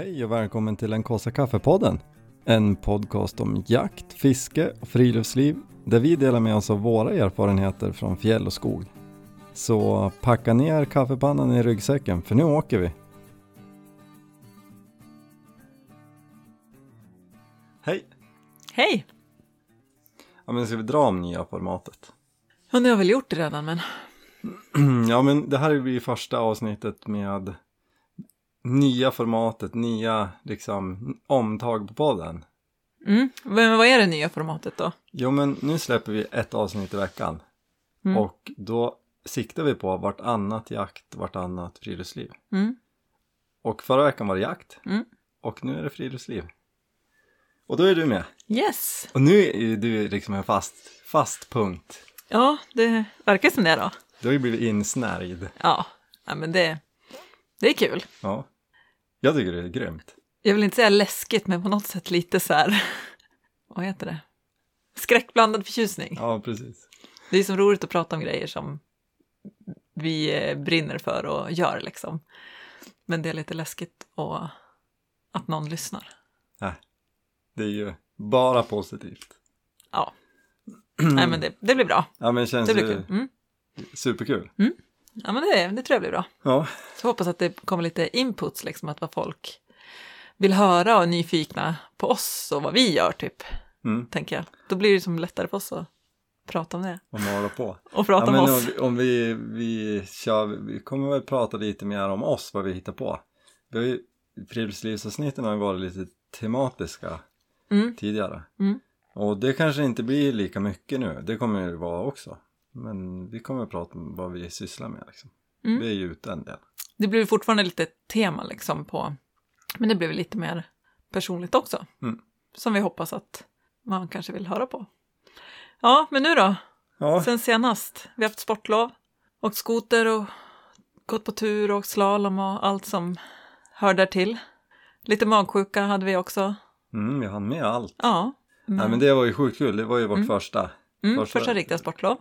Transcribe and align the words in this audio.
Hej 0.00 0.24
och 0.24 0.32
välkommen 0.32 0.76
till 0.76 0.90
den 0.90 1.02
kaffe 1.02 1.30
kaffepodden. 1.30 2.00
En 2.44 2.76
podcast 2.76 3.40
om 3.40 3.64
jakt, 3.66 4.12
fiske 4.12 4.72
och 4.80 4.88
friluftsliv 4.88 5.56
där 5.84 6.00
vi 6.00 6.16
delar 6.16 6.40
med 6.40 6.56
oss 6.56 6.70
av 6.70 6.80
våra 6.80 7.12
erfarenheter 7.12 7.92
från 7.92 8.16
fjäll 8.16 8.46
och 8.46 8.52
skog. 8.52 8.84
Så 9.52 10.12
packa 10.20 10.54
ner 10.54 10.84
kaffepannan 10.84 11.52
i 11.52 11.62
ryggsäcken 11.62 12.22
för 12.22 12.34
nu 12.34 12.44
åker 12.44 12.78
vi. 12.78 12.90
Hej! 17.82 18.04
Hej! 18.72 19.06
Ja 20.46 20.52
men 20.52 20.66
ska 20.66 20.76
vi 20.76 20.82
dra 20.82 20.98
om 20.98 21.20
nya 21.20 21.44
formatet? 21.44 22.12
Ja, 22.70 22.78
ni 22.78 22.88
har 22.88 22.96
väl 22.96 23.10
gjort 23.10 23.30
det 23.30 23.36
redan 23.36 23.64
men 23.64 23.80
Ja 25.08 25.22
men 25.22 25.48
det 25.48 25.58
här 25.58 25.80
blir 25.80 26.00
första 26.00 26.38
avsnittet 26.38 27.06
med 27.06 27.54
nya 28.62 29.10
formatet, 29.10 29.74
nya 29.74 30.28
liksom 30.42 31.14
omtag 31.26 31.88
på 31.88 31.94
podden. 31.94 32.44
mm. 33.06 33.30
Men 33.42 33.78
vad 33.78 33.86
är 33.86 33.98
det 33.98 34.06
nya 34.06 34.28
formatet 34.28 34.76
då? 34.76 34.92
Jo 35.10 35.30
men 35.30 35.56
nu 35.62 35.78
släpper 35.78 36.12
vi 36.12 36.26
ett 36.32 36.54
avsnitt 36.54 36.94
i 36.94 36.96
veckan 36.96 37.42
Mm. 38.04 38.16
och 38.16 38.50
då 38.56 38.96
siktar 39.24 39.62
vi 39.62 39.74
på 39.74 39.96
vartannat 39.96 40.70
jakt, 40.70 41.14
vartannat 41.14 41.78
friluftsliv. 41.78 42.30
Mm. 42.52 42.76
Och 43.62 43.82
förra 43.82 44.04
veckan 44.04 44.26
var 44.26 44.34
det 44.36 44.40
jakt 44.42 44.80
Mm. 44.86 45.04
och 45.40 45.64
nu 45.64 45.78
är 45.78 45.82
det 45.82 45.90
friluftsliv. 45.90 46.44
Och 47.66 47.76
då 47.76 47.84
är 47.84 47.94
du 47.94 48.06
med. 48.06 48.24
Yes! 48.48 49.08
Och 49.14 49.20
nu 49.22 49.38
är 49.44 49.76
du 49.76 50.08
liksom 50.08 50.34
en 50.34 50.42
fast, 50.44 50.74
fast 51.04 51.50
punkt. 51.50 51.98
Ja, 52.28 52.56
det 52.74 53.04
verkar 53.24 53.50
som 53.50 53.64
det 53.64 53.76
då. 53.76 53.90
Du 54.20 54.28
har 54.28 54.32
ju 54.32 54.38
blivit 54.38 54.60
insnärjd. 54.60 55.48
Ja, 55.62 55.86
ja 56.26 56.34
men 56.34 56.52
det, 56.52 56.78
det 57.60 57.68
är 57.68 57.74
kul. 57.74 58.04
Ja. 58.22 58.46
Jag 59.20 59.34
tycker 59.34 59.52
det 59.52 59.62
är 59.62 59.68
grymt. 59.68 60.14
Jag 60.42 60.54
vill 60.54 60.64
inte 60.64 60.76
säga 60.76 60.88
läskigt 60.88 61.46
men 61.46 61.62
på 61.62 61.68
något 61.68 61.86
sätt 61.86 62.10
lite 62.10 62.40
så 62.40 62.54
här, 62.54 62.82
vad 63.68 63.84
heter 63.84 64.06
det? 64.06 64.20
Skräckblandad 64.96 65.66
förtjusning. 65.66 66.16
Ja, 66.16 66.40
precis. 66.40 66.88
Det 67.30 67.38
är 67.38 67.44
som 67.44 67.56
roligt 67.56 67.84
att 67.84 67.90
prata 67.90 68.16
om 68.16 68.22
grejer 68.22 68.46
som 68.46 68.80
vi 69.94 70.34
eh, 70.34 70.58
brinner 70.58 70.98
för 70.98 71.26
och 71.26 71.52
gör 71.52 71.80
liksom. 71.80 72.20
Men 73.06 73.22
det 73.22 73.28
är 73.28 73.34
lite 73.34 73.54
läskigt 73.54 74.06
och 74.14 74.42
att 75.32 75.48
någon 75.48 75.68
lyssnar. 75.68 76.20
Det 77.54 77.62
är 77.64 77.68
ju 77.68 77.94
bara 78.16 78.62
positivt. 78.62 79.28
Ja. 79.90 80.12
Nej 81.02 81.26
men 81.26 81.40
det, 81.40 81.52
det 81.60 81.74
blir 81.74 81.84
bra. 81.84 82.04
Ja, 82.18 82.32
men 82.32 82.46
känns 82.46 82.68
Det 82.68 82.74
blir 82.74 82.86
kul. 82.86 83.04
Mm. 83.08 83.28
superkul. 83.94 84.50
Ja 85.12 85.32
men 85.32 85.42
det, 85.42 85.66
det 85.68 85.82
tror 85.82 85.94
jag 85.94 86.00
blir 86.02 86.10
bra. 86.10 86.24
Ja, 86.42 86.66
Så 86.96 87.08
hoppas 87.08 87.26
att 87.26 87.38
det 87.38 87.60
kommer 87.66 87.82
lite 87.82 88.16
inputs, 88.18 88.64
liksom 88.64 88.88
att 88.88 89.00
vad 89.00 89.12
folk 89.14 89.60
vill 90.36 90.52
höra 90.52 90.96
och 90.96 91.02
är 91.02 91.06
nyfikna 91.06 91.76
på 91.96 92.06
oss 92.08 92.52
och 92.54 92.62
vad 92.62 92.72
vi 92.74 92.92
gör, 92.94 93.12
typ, 93.12 93.42
mm. 93.84 94.06
tänker 94.06 94.36
jag. 94.36 94.44
Då 94.68 94.76
blir 94.76 94.94
det 94.94 95.00
som 95.00 95.18
lättare 95.18 95.48
för 95.48 95.56
oss 95.56 95.72
att 95.72 95.86
prata 96.48 96.76
om 96.76 96.82
det 96.82 96.98
och 97.10 97.20
mala 97.20 97.48
på. 97.48 97.76
och 97.92 98.06
prata 98.06 98.32
Ja, 98.32 98.38
om 98.38 98.48
om, 98.48 98.54
oss. 98.54 98.68
vi- 98.68 98.78
om 98.78 98.96
vi, 98.96 99.34
vi 99.34 100.02
kör, 100.06 100.46
vi 100.46 100.80
kommer 100.80 101.10
väl 101.10 101.20
prata 101.22 101.56
lite 101.56 101.84
mer 101.84 102.08
om 102.08 102.22
oss, 102.24 102.50
vad 102.54 102.64
vi 102.64 102.72
hittar 102.72 102.92
på. 102.92 103.20
Vi 103.70 103.78
har 103.78 103.84
ju, 103.86 104.00
friluftslivsavsnitten 104.48 105.44
har 105.44 105.56
varit 105.56 105.80
lite 105.80 106.06
tematiska 106.40 107.20
Mm. 107.70 107.96
tidigare. 107.96 108.42
Mm. 108.60 108.80
Och 109.14 109.36
det 109.36 109.52
kanske 109.52 109.82
inte 109.82 110.02
blir 110.02 110.32
lika 110.32 110.60
mycket 110.60 111.00
nu, 111.00 111.22
det 111.26 111.36
kommer 111.36 111.68
det 111.68 111.76
vara 111.76 112.00
också. 112.02 112.38
Men 112.72 113.30
vi 113.30 113.40
kommer 113.40 113.62
att 113.62 113.70
prata 113.70 113.98
om 113.98 114.16
vad 114.16 114.32
vi 114.32 114.50
sysslar 114.50 114.88
med 114.88 115.04
liksom. 115.06 115.30
Mm. 115.64 115.80
Vi 115.80 115.88
är 115.88 115.94
ju 115.94 116.04
ute 116.12 116.32
en 116.32 116.44
del. 116.44 116.56
Det 116.96 117.08
blir 117.08 117.26
fortfarande 117.26 117.62
lite 117.62 117.86
tema 118.12 118.44
liksom 118.44 118.84
på, 118.84 119.14
men 119.78 119.88
det 119.88 119.94
blir 119.94 120.12
lite 120.12 120.38
mer 120.38 120.66
personligt 121.12 121.54
också. 121.54 121.86
Mm. 122.02 122.20
Som 122.56 122.72
vi 122.74 122.80
hoppas 122.80 123.12
att 123.12 123.44
man 123.86 124.08
kanske 124.08 124.32
vill 124.32 124.46
höra 124.46 124.66
på. 124.66 124.86
Ja, 125.80 126.06
men 126.10 126.22
nu 126.22 126.34
då? 126.34 126.54
Ja, 126.98 127.22
Sen 127.22 127.38
senast? 127.38 128.08
Vi 128.16 128.22
har 128.24 128.28
haft 128.30 128.38
sportlov, 128.40 128.90
åkt 129.40 129.56
skoter 129.56 130.06
och 130.06 130.24
gått 131.06 131.24
på 131.24 131.32
tur 131.32 131.70
och 131.70 131.86
slalom 131.86 132.38
och 132.38 132.66
allt 132.66 132.84
som 132.86 133.16
hör 133.72 133.94
där 133.94 134.06
till. 134.06 134.38
Lite 135.02 135.26
magsjuka 135.26 135.82
hade 135.82 136.06
vi 136.06 136.16
också. 136.16 136.54
mm, 136.92 137.20
vi 137.20 137.26
hann 137.26 137.48
med 137.48 137.64
allt. 137.64 137.94
Ja. 137.98 138.32
Men, 138.66 138.76
Nej 138.76 138.88
men 138.88 138.98
det 138.98 139.14
var 139.14 139.24
ju 139.24 139.32
sjukt 139.32 139.58
kul, 139.58 139.76
det 139.76 139.84
var 139.84 139.98
ju 139.98 140.06
vårt 140.06 140.26
första. 140.26 140.70
mm, 141.02 141.16
första- 141.16 141.38
första, 141.38 141.54
riktiga 141.54 141.78
sportlov. 141.78 142.16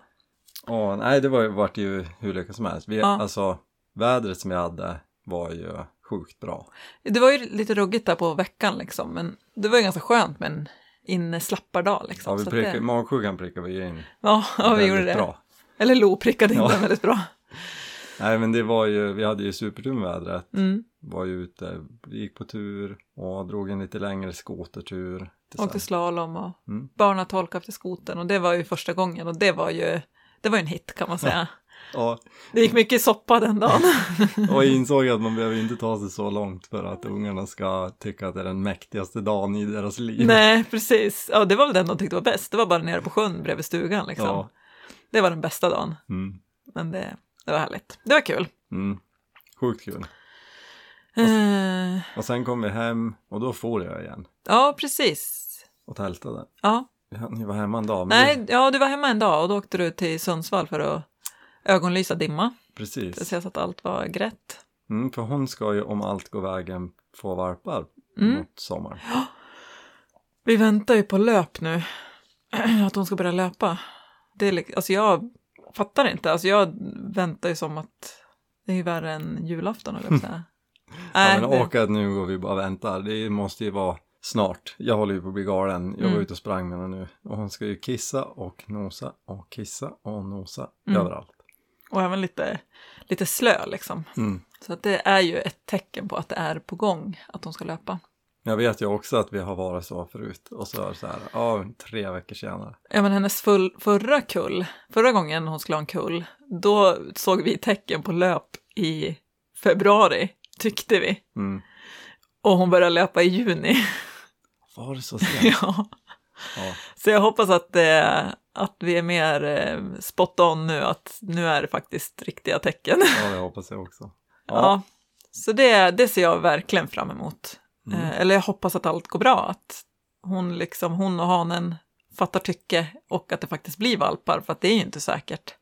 Åh, 0.68 0.96
nej 0.98 1.22
det 1.22 1.30
var 1.30 1.48
vart 1.48 1.78
ju 1.78 2.06
hur 2.20 2.34
lyckat 2.34 2.56
som 2.56 2.66
helst. 2.66 2.88
Vi, 2.88 2.98
Ja. 2.98 3.06
Alltså 3.22 3.58
vädret 3.96 4.40
som 4.40 4.50
vi 4.50 4.56
hade 4.56 4.96
var 5.26 5.52
ju 5.52 5.72
sjukt 6.10 6.40
bra. 6.40 6.68
Det 7.04 7.20
var 7.20 7.32
ju 7.32 7.38
lite 7.38 7.74
ruggigt 7.74 8.06
där 8.06 8.16
på 8.16 8.34
veckan 8.34 8.78
liksom, 8.78 9.10
men 9.14 9.36
det 9.56 9.68
var 9.70 9.78
ju 9.78 9.84
ganska 9.84 10.02
skönt 10.02 10.40
med 10.40 10.52
en 10.52 10.68
inneslappardag 11.04 12.06
liksom. 12.10 12.32
Ja, 12.32 12.38
vi 12.44 12.50
prickade, 12.52 12.78
det, 12.78 12.82
magsjukan 12.82 13.38
prickade 13.38 13.68
vi 13.68 13.88
in 13.88 14.04
ja, 14.22 14.44
ja, 14.58 14.74
vi 14.76 14.86
gjorde 14.86 15.04
det. 15.06 15.14
bra. 15.14 15.38
Eller 15.78 15.96
Lo 15.96 16.16
prickade 16.18 16.54
in 16.54 16.60
Ja. 16.60 16.68
den 16.68 16.82
väldigt 16.82 17.02
bra. 17.02 17.20
Nej 18.20 18.38
men 18.38 18.52
det 18.52 18.64
var 18.64 18.86
ju, 18.86 19.14
vi 19.14 19.24
hade 19.24 19.44
ju 19.44 19.54
supertur 19.54 19.94
med 19.94 20.04
vädret. 20.04 20.54
Mm. 20.54 20.84
Var 21.02 21.26
ju 21.26 21.44
ute, 21.44 21.86
gick 22.08 22.36
på 22.36 22.46
tur 22.46 22.98
och 23.16 23.48
drog 23.48 23.70
en 23.70 23.80
lite 23.80 24.00
längre 24.00 24.34
skotertur. 24.34 25.32
Åkte 25.58 25.80
slalom 25.80 26.36
och 26.38 26.52
Mm. 26.68 26.90
barnatolk 26.98 27.56
efter 27.56 27.72
skoten 27.72 28.18
och 28.18 28.26
det 28.26 28.40
var 28.40 28.54
ju 28.54 28.64
första 28.64 28.94
gången 28.94 29.28
och 29.28 29.40
det 29.40 29.52
var 29.52 29.70
ju, 29.70 30.02
det 30.42 30.50
var 30.50 30.58
ju 30.58 30.62
en 30.62 30.68
hit 30.68 30.94
kan 30.98 31.10
man 31.10 31.20
säga. 31.20 31.48
Ja, 31.94 32.18
Det 32.52 32.62
gick 32.62 32.74
mycket 32.74 33.02
soppa 33.02 33.40
den 33.40 33.60
dagen. 33.60 33.82
och 34.52 34.66
jag 34.66 34.66
insåg 34.66 35.08
att 35.08 35.22
man 35.22 35.36
behöver 35.36 35.56
inte 35.56 35.76
ta 35.76 36.00
sig 36.00 36.10
så 36.10 36.30
långt 36.30 36.68
för 36.68 36.84
att 36.84 37.06
ungarna 37.06 37.48
ska 37.48 37.90
tycka 37.90 38.28
att 38.28 38.34
det 38.34 38.40
är 38.40 38.44
den 38.44 38.64
mäktigaste 38.64 39.22
dagen 39.22 39.56
i 39.56 39.66
deras 39.66 40.00
liv. 40.00 40.28
Nej, 40.28 40.64
precis. 40.64 41.30
Ja, 41.34 41.46
det 41.46 41.56
var 41.56 41.66
väl 41.66 41.74
den 41.74 41.88
de 41.88 41.98
tyckte 41.98 42.16
var 42.16 42.22
bäst. 42.24 42.52
Det 42.52 42.58
var 42.58 42.66
bara 42.66 42.84
nere 42.84 43.02
på 43.02 43.10
sjön 43.10 43.44
bredvid 43.44 43.66
stugan 43.66 44.08
liksom. 44.08 44.26
Ja. 44.26 44.50
Det 45.12 45.22
var 45.22 45.30
den 45.30 45.42
bästa 45.42 45.70
dagen. 45.70 45.96
Mm. 46.10 46.40
Men 46.76 46.92
det, 46.92 47.18
det 47.46 47.52
var 47.52 47.60
härligt. 47.60 48.00
Det 48.04 48.14
var 48.14 48.22
kul. 48.26 48.48
Mm. 48.72 49.00
Sjukt 49.60 49.84
kul. 49.86 50.06
Eh, 51.16 52.00
Och 52.18 52.26
sen 52.26 52.46
kom 52.46 52.62
vi 52.62 52.70
hem 52.70 53.14
och 53.30 53.40
då 53.40 53.54
får 53.54 53.84
jag 53.86 54.02
igen 54.04 54.28
ja, 54.48 54.76
precis. 54.80 55.46
och 55.86 55.96
tältade. 55.96 56.46
Ja. 56.62 56.88
Ja, 57.10 57.30
ni 57.30 57.46
var 57.46 57.56
hemma 57.56 57.78
en 57.78 57.88
dag. 57.88 58.08
Nej, 58.08 58.46
ja, 58.48 58.72
du 58.72 58.80
var 58.80 58.88
hemma 58.88 59.08
en 59.08 59.20
dag 59.20 59.44
och 59.44 59.50
då 59.50 59.58
åkte 59.58 59.78
du 59.78 59.92
till 59.92 60.20
Sundsvall 60.20 60.68
för 60.68 60.80
att 60.80 61.02
ögonlysa 61.66 62.16
dimma. 62.16 62.54
Precis. 62.76 63.16
För 63.16 63.22
att 63.22 63.28
se 63.28 63.42
så 63.42 63.48
att 63.48 63.58
allt 63.58 63.84
var 63.84 64.06
grätt. 64.06 64.60
Mm, 64.90 65.12
för 65.12 65.22
hon 65.22 65.48
ska 65.48 65.74
ju 65.74 65.82
om 65.82 66.02
allt 66.02 66.30
går 66.30 66.42
vägen 66.42 66.92
få 67.18 67.36
valpar 67.36 67.86
Mm. 68.20 68.34
mot 68.36 68.52
sommaren. 68.60 69.00
Vi 70.46 70.56
väntar 70.58 70.96
ju 70.96 71.04
på 71.04 71.18
löp 71.18 71.62
nu. 71.62 71.82
Att 72.88 72.96
hon 72.96 73.06
ska 73.06 73.16
börja 73.16 73.32
löpa. 73.32 73.78
Det 74.36 74.48
är, 74.48 74.52
lik- 74.52 74.76
alltså 74.76 74.94
jag 74.94 75.32
fattar 75.74 76.08
inte. 76.12 76.32
Alltså 76.32 76.48
jag 76.48 76.74
väntar 77.16 77.50
ju 77.50 77.56
som 77.56 77.78
att 77.78 78.24
det 78.66 78.72
är 78.72 78.76
ju 78.76 78.84
värre 78.84 79.14
än 79.14 79.40
julafton, 79.46 79.98
jag 80.10 80.20
säga. 80.22 80.44
Ja, 81.14 81.40
men 81.40 81.50
det- 81.50 81.62
åka 81.62 81.86
nu 81.86 82.18
och 82.18 82.30
vi 82.30 82.38
bara 82.38 82.56
väntar. 82.56 83.00
Det 83.00 83.30
måste 83.30 83.64
ju 83.64 83.72
vara 83.72 83.98
snart. 84.22 84.76
Jag 84.78 84.98
håller 84.98 85.14
ju 85.14 85.22
på 85.22 85.28
att 85.28 85.34
bli 85.34 85.44
galen. 85.44 85.96
Jag 85.98 86.04
var 86.04 86.10
Mm. 86.10 86.22
ute 86.22 86.34
och 86.34 86.38
sprang 86.38 86.70
med 86.70 86.80
henne 86.80 86.98
nu. 86.98 87.08
Och 87.24 87.38
hon 87.38 87.50
ska 87.50 87.66
ju 87.66 87.76
kissa 87.80 88.24
och 88.24 88.64
nosa 88.70 89.14
och 89.28 89.50
kissa 89.50 89.92
och 90.04 90.26
nosa 90.26 90.70
Mm. 90.88 91.02
överallt. 91.02 91.32
Och 91.92 92.02
även 92.02 92.22
lite, 92.22 92.60
lite 93.08 93.26
slö 93.26 93.66
liksom. 93.66 94.04
Mm. 94.18 94.42
Så 94.66 94.74
att 94.74 94.84
det 94.84 95.02
är 95.08 95.20
ju 95.20 95.38
ett 95.38 95.66
tecken 95.66 96.08
på 96.08 96.16
att 96.16 96.30
det 96.30 96.36
är 96.36 96.60
på 96.60 96.76
gång 96.76 97.22
att 97.28 97.44
hon 97.44 97.54
ska 97.54 97.66
löpa. 97.66 98.00
Jag 98.44 98.58
vet 98.58 98.82
ju 98.82 98.86
också 98.86 99.18
att 99.18 99.34
vi 99.34 99.40
har 99.40 99.56
varit 99.56 99.86
så 99.86 100.06
förut. 100.06 100.48
Och 100.52 100.68
så 100.68 100.82
är 100.84 100.90
det 100.90 100.96
så 100.96 101.08
här, 101.08 101.20
ja, 101.34 101.66
tre 101.90 102.10
veckor 102.12 102.36
senare. 102.36 102.76
Ja 102.90 103.02
men 103.02 103.12
hennes 103.12 103.42
full, 103.42 103.76
förra 103.80 104.22
kull, 104.22 104.66
förra 104.90 105.12
gången 105.12 105.48
hon 105.48 105.60
skulle 105.60 105.76
ha 105.76 105.80
en 105.80 105.86
kull, 105.86 106.26
då 106.62 106.98
såg 107.16 107.44
vi 107.44 107.58
tecken 107.58 108.04
på 108.04 108.12
löp 108.12 108.48
i 108.76 109.18
februari, 109.64 110.30
tyckte 110.60 111.00
vi. 111.00 111.20
Mm. 111.36 111.62
Och 112.42 112.58
hon 112.58 112.70
började 112.70 112.90
löpa 112.94 113.22
i 113.24 113.28
juni. 113.28 113.76
Var 114.88 114.96
det 114.96 115.02
så 115.02 115.20
sent? 115.20 115.58
ja. 115.62 115.86
Ja. 116.58 116.74
Så 116.96 117.10
jag 117.10 117.22
hoppas 117.22 117.50
att, 117.50 117.76
eh, 117.76 118.28
att 118.54 118.76
vi 118.80 118.98
är 118.98 119.02
mer 119.02 119.44
eh, 119.44 120.00
spot 120.00 120.40
on 120.40 120.68
nu, 120.68 120.82
att 120.82 121.18
nu 121.22 121.48
är 121.48 121.62
det 121.62 121.68
faktiskt 121.68 122.22
riktiga 122.22 122.60
tecken. 122.60 123.02
ja, 123.24 123.30
det 123.30 123.38
hoppas 123.38 123.72
jag 123.72 123.82
också. 123.82 124.12
Ja. 124.48 124.82
Så 125.32 125.52
det, 125.52 125.92
det 125.92 126.08
ser 126.08 126.22
jag 126.22 126.40
verkligen 126.40 126.88
fram 126.88 127.12
emot. 127.12 127.60
Mm. 127.88 128.00
Eh, 128.00 128.20
eller 128.20 128.36
jag 128.36 128.42
hoppas 128.42 128.76
att 128.76 128.86
allt 128.86 129.08
går 129.08 129.20
bra, 129.20 129.46
att 129.50 129.84
hon, 130.22 130.58
liksom, 130.58 130.94
hon 130.94 131.20
och 131.20 131.26
hanen 131.26 131.76
fattar 132.18 132.40
tycke 132.40 132.88
och 133.10 133.32
att 133.32 133.42
det 133.42 133.48
faktiskt 133.48 133.78
blir 133.78 133.98
valpar, 133.98 134.42
för 134.42 134.54
att 134.54 134.62
det 134.62 134.68
är 134.68 134.76
ju 134.76 134.82
inte 134.82 135.00
säkert. 135.00 135.56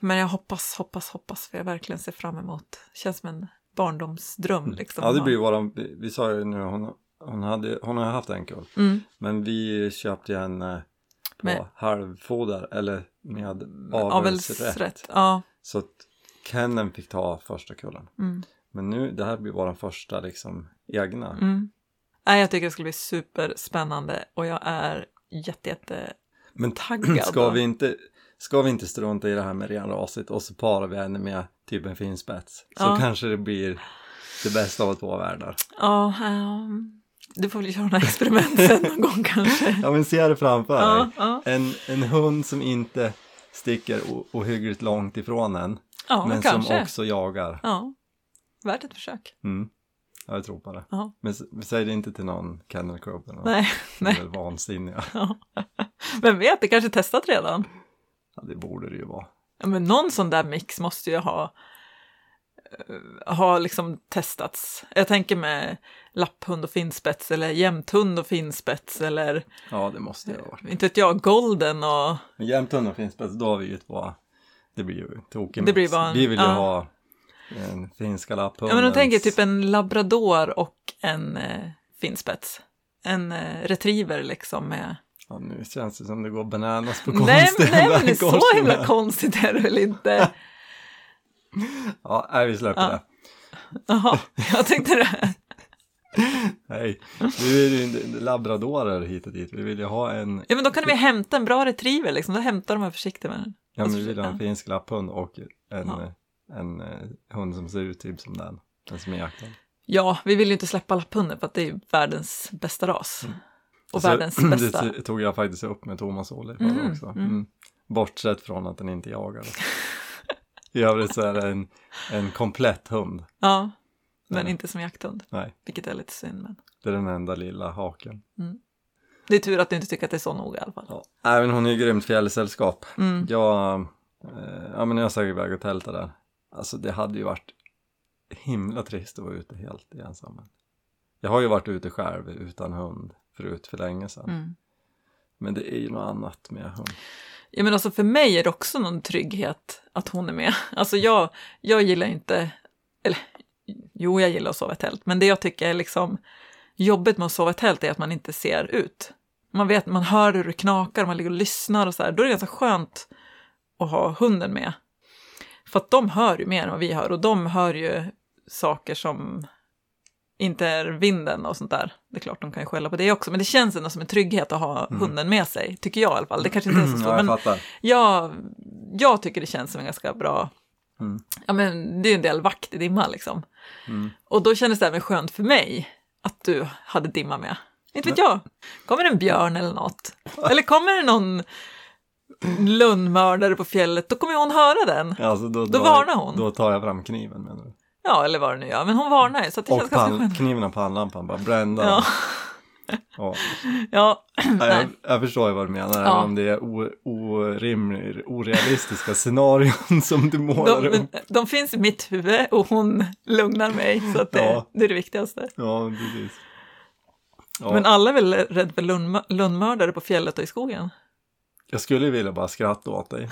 Men 0.00 0.16
jag 0.16 0.28
hoppas, 0.28 0.74
hoppas, 0.78 1.10
hoppas, 1.10 1.48
för 1.48 1.58
jag 1.58 1.64
verkligen 1.64 1.98
ser 1.98 2.12
fram 2.12 2.38
emot. 2.38 2.80
Känns 2.94 3.18
som 3.18 3.28
en 3.28 3.46
barndomsdröm 3.76 4.72
liksom. 4.72 5.04
Ja, 5.04 5.12
det 5.12 5.20
blir 5.20 5.36
våran, 5.36 5.72
vi, 5.76 5.96
vi 6.00 6.10
sa 6.10 6.32
ju 6.32 6.44
nu, 6.44 6.62
hon, 6.62 6.92
hon, 7.20 7.42
hade, 7.42 7.78
hon 7.82 7.96
har 7.96 8.04
haft 8.04 8.30
en 8.30 8.46
kull. 8.46 8.64
Mm. 8.76 9.00
Men 9.18 9.44
vi 9.44 9.90
köpte 9.90 10.36
en 10.38 10.62
eh, 10.62 10.78
på 11.38 11.46
Med- 11.46 11.66
halvfoder 11.74 12.68
eller 12.74 13.02
med 13.22 13.62
Avelsrätt. 13.94 14.60
avelsrätt. 14.60 15.04
Ja. 15.08 15.42
Så 15.62 15.78
att 15.78 15.90
Kennen 16.46 16.92
fick 16.92 17.08
ta 17.08 17.38
första 17.38 17.74
kullen. 17.74 18.08
Mm. 18.18 18.42
Men 18.70 18.90
nu, 18.90 19.10
det 19.10 19.24
här 19.24 19.36
blir 19.36 19.52
vår 19.52 19.74
första 19.74 20.20
liksom 20.20 20.68
egna. 20.92 21.30
Mm. 21.30 21.70
Nej, 22.26 22.40
jag 22.40 22.50
tycker 22.50 22.66
det 22.66 22.70
ska 22.70 22.82
bli 22.82 22.92
superspännande 22.92 24.24
och 24.34 24.46
jag 24.46 24.58
är 24.62 25.06
jätte, 25.46 25.68
jätte 25.68 26.12
Men 26.52 26.72
taggad. 26.76 27.24
ska 27.26 27.40
då. 27.44 27.50
vi 27.50 27.60
inte 27.60 27.96
Ska 28.38 28.62
vi 28.62 28.70
inte 28.70 28.86
strunta 28.86 29.28
i 29.28 29.34
det 29.34 29.42
här 29.42 29.54
med 29.54 29.68
renrasigt 29.68 30.30
och 30.30 30.42
så 30.42 30.54
parar 30.54 30.86
vi 30.86 30.96
henne 30.96 31.18
med 31.18 31.44
typ 31.68 31.86
en 31.86 31.96
fin 31.96 32.16
spets 32.18 32.58
så 32.76 32.84
Ja. 32.84 32.96
kanske 33.00 33.26
det 33.26 33.36
blir 33.36 33.80
det 34.44 34.54
bästa 34.54 34.84
av 34.84 34.94
två 34.94 35.16
världar. 35.18 35.56
Ja, 35.78 36.14
ehm, 36.24 36.99
du 37.34 37.48
får 37.50 37.58
väl 37.62 37.70
göra 37.76 37.82
några 37.82 37.96
experiment 37.98 38.56
sen 38.56 38.82
någon 38.82 39.00
gång 39.00 39.22
kanske. 39.24 39.76
Ja 39.82 39.90
men 39.90 40.04
se 40.04 40.28
det 40.28 40.36
framför 40.36 40.74
Ja, 40.82 40.94
dig. 40.94 41.10
ja. 41.16 41.42
En, 41.44 41.72
en 41.88 42.02
hund 42.02 42.46
som 42.46 42.62
inte 42.62 43.12
sticker 43.52 44.00
ohyggligt 44.32 44.82
långt 44.82 45.16
ifrån 45.16 45.56
en 45.56 45.78
Ja, 46.08 46.26
men 46.26 46.42
kanske. 46.42 46.72
som 46.72 46.82
också 46.82 47.04
jagar. 47.04 47.60
Ja, 47.62 47.94
värt 48.64 48.84
ett 48.84 48.94
försök. 48.94 49.34
Mm. 49.44 49.68
Ja, 50.26 50.34
jag 50.34 50.44
tror 50.44 50.60
på 50.60 50.72
det. 50.72 50.84
Ja. 50.90 51.12
Men 51.22 51.34
säg 51.62 51.84
det 51.84 51.92
inte 51.92 52.12
till 52.12 52.24
någon 52.24 52.60
kennel 52.72 52.98
club 52.98 53.22
eller 53.28 53.36
något. 53.36 53.44
Nej, 53.44 53.68
De 53.98 54.04
är 54.06 54.10
nej. 54.12 54.20
väl 54.20 54.28
vansinniga. 54.28 55.04
Ja. 55.14 55.36
Vem 56.22 56.38
vet, 56.38 56.60
det 56.60 56.68
kanske 56.68 56.90
testat 56.90 57.28
redan. 57.28 57.64
Ja, 58.36 58.42
det 58.42 58.56
borde 58.56 58.90
det 58.90 58.96
ju 58.96 59.04
vara. 59.04 59.26
Ja, 59.58 59.66
men 59.66 59.84
någon 59.84 60.10
sån 60.10 60.30
där 60.30 60.44
mix 60.44 60.80
måste 60.80 61.10
ju 61.10 61.16
ha, 61.18 61.54
eh, 62.88 63.34
ha 63.36 63.58
liksom 63.58 63.98
testats. 64.08 64.84
Jag 64.94 65.08
tänker 65.08 65.36
med 65.36 65.76
lapphund 66.12 66.64
och 66.64 66.70
finspets 66.70 67.30
eller 67.30 67.48
jämthund 67.50 68.18
och 68.18 68.26
finspets 68.26 69.00
eller 69.00 69.44
Ja, 69.70 69.90
det 69.94 70.00
måste 70.00 70.30
det 70.32 70.42
vara. 70.42 70.58
inte 70.70 70.86
vet 70.86 70.96
jag, 70.96 71.20
golden 71.20 71.84
och 71.84 72.16
Men 72.36 72.46
jämthund 72.46 72.88
och 72.88 72.96
finspets, 72.96 73.34
då 73.34 73.44
har 73.46 73.56
vi 73.56 73.66
ju 73.66 73.76
två. 73.76 74.14
Det 74.76 74.84
blir 74.84 74.96
ju 74.96 75.08
tokig 75.32 75.66
Det 75.66 75.72
blir 75.72 75.88
bara 75.88 76.06
en- 76.08 76.14
Vi 76.14 76.26
vill 76.26 76.38
ju 76.38 76.44
ja. 76.44 76.52
ha 76.52 76.86
en 77.72 77.90
finska 77.98 78.34
lapphunden. 78.34 78.76
Ja 78.76 78.82
men 78.82 78.92
de 78.92 78.96
tänker 79.00 79.18
typ 79.18 79.38
en 79.38 79.70
labrador 79.70 80.58
och 80.58 80.74
en 81.02 81.36
eh, 81.36 81.70
finspets. 82.00 82.60
En 83.04 83.32
eh, 83.32 83.62
retriever 83.64 84.22
liksom 84.22 84.64
med... 84.68 84.96
Ja, 85.28 85.38
nu 85.38 85.64
känns 85.64 85.98
det 85.98 86.04
som 86.04 86.22
det 86.22 86.30
går 86.30 86.44
bananas 86.44 87.02
på 87.04 87.10
Nej, 87.10 87.20
men- 87.26 87.36
konstiga 87.46 87.70
nej 87.70 87.88
men 87.88 88.06
det 88.06 88.10
är 88.12 88.14
så 88.14 88.56
himla 88.56 88.84
konstigt 88.86 89.44
är 89.44 89.52
det 89.52 89.60
väl 89.60 89.78
inte? 89.78 90.30
Ja, 92.02 92.28
nej, 92.32 92.46
vi 92.46 92.56
släpper 92.58 92.82
Ja. 92.82 92.88
det. 92.88 93.00
Jaha, 93.86 94.18
jag 94.52 94.66
tänkte 94.66 94.94
det. 94.94 95.34
Nej, 96.68 97.00
vi 97.40 97.68
vill 97.68 97.94
ju 97.94 98.20
labradorer 98.20 99.00
hit 99.00 99.26
och 99.26 99.32
dit. 99.32 99.52
Vi 99.52 99.62
vill 99.62 99.78
ju 99.78 99.84
ha 99.84 100.12
en, 100.12 100.44
Ja 100.48 100.54
men 100.54 100.64
då 100.64 100.70
kan 100.70 100.84
vi 100.86 100.94
hämta 100.94 101.36
en 101.36 101.44
bra 101.44 101.64
retriever 101.64 102.12
liksom, 102.12 102.34
då 102.34 102.40
hämtar 102.40 102.74
de 102.74 102.82
här 102.82 102.90
försiktigt 102.90 103.30
med 103.30 103.38
den. 103.40 103.54
ja 103.74 103.84
men 103.86 103.94
vi 103.94 104.06
vill 104.06 104.18
ha 104.18 104.26
en 104.26 104.38
finsk 104.38 104.68
lapphund 104.68 105.10
och 105.10 105.38
en, 105.70 105.88
Ja. 105.88 106.12
en, 106.58 106.80
eh, 106.80 106.86
hund 107.34 107.54
som 107.54 107.68
ser 107.68 107.80
ut 107.80 108.00
typ 108.00 108.20
som 108.20 108.36
den. 108.36 108.60
Den 108.90 108.98
som 108.98 109.12
är 109.12 109.18
jakthund. 109.18 109.52
Ja, 109.86 110.18
vi 110.24 110.34
vill 110.36 110.46
ju 110.48 110.52
inte 110.52 110.66
släppa 110.66 110.94
lapphunden 110.94 111.38
för 111.38 111.46
att 111.46 111.54
det 111.54 111.68
är 111.68 111.80
världens 111.92 112.48
bästa 112.52 112.86
ras. 112.86 113.24
Och 113.92 114.02
Så 114.02 114.08
världens 114.08 114.36
bästa. 114.50 114.78
Alltså, 114.78 114.92
Det 114.96 115.02
tog 115.02 115.20
jag 115.20 115.34
faktiskt 115.34 115.64
upp 115.64 115.84
med 115.84 115.98
Thomas 115.98 116.28
förra 116.28 116.54
Mm, 116.54 116.90
också. 116.92 117.06
mm. 117.06 117.18
Mm. 117.24 117.46
Bortsett 117.88 118.40
från 118.40 118.66
att 118.66 118.78
den 118.78 118.88
inte 118.88 119.10
jagar. 119.10 119.44
I 120.72 120.82
övrigt 120.82 121.14
så 121.14 121.20
är 121.22 121.32
det 121.34 121.48
en, 121.48 121.68
en 122.12 122.30
komplett 122.30 122.88
hund. 122.88 123.24
Ja, 123.38 123.70
men 124.28 124.44
Ja. 124.44 124.50
inte 124.50 124.68
som 124.68 124.80
jakthund, 124.80 125.22
Nej, 125.28 125.54
vilket 125.64 125.86
är 125.86 125.94
lite 125.94 126.12
synd. 126.12 126.42
Men... 126.42 126.56
det 126.82 126.88
är 126.88 126.92
den 126.92 127.08
enda 127.08 127.34
lilla 127.34 127.70
haken. 127.70 128.22
Det 129.28 129.36
är 129.36 129.40
tur 129.40 129.58
att 129.58 129.70
du 129.70 129.76
inte 129.76 129.88
tycker 129.88 130.04
att 130.04 130.10
det 130.10 130.16
är 130.16 130.18
så 130.18 130.34
noga 130.34 130.58
i 130.58 130.62
alla 130.62 130.72
fall. 130.72 130.86
Ja. 130.88 131.02
Även 131.24 131.50
hon 131.50 131.66
är 131.66 131.70
ju 131.70 131.76
grymt 131.76 132.04
fjällsällskap. 132.04 132.86
Mm. 132.98 133.26
Jag, 133.28 133.80
eh, 134.24 134.70
ja 134.74 134.84
men 134.84 134.96
jag 134.96 135.10
har 135.10 135.24
iväg 135.24 135.52
och 135.52 135.60
tältat 135.60 135.94
där. 135.94 136.10
Alltså 136.52 136.76
det 136.76 136.92
hade 136.92 137.18
ju 137.18 137.24
varit 137.24 137.54
himla 138.30 138.82
trist 138.82 139.18
att 139.18 139.24
vara 139.24 139.34
ute 139.34 139.56
helt 139.56 139.94
ensam. 139.94 140.40
Jag 141.20 141.30
har 141.30 141.40
ju 141.40 141.46
varit 141.46 141.68
ute 141.68 141.90
själv 141.90 142.28
utan 142.28 142.72
hund 142.72 143.14
förut 143.36 143.66
för 143.66 143.78
länge 143.78 144.08
sedan. 144.08 144.30
Mm. 144.30 144.56
Men 145.38 145.54
det 145.54 145.74
är 145.74 145.78
ju 145.78 145.90
något 145.90 146.10
annat 146.10 146.50
med 146.50 146.64
hund. 146.64 146.90
Ja 147.50 147.64
men 147.64 147.72
alltså 147.72 147.90
för 147.90 148.02
mig 148.02 148.38
är 148.38 148.44
det 148.44 148.50
också 148.50 148.78
någon 148.78 149.02
trygghet 149.02 149.82
att 149.92 150.08
hon 150.08 150.28
är 150.28 150.32
med. 150.32 150.54
Alltså 150.76 150.96
jag, 150.96 151.30
jag 151.60 151.82
gillar 151.82 152.06
inte, 152.06 152.50
eller 153.04 153.18
jo 153.94 154.20
jag 154.20 154.30
gillar 154.30 154.50
att 154.50 154.56
sova 154.56 154.72
i 154.72 154.76
tält, 154.76 155.06
men 155.06 155.18
det 155.18 155.26
jag 155.26 155.40
tycker 155.40 155.68
är 155.68 155.74
liksom 155.74 156.18
jobbigt 156.76 157.18
med 157.18 157.26
att 157.26 157.32
sova 157.32 157.50
i 157.50 157.54
tält 157.54 157.84
är 157.84 157.90
att 157.90 157.98
man 157.98 158.12
inte 158.12 158.32
ser 158.32 158.64
ut. 158.64 159.12
Man 159.52 159.68
vet, 159.68 159.86
man 159.86 160.02
hör 160.02 160.32
hur 160.32 160.44
det 160.44 160.52
knakar, 160.52 161.06
man 161.06 161.16
ligger 161.16 161.30
och 161.30 161.36
lyssnar 161.36 161.86
och 161.86 161.94
så 161.94 162.02
här. 162.02 162.12
Då 162.12 162.22
är 162.22 162.24
det 162.24 162.30
ganska 162.30 162.46
skönt 162.46 163.08
att 163.78 163.90
ha 163.90 164.16
hunden 164.18 164.52
med. 164.52 164.72
För 165.66 165.80
att 165.80 165.90
de 165.90 166.10
hör 166.10 166.38
ju 166.38 166.46
mer 166.46 166.62
än 166.62 166.70
vad 166.70 166.78
vi 166.78 166.92
hör 166.92 167.12
och 167.12 167.20
de 167.20 167.46
hör 167.46 167.74
ju 167.74 168.04
saker 168.46 168.94
som 168.94 169.46
inte 170.40 170.66
är 170.66 170.84
vinden 170.86 171.46
och 171.46 171.56
sånt 171.56 171.70
där. 171.70 171.92
Det 172.10 172.16
är 172.16 172.20
klart 172.20 172.40
de 172.40 172.52
kan 172.52 172.62
ju 172.62 172.66
skälla 172.66 172.90
på 172.90 172.96
det 172.96 173.12
också, 173.12 173.30
men 173.30 173.38
det 173.38 173.44
känns 173.44 173.76
ändå 173.76 173.90
som 173.90 174.00
en 174.00 174.06
trygghet 174.06 174.52
att 174.52 174.60
ha 174.60 174.86
hunden 174.90 175.28
med 175.28 175.48
sig, 175.48 175.76
tycker 175.80 176.00
jag 176.00 176.12
i 176.12 176.14
alla 176.16 176.26
fall. 176.26 176.42
Det 176.42 176.48
kanske 176.48 176.70
inte 176.70 176.82
är 176.82 176.86
så 176.86 176.92
stort, 176.92 177.06
Ja, 177.06 177.16
jag 177.16 177.24
men 177.26 177.36
fattar. 177.38 177.60
jag, 177.80 178.32
jag 178.98 179.22
tycker 179.22 179.40
det 179.40 179.46
känns 179.46 179.72
som 179.72 179.78
en 179.78 179.84
ganska 179.84 180.12
bra, 180.14 180.50
Mm. 181.00 181.18
ja 181.46 181.52
men 181.52 182.02
det 182.02 182.08
är 182.08 182.10
ju 182.10 182.16
en 182.16 182.22
del 182.22 182.40
vakt 182.40 182.74
i 182.74 182.78
dimma 182.78 183.06
liksom. 183.06 183.42
Mm. 183.88 184.10
Och 184.24 184.42
då 184.42 184.54
kändes 184.54 184.78
det 184.78 184.86
även 184.86 185.00
skönt 185.00 185.30
för 185.30 185.42
mig 185.42 185.88
att 186.22 186.44
du 186.44 186.66
hade 186.84 187.08
dimma 187.08 187.38
med. 187.38 187.56
Inte 187.94 188.08
vet 188.08 188.18
jag, 188.18 188.38
kommer 188.86 189.04
en 189.04 189.18
björn 189.18 189.56
eller 189.56 189.72
något? 189.72 190.12
Eller 190.50 190.62
kommer 190.62 190.96
det 190.96 191.02
någon 191.12 191.42
lundmördare 192.58 193.56
på 193.56 193.64
fjället, 193.64 194.08
då 194.08 194.16
kommer 194.16 194.34
hon 194.34 194.50
höra 194.50 194.84
den. 194.86 195.16
Alltså 195.26 195.48
då, 195.48 195.64
Då 195.64 195.78
drar- 195.78 195.84
varnar 195.84 196.14
hon. 196.14 196.36
Då 196.36 196.50
tar 196.50 196.72
jag 196.72 196.82
fram 196.82 197.04
kniven 197.04 197.42
menar 197.42 197.64
du? 197.64 197.72
Ja, 198.02 198.24
eller 198.24 198.38
vad 198.38 198.50
det 198.54 198.58
nu 198.58 198.66
gör, 198.68 198.84
men 198.84 198.96
hon 198.96 199.10
varnar 199.10 199.44
ju 199.44 199.50
så 199.50 199.60
att 199.60 199.66
det 199.66 199.72
Och 199.72 199.78
känns 199.80 199.90
ganska 199.90 200.08
pan, 200.10 200.18
skönt. 200.18 200.36
kniven 200.36 200.62
och 200.62 200.72
pannlampan 200.74 201.26
bara 201.26 201.38
brända. 201.38 201.84
Ja, 201.84 202.04
Ja. 203.16 203.34
ja, 203.90 204.24
nej. 204.58 204.68
jag, 205.02 205.12
jag 205.12 205.20
förstår 205.20 205.48
ju 205.48 205.54
vad 205.54 205.66
du 205.66 205.70
menar, 205.72 205.94
Ja. 205.94 206.00
även 206.00 206.24
om 206.24 206.34
det 206.34 206.42
är 206.42 206.64
o, 206.64 206.88
orimlig, 207.04 208.22
orealistiska 208.26 209.14
scenarion 209.14 210.02
som 210.02 210.30
du 210.30 210.38
målar 210.38 210.82
De, 210.82 210.88
upp. 210.88 211.16
de 211.28 211.46
finns 211.46 211.74
i 211.74 211.78
mitt 211.78 212.12
huvud 212.12 212.46
och 212.50 212.66
hon 212.68 213.04
lugnar 213.26 213.70
mig, 213.70 214.02
så 214.14 214.20
att 214.22 214.32
det, 214.32 214.44
Ja. 214.44 214.66
det 214.74 214.84
är 214.84 214.88
det 214.88 214.94
viktigaste. 214.94 215.48
Ja, 215.54 215.88
precis. 215.90 216.32
Ja, 217.60 217.72
Men 217.72 217.86
alla 217.86 218.10
är 218.10 218.14
väl 218.14 218.34
rädda 218.34 218.72
för 218.72 218.82
lundmö- 218.82 219.24
lundmördare 219.28 219.92
på 219.92 220.00
fjället 220.00 220.38
och 220.38 220.44
i 220.44 220.46
skogen? 220.46 220.90
Jag 221.72 221.80
skulle 221.80 222.10
vilja 222.10 222.32
bara 222.32 222.48
skratta 222.48 222.90
åt 222.90 223.10
dig. 223.10 223.28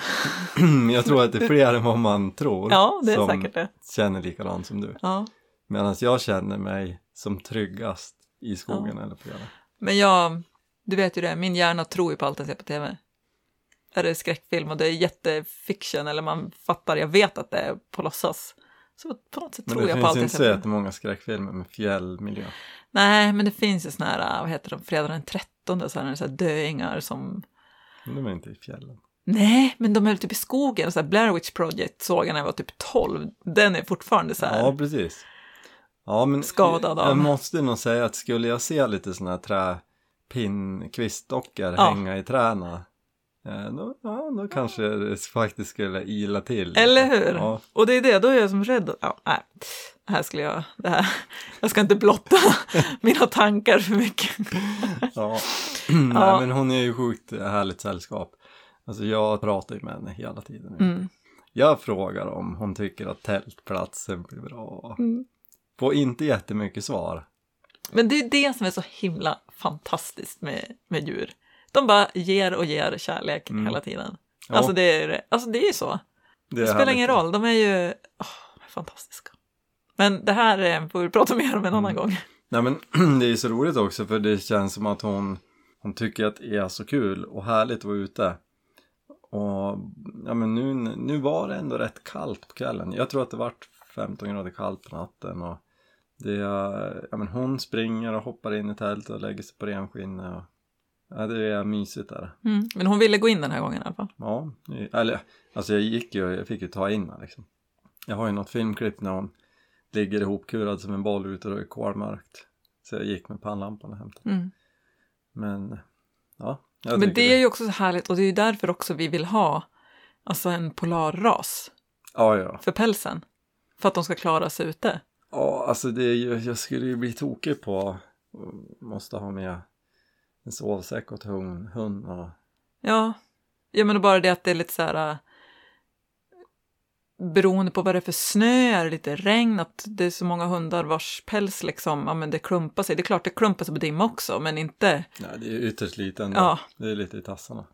Jag 0.93 1.05
tror 1.05 1.25
att 1.25 1.33
det 1.33 1.39
är 1.39 1.47
fler 1.47 1.75
än 1.75 1.85
vad 1.85 1.99
man 1.99 2.31
tror 2.33 2.71
Ja, 2.73 3.01
det 3.05 3.13
är 3.13 3.17
som 3.17 3.29
säkert 3.29 3.55
det. 3.55 3.69
känner 3.95 4.23
likadant 4.23 4.67
som 4.67 4.81
du. 4.81 4.95
Ja. 5.03 5.27
Medan 5.69 5.95
jag 6.01 6.21
känner 6.21 6.59
mig 6.59 7.01
som 7.15 7.41
tryggast 7.41 8.15
i 8.41 8.57
skogen 8.57 8.99
eller 8.99 9.15
på 9.15 9.23
fjällen. 9.23 9.47
Men 9.81 9.99
jag, 9.99 10.43
du 10.85 10.97
vet 10.97 11.17
ju 11.17 11.23
det, 11.23 11.37
min 11.37 11.55
hjärna 11.55 11.85
tror 11.85 12.13
ju 12.13 12.17
på 12.17 12.27
allt 12.27 12.39
den 12.39 12.47
ser 12.47 12.55
på 12.55 12.65
tv. 12.65 12.97
Är 13.95 14.03
det 14.03 14.15
skräckfilm 14.15 14.71
och 14.71 14.77
det 14.77 14.87
är 14.87 14.91
jättefiction 14.93 16.07
eller 16.07 16.23
man 16.23 16.51
fattar, 16.67 16.97
jag 16.97 17.09
vet 17.09 17.39
att 17.39 17.51
det 17.51 17.59
är 17.59 17.77
på 17.91 18.03
låtsas. 18.03 18.55
Så 18.97 19.15
på 19.31 19.41
något 19.41 19.55
sätt 19.55 19.67
Men 19.67 19.77
tror 19.77 19.87
det 19.87 19.93
jag 19.93 20.01
på 20.01 20.07
finns 20.07 20.09
allt 20.09 20.17
jag 20.17 20.25
inte 20.25 20.37
så 20.37 20.43
ser 20.43 20.53
på. 20.53 20.57
jättemånga 20.57 20.93
skräckfilmer 20.93 21.53
med 21.53 21.67
fjällmiljö. 21.67 22.45
Nej, 22.91 23.33
men 23.33 23.45
det 23.45 23.51
finns 23.51 23.87
ju 23.87 23.91
såna 23.91 24.11
här, 24.11 24.41
vad 24.41 24.51
heter 24.51 24.71
de, 24.71 24.83
fredag 24.83 25.09
den 25.09 25.23
13, 25.23 25.91
så 25.91 26.01
här, 26.01 26.15
så 26.15 26.25
här 26.25 26.33
döingar 26.33 27.01
som... 27.01 27.43
De 28.15 28.27
är 28.27 28.31
inte 28.33 28.51
i 28.51 28.55
fjällen. 28.55 28.97
Nej, 29.25 29.75
men 29.79 29.93
de 29.93 30.07
är 30.07 30.17
typ 30.17 30.33
i 30.33 30.35
skogen, 30.35 30.93
så 30.93 31.01
här 31.01 31.07
Blair 31.09 31.33
Witch 31.33 31.51
Project 31.51 32.03
såg 32.03 32.27
jag 32.27 32.33
när 32.33 32.41
jag 32.41 32.45
var 32.45 32.53
typ 32.53 32.79
12. 32.79 33.27
Den 33.45 33.77
är 33.77 33.83
fortfarande 33.85 34.35
så 34.35 34.47
här. 34.47 34.59
Ja, 34.61 34.75
precis. 34.77 35.25
Ja, 36.07 36.25
men 36.27 36.43
Skadad 36.43 36.99
av. 36.99 37.09
jag 37.09 37.17
måste 37.17 37.63
nog 37.63 37.79
säga 37.79 38.05
att 38.05 38.15
skulle 38.15 38.49
jag 38.49 38.61
se 38.61 38.87
lite 38.87 39.15
sådana 39.15 39.31
här 39.31 39.39
träpinnkvistdockor 40.29 41.75
Ja. 41.77 41.89
hänga 41.91 42.17
i 42.19 42.23
träna, 42.23 42.85
eh, 43.47 43.71
då, 43.71 43.95
ja, 44.03 44.31
då 44.37 44.49
kanske 44.49 44.83
det 44.83 45.21
faktiskt 45.21 45.71
skulle 45.71 46.03
ila 46.03 46.41
till. 46.41 46.77
Eller 46.77 47.07
hur? 47.07 47.35
Ja, 47.35 47.61
Och 47.73 47.87
det 47.87 47.97
är 47.97 48.03
det, 48.03 48.19
då 48.19 48.29
är 48.29 48.41
jag 48.41 48.51
som 48.51 48.65
rädd. 48.65 48.91
Ja, 49.01 49.19
nej, 49.27 49.41
det 50.07 50.13
här 50.13 50.23
skulle 50.23 50.43
jag, 50.43 50.63
det 50.77 50.89
här, 50.89 51.07
jag 51.61 51.71
ska 51.71 51.81
inte 51.81 51.97
blotta 51.97 52.37
mina 53.01 53.27
tankar 53.27 53.79
för 53.79 53.95
mycket. 53.95 54.31
ja. 55.15 55.39
Ja. 55.89 55.95
Nej, 55.97 56.41
men 56.41 56.51
hon 56.51 56.71
är 56.71 56.83
ju 56.83 56.95
sjukt 56.95 57.33
härligt 57.33 57.81
sällskap. 57.81 58.35
Alltså 58.87 59.05
jag 59.05 59.41
pratar 59.41 59.75
ju 59.75 59.81
med 59.83 59.95
henne 59.95 60.11
hela 60.13 60.41
tiden. 60.41 60.77
Mm. 60.81 61.09
Jag 61.53 61.81
frågar 61.81 62.27
om 62.27 62.55
hon 62.55 62.75
tycker 62.75 63.07
att 63.07 63.23
tältplatsen 63.23 64.23
blir 64.23 64.41
bra. 64.41 64.97
Mm. 64.99 65.25
Får 65.79 65.95
inte 65.95 66.25
jättemycket 66.25 66.85
svar. 66.85 67.29
Men 67.93 68.09
det 68.09 68.15
är 68.15 68.31
det 68.31 68.57
som 68.57 68.67
är 68.67 68.71
så 68.71 68.83
himla 68.91 69.39
fantastiskt 69.53 70.43
med, 70.43 70.65
med 70.89 71.09
djur. 71.09 71.31
De 71.73 71.87
bara 71.87 72.09
ger 72.15 72.55
och 72.55 72.65
ger 72.65 72.99
kärlek 72.99 73.51
Mm. 73.51 73.67
hela 73.67 73.81
tiden. 73.81 74.17
Ja. 74.49 74.57
Alltså, 74.57 74.73
det 74.73 75.03
är, 75.03 75.21
alltså 75.29 75.51
det 75.51 75.59
är 75.59 75.67
ju 75.67 75.73
så. 75.73 75.99
Det, 76.51 76.61
Det, 76.61 76.67
spelar 76.67 76.93
ingen 76.93 77.09
roll, 77.09 77.33
de 77.33 77.45
är 77.45 77.51
ju 77.53 77.95
åh, 78.21 78.27
fantastiska. 78.69 79.31
Men 79.97 80.25
det 80.25 80.33
här 80.33 80.59
eh, 80.59 80.89
får 80.89 81.01
vi 81.01 81.09
prata 81.11 81.35
mer 81.35 81.57
om 81.57 81.65
en 81.65 81.75
annan 81.75 81.91
Mm. 81.91 81.97
gång. 81.97 82.17
Nej 82.49 82.63
men 82.63 82.79
det 83.21 83.27
är 83.27 83.31
ju 83.31 83.37
så 83.37 83.49
roligt 83.49 83.77
också 83.77 84.07
för 84.07 84.19
det 84.19 84.39
känns 84.39 84.75
som 84.75 84.87
att 84.87 85.03
hon, 85.03 85.39
hon 85.83 85.95
tycker 85.95 86.25
att 86.25 86.37
det 86.37 86.57
är 86.57 86.69
så 86.69 86.85
kul 86.85 87.25
och 87.25 87.45
härligt 87.45 87.79
att 87.79 87.85
vara 87.85 87.97
ute. 87.97 88.35
Och 89.31 89.79
ja 90.27 90.35
men 90.35 90.55
nu, 90.55 90.75
nu 90.97 91.19
var 91.21 91.49
det 91.49 91.55
ändå 91.55 91.79
rätt 91.79 92.05
kallt 92.05 92.49
på 92.49 92.55
kvällen. 92.55 92.93
Jag 92.93 93.11
tror 93.11 93.23
att 93.23 93.31
det 93.31 93.37
vart 93.37 93.69
15 93.95 94.29
grader 94.29 94.51
kallt 94.51 94.83
på 94.83 94.97
natten 94.97 95.43
och 95.43 95.57
det 96.19 96.35
ja 97.11 97.17
men 97.17 97.29
hon 97.29 97.61
springer 97.61 98.13
och 98.13 98.23
hoppar 98.23 98.55
in 98.55 98.71
i 98.71 98.75
tältet 98.75 99.11
och 99.11 99.21
lägger 99.21 99.43
sig 99.43 99.57
på 99.59 99.67
renskinnet 99.67 100.37
och 100.37 100.43
ja, 101.11 101.27
det 101.27 101.45
är 101.45 101.65
mysigt 101.65 102.09
där. 102.09 102.37
Mm. 102.45 102.69
Men 102.75 102.87
hon 102.87 102.99
ville 102.99 103.19
gå 103.19 103.29
in 103.29 103.41
den 103.41 103.51
här 103.51 103.61
gången 103.61 103.83
i 103.83 103.85
alla 103.85 103.95
fall. 103.95 104.13
Ja, 104.17 104.53
eller 104.93 105.21
alltså 105.55 105.73
jag 105.73 105.83
gick 105.83 106.15
ju, 106.15 106.35
jag 106.35 106.47
fick 106.47 106.63
ju 106.63 106.69
ta 106.69 106.91
in 106.91 107.11
henne 107.11 107.21
liksom. 107.21 107.45
Jag 108.07 108.17
har 108.17 108.27
ju 108.27 108.33
något 108.33 108.51
filmklipp 108.51 109.01
när 109.01 109.11
hon 109.11 109.31
ligger 109.93 110.21
ihopkurad 110.21 110.81
som 110.81 110.95
en 110.95 111.03
boll 111.03 111.27
ute 111.27 111.49
och 111.49 111.55
det 111.55 111.61
är 111.61 111.67
kolmörkt. 111.67 112.47
Så 112.83 112.95
jag 112.95 113.05
gick 113.05 113.29
med 113.29 113.43
pannlampan 113.43 113.91
och 113.91 113.97
hämtade. 113.97 114.31
Mm. 114.31 114.51
Men 115.33 115.79
ja. 116.37 116.65
Men 116.85 117.01
tycker 117.01 117.15
det 117.15 117.35
är 117.35 117.39
ju 117.39 117.47
också 117.47 117.65
så 117.65 117.71
härligt 117.71 118.11
och 118.11 118.17
det 118.17 118.23
är 118.23 118.27
ju 118.27 118.33
därför 118.33 118.71
också 118.71 118.95
vi 118.95 119.09
vill 119.09 119.25
ha 119.25 119.63
alltså 120.25 120.49
en 120.49 120.71
polarras 120.71 121.71
Ja, 122.15 122.37
ja. 122.37 122.59
för 122.59 122.73
pälsen. 122.73 123.25
För 123.79 123.89
att 123.89 123.95
de 123.95 124.05
ska 124.05 124.15
klara 124.15 124.51
sig 124.51 124.67
ute. 124.67 125.01
Ja, 125.31 125.65
alltså 125.69 125.91
det 125.91 126.05
är 126.05 126.15
ju, 126.15 126.39
jag 126.39 126.59
skulle 126.59 126.87
ju 126.87 126.97
bli 126.97 127.13
tokig 127.13 127.61
på 127.63 127.97
måste 128.81 129.17
ha 129.17 129.31
med 129.31 129.61
en 130.49 130.53
sovsäck 130.53 131.13
åt 131.13 131.25
hund, 131.25 131.69
hund 131.69 132.07
och 132.07 132.29
Ja, 132.81 133.13
jag 133.71 133.87
menar 133.87 134.01
bara 134.01 134.21
det 134.21 134.29
att 134.29 134.45
det 134.45 134.51
är 134.51 134.55
lite 134.55 134.73
så 134.73 134.83
här 134.83 135.11
äh, 135.11 135.17
beroende 137.35 137.73
på 137.73 137.83
vad 137.83 137.95
det 137.95 137.99
är 137.99 138.01
för 138.01 138.13
snö, 138.13 138.47
är 138.47 138.85
det 138.85 138.91
lite 138.91 139.17
regn, 139.17 139.61
att 139.61 139.85
det 139.87 140.05
är 140.05 140.11
så 140.11 140.25
många 140.25 140.47
hundar 140.47 140.85
vars 140.85 141.23
päls 141.27 141.63
liksom, 141.63 142.05
ja 142.07 142.15
men 142.15 142.31
det 142.31 142.39
klumpar 142.39 142.83
sig. 142.83 142.97
Det 142.97 143.03
är 143.03 143.05
klart 143.05 143.25
det 143.25 143.31
klumpar 143.31 143.65
sig 143.65 143.75
på 143.75 143.81
dimma 143.81 144.05
också, 144.05 144.41
men 144.41 144.59
inte, 144.59 145.05
nej 145.21 145.31
det 145.39 145.47
är 145.47 145.61
ytterst 145.61 145.97
lite 145.97 146.25
ändå. 146.25 146.41
Ja. 146.41 146.59
Det 146.77 146.91
är 146.91 146.97
lite 146.97 147.17
i 147.17 147.23
tassarna. 147.23 147.65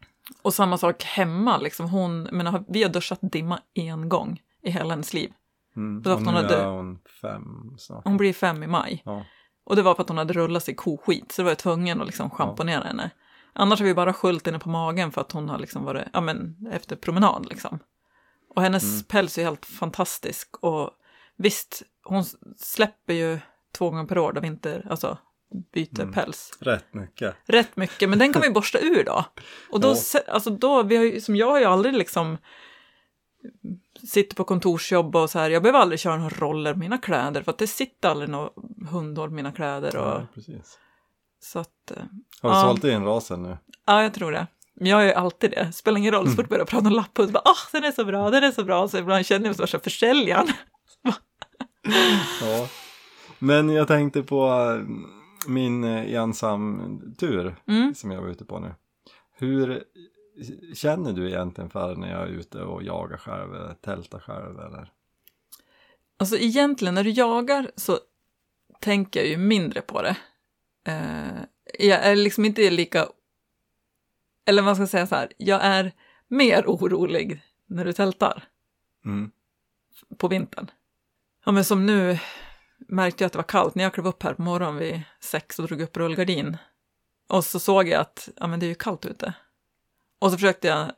och 0.42 0.54
samma 0.54 0.78
sak 0.78 1.02
hemma 1.02 1.58
liksom, 1.58 1.88
hon, 1.88 2.22
men 2.22 2.64
vi 2.68 2.82
har 2.82 2.90
duschat 2.90 3.18
dimma 3.22 3.60
en 3.74 4.08
gång 4.08 4.42
i 4.62 4.70
hela 4.70 4.90
hennes 4.90 5.14
liv. 5.14 5.32
Mm. 5.76 6.12
Och 6.12 6.22
nu 6.22 6.30
är 6.30 6.66
hon 6.66 6.98
fem 7.20 7.74
snart. 7.78 8.04
Hon 8.04 8.16
blir 8.16 8.32
fem 8.32 8.62
i 8.62 8.66
maj. 8.66 9.02
Ja. 9.04 9.24
Och 9.64 9.76
det 9.76 9.82
var 9.82 9.94
för 9.94 10.02
att 10.02 10.08
hon 10.08 10.18
hade 10.18 10.32
rullat 10.32 10.64
sig 10.64 10.72
i 10.72 10.76
koskit, 10.76 11.32
så 11.32 11.42
då 11.42 11.44
var 11.44 11.50
jag 11.50 11.58
tvungen 11.58 12.00
att 12.00 12.06
liksom 12.06 12.30
schamponera 12.30 12.84
henne. 12.84 13.10
Annars 13.52 13.80
har 13.80 13.86
vi 13.86 13.94
bara 13.94 14.12
sköljt 14.12 14.46
henne 14.46 14.58
på 14.58 14.68
magen 14.68 15.12
för 15.12 15.20
att 15.20 15.32
hon 15.32 15.48
har 15.48 15.58
liksom 15.58 15.84
varit, 15.84 16.04
ja 16.12 16.20
men 16.20 16.56
efter 16.72 16.96
promenad 16.96 17.46
liksom. 17.48 17.78
Och 18.54 18.62
hennes 18.62 18.82
Mm. 18.84 19.02
päls 19.04 19.38
är 19.38 19.44
helt 19.44 19.66
fantastisk 19.66 20.56
och 20.60 20.90
visst, 21.36 21.82
hon 22.04 22.24
släpper 22.56 23.14
ju 23.14 23.38
två 23.78 23.90
gånger 23.90 24.04
per 24.04 24.18
år 24.18 24.32
då 24.32 24.40
vinter, 24.40 24.86
alltså 24.90 25.18
byter 25.72 26.00
Mm. 26.00 26.12
päls. 26.12 26.50
Rätt 26.60 26.94
mycket. 26.94 27.34
Rätt 27.46 27.76
mycket, 27.76 28.08
men 28.08 28.18
den 28.18 28.32
kan 28.32 28.42
vi 28.42 28.50
borsta 28.60 28.78
ur 28.78 29.04
då. 29.04 29.24
Och 29.70 29.80
då, 29.80 29.88
Ja. 30.14 30.20
alltså 30.28 30.50
då, 30.50 30.82
vi 30.82 30.96
har 30.96 31.04
ju, 31.04 31.20
som 31.20 31.36
jag 31.36 31.50
har 31.50 31.58
ju 31.58 31.64
aldrig 31.64 31.94
liksom 31.94 32.38
sitter 34.08 34.36
på 34.36 34.44
kontorsjobb 34.44 35.16
och 35.16 35.30
så 35.30 35.38
här, 35.38 35.50
jag 35.50 35.62
behöver 35.62 35.78
aldrig 35.78 36.00
köra 36.00 36.16
några 36.16 36.36
roller 36.36 36.74
mina 36.74 36.98
kläder 36.98 37.42
för 37.42 37.50
att 37.50 37.58
det 37.58 37.66
sitter 37.66 38.08
aldrig 38.08 38.28
några 38.30 38.50
hundhår 38.90 39.28
på 39.28 39.34
mina 39.34 39.52
kläder 39.52 39.96
och 39.96 40.06
Ja, 40.06 40.26
precis. 40.34 40.78
så 41.42 41.58
att, 41.58 41.90
eh, 41.90 41.96
Har 42.42 42.50
du 42.50 42.56
Ja. 42.56 42.62
sålt 42.62 42.84
in 42.84 43.04
rasen 43.04 43.42
nu? 43.42 43.58
ja 43.86 44.02
jag 44.02 44.14
tror 44.14 44.32
det. 44.32 44.46
Men 44.76 44.86
jag 44.88 45.08
är 45.08 45.14
alltid 45.14 45.50
det, 45.50 45.72
spelar 45.72 45.98
ingen 45.98 46.12
roll, 46.14 46.24
så 46.28 46.30
fort 46.30 46.38
jag 46.40 46.48
börjar 46.48 46.64
prata 46.64 46.86
om 46.86 46.92
lapphund, 46.92 47.32
bara 47.32 47.42
ah 47.44 47.56
den 47.72 47.84
är 47.84 47.92
så 47.92 48.04
bra, 48.04 48.30
den 48.30 48.44
är 48.44 48.50
så 48.52 48.64
bra, 48.64 48.88
så 48.88 48.98
ibland 48.98 49.26
känner 49.26 49.40
jag 49.40 49.48
mig 49.48 49.54
som 49.54 49.62
värsta 49.62 49.78
försäljaren. 49.80 50.46
Ja. 52.40 52.68
Men 53.38 53.70
jag 53.70 53.88
tänkte 53.88 54.22
på 54.22 54.46
eh, 54.46 54.86
min 55.48 55.84
eh, 55.84 56.14
ensam 56.14 57.00
tur 57.18 57.56
Mm. 57.68 57.94
som 57.94 58.10
jag 58.10 58.22
var 58.22 58.28
ute 58.28 58.44
på 58.44 58.58
nu. 58.60 58.74
Hur 59.38 59.82
känner 60.74 61.12
du 61.12 61.28
egentligen 61.28 61.70
för 61.70 61.96
när 61.96 62.10
jag 62.10 62.22
är 62.22 62.26
ute 62.26 62.62
och 62.62 62.82
jagar 62.82 63.16
själv 63.16 63.54
eller 63.54 63.74
tältar 63.74 64.18
själv 64.18 64.60
eller? 64.60 64.92
Alltså 66.16 66.36
egentligen 66.36 66.94
när 66.94 67.04
du 67.04 67.10
jagar 67.10 67.70
så 67.76 67.98
tänker 68.80 69.20
jag 69.20 69.28
ju 69.28 69.36
mindre 69.36 69.80
på 69.80 70.02
det. 70.02 70.16
Eh, 70.86 71.42
jag 71.78 72.04
är 72.04 72.16
liksom 72.16 72.44
inte 72.44 72.70
lika, 72.70 73.08
eller 74.46 74.62
man 74.62 74.76
ska 74.76 74.86
säga 74.86 75.06
så 75.06 75.14
här, 75.14 75.32
jag 75.36 75.60
är 75.62 75.92
mer 76.28 76.64
orolig 76.66 77.42
när 77.66 77.84
du 77.84 77.92
tältar 77.92 78.44
Mm. 79.04 79.30
på 80.18 80.28
vintern. 80.28 80.70
Ja 81.44 81.52
men 81.52 81.64
som 81.64 81.86
nu 81.86 82.18
märkte 82.78 83.24
jag 83.24 83.26
att 83.26 83.32
det 83.32 83.38
var 83.38 83.42
kallt 83.44 83.74
när 83.74 83.84
jag 83.84 83.94
klev 83.94 84.06
upp 84.06 84.22
här 84.22 84.34
på 84.34 84.42
morgonen 84.42 84.76
vid 84.76 85.02
sex 85.20 85.58
och 85.58 85.66
drog 85.66 85.80
upp 85.80 85.96
rullgardin. 85.96 86.56
Och 87.28 87.44
så 87.44 87.58
såg 87.60 87.88
jag 87.88 88.00
att 88.00 88.28
ja, 88.36 88.46
men 88.46 88.60
det 88.60 88.66
är 88.66 88.68
ju 88.68 88.74
kallt 88.74 89.06
ute. 89.06 89.34
Och 90.18 90.30
så 90.30 90.36
försökte 90.36 90.68
jag, 90.68 90.92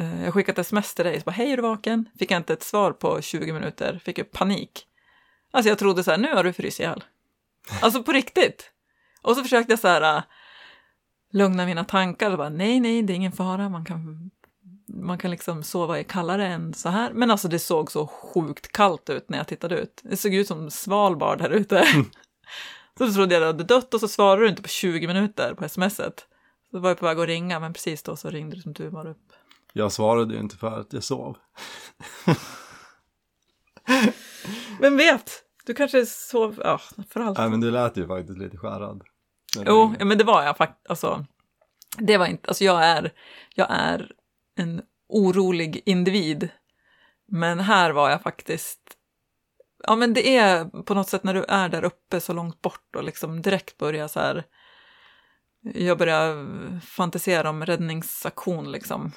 eh, 0.00 0.24
jag 0.24 0.34
skickade 0.34 0.60
ett 0.60 0.66
sms 0.66 0.94
till 0.94 1.04
dig, 1.04 1.20
så 1.20 1.24
bara 1.24 1.30
hej 1.30 1.52
är 1.52 1.56
du 1.56 1.62
vaken? 1.62 2.08
Fick 2.18 2.30
jag 2.30 2.38
inte 2.38 2.52
ett 2.52 2.62
svar 2.62 2.92
på 2.92 3.20
20 3.22 3.52
minuter, 3.52 4.00
fick 4.04 4.18
jag 4.18 4.32
panik. 4.32 4.86
Alltså 5.50 5.68
jag 5.68 5.78
trodde 5.78 6.04
så 6.04 6.10
här, 6.10 6.18
nu 6.18 6.34
har 6.34 6.44
du 6.44 6.52
frysit 6.52 6.80
ihjäl. 6.80 7.04
Alltså 7.80 8.02
på 8.02 8.12
riktigt. 8.12 8.70
Och 9.22 9.36
så 9.36 9.42
försökte 9.42 9.72
jag 9.72 9.78
så 9.78 9.88
här 9.88 10.16
äh, 10.16 10.22
lugna 11.32 11.66
mina 11.66 11.84
tankar 11.84 12.30
och 12.30 12.38
bara 12.38 12.48
nej, 12.48 12.80
nej, 12.80 13.02
det 13.02 13.12
är 13.12 13.14
ingen 13.14 13.32
fara, 13.32 13.68
man 13.68 13.84
kan, 13.84 14.30
man 14.88 15.18
kan 15.18 15.30
liksom 15.30 15.62
sova 15.62 15.98
i 15.98 16.04
kallare 16.04 16.46
än 16.46 16.74
så 16.74 16.88
här. 16.88 17.12
Men 17.12 17.30
alltså 17.30 17.48
det 17.48 17.58
såg 17.58 17.92
så 17.92 18.06
sjukt 18.06 18.72
kallt 18.72 19.10
ut 19.10 19.28
när 19.28 19.38
jag 19.38 19.46
tittade 19.46 19.78
ut. 19.78 20.00
Det 20.04 20.16
såg 20.16 20.34
ut 20.34 20.46
som 20.46 20.70
Svalbard 20.70 21.40
här 21.40 21.50
ute. 21.50 21.86
så 22.98 23.12
trodde 23.12 23.34
jag 23.34 23.42
att 23.42 23.58
det 23.58 23.64
hade 23.64 23.74
dött 23.74 23.94
och 23.94 24.00
så 24.00 24.08
svarade 24.08 24.42
du 24.42 24.48
inte 24.48 24.62
på 24.62 24.68
20 24.68 25.06
minuter 25.06 25.54
på 25.54 25.68
smset. 25.68 26.26
Så 26.70 26.78
var 26.78 26.90
jag 26.90 26.98
på 26.98 27.06
väg 27.06 27.18
att 27.18 27.26
ringa, 27.26 27.60
men 27.60 27.72
precis 27.72 28.02
då 28.02 28.16
så 28.16 28.30
ringde 28.30 28.56
du 28.56 28.62
som 28.62 28.74
tur 28.74 28.90
var 28.90 29.06
upp. 29.06 29.32
Jag 29.72 29.92
svarade 29.92 30.34
ju 30.34 30.40
inte 30.40 30.56
för 30.56 30.80
att 30.80 30.92
jag 30.92 31.04
sov. 31.04 31.36
Vem 34.80 34.96
vet? 34.96 35.42
Du 35.66 35.74
kanske 35.74 36.06
sov, 36.06 36.60
ja, 36.64 36.80
för 37.08 37.20
allt. 37.20 37.38
Nej 37.38 37.50
men 37.50 37.60
du 37.60 37.70
lät 37.70 37.96
ju 37.96 38.06
faktiskt 38.06 38.38
lite 38.38 38.56
skärrad. 38.56 39.02
Jo, 39.56 39.94
ja, 39.98 40.04
men 40.04 40.18
det 40.18 40.24
var 40.24 40.42
jag 40.42 40.56
faktiskt. 40.56 40.90
Alltså, 40.90 41.24
det 41.98 42.18
var 42.18 42.26
inte, 42.26 42.48
alltså 42.48 42.64
jag 42.64 42.84
är, 42.84 43.12
jag 43.54 43.66
är 43.70 44.12
en 44.56 44.82
orolig 45.08 45.82
individ. 45.84 46.48
Men 47.28 47.60
här 47.60 47.90
var 47.90 48.10
jag 48.10 48.22
faktiskt, 48.22 48.80
ja 49.86 49.96
men 49.96 50.14
det 50.14 50.36
är 50.36 50.82
på 50.82 50.94
något 50.94 51.08
sätt 51.08 51.24
när 51.24 51.34
du 51.34 51.44
är 51.48 51.68
där 51.68 51.84
uppe 51.84 52.20
så 52.20 52.32
långt 52.32 52.62
bort 52.62 52.96
och 52.96 53.04
liksom 53.04 53.42
direkt 53.42 53.78
börjar 53.78 54.08
så 54.08 54.20
här, 54.20 54.44
jag 55.74 55.98
börjar 55.98 56.80
fantisera 56.80 57.50
om 57.50 57.66
räddningsaktion 57.66 58.72
liksom. 58.72 59.12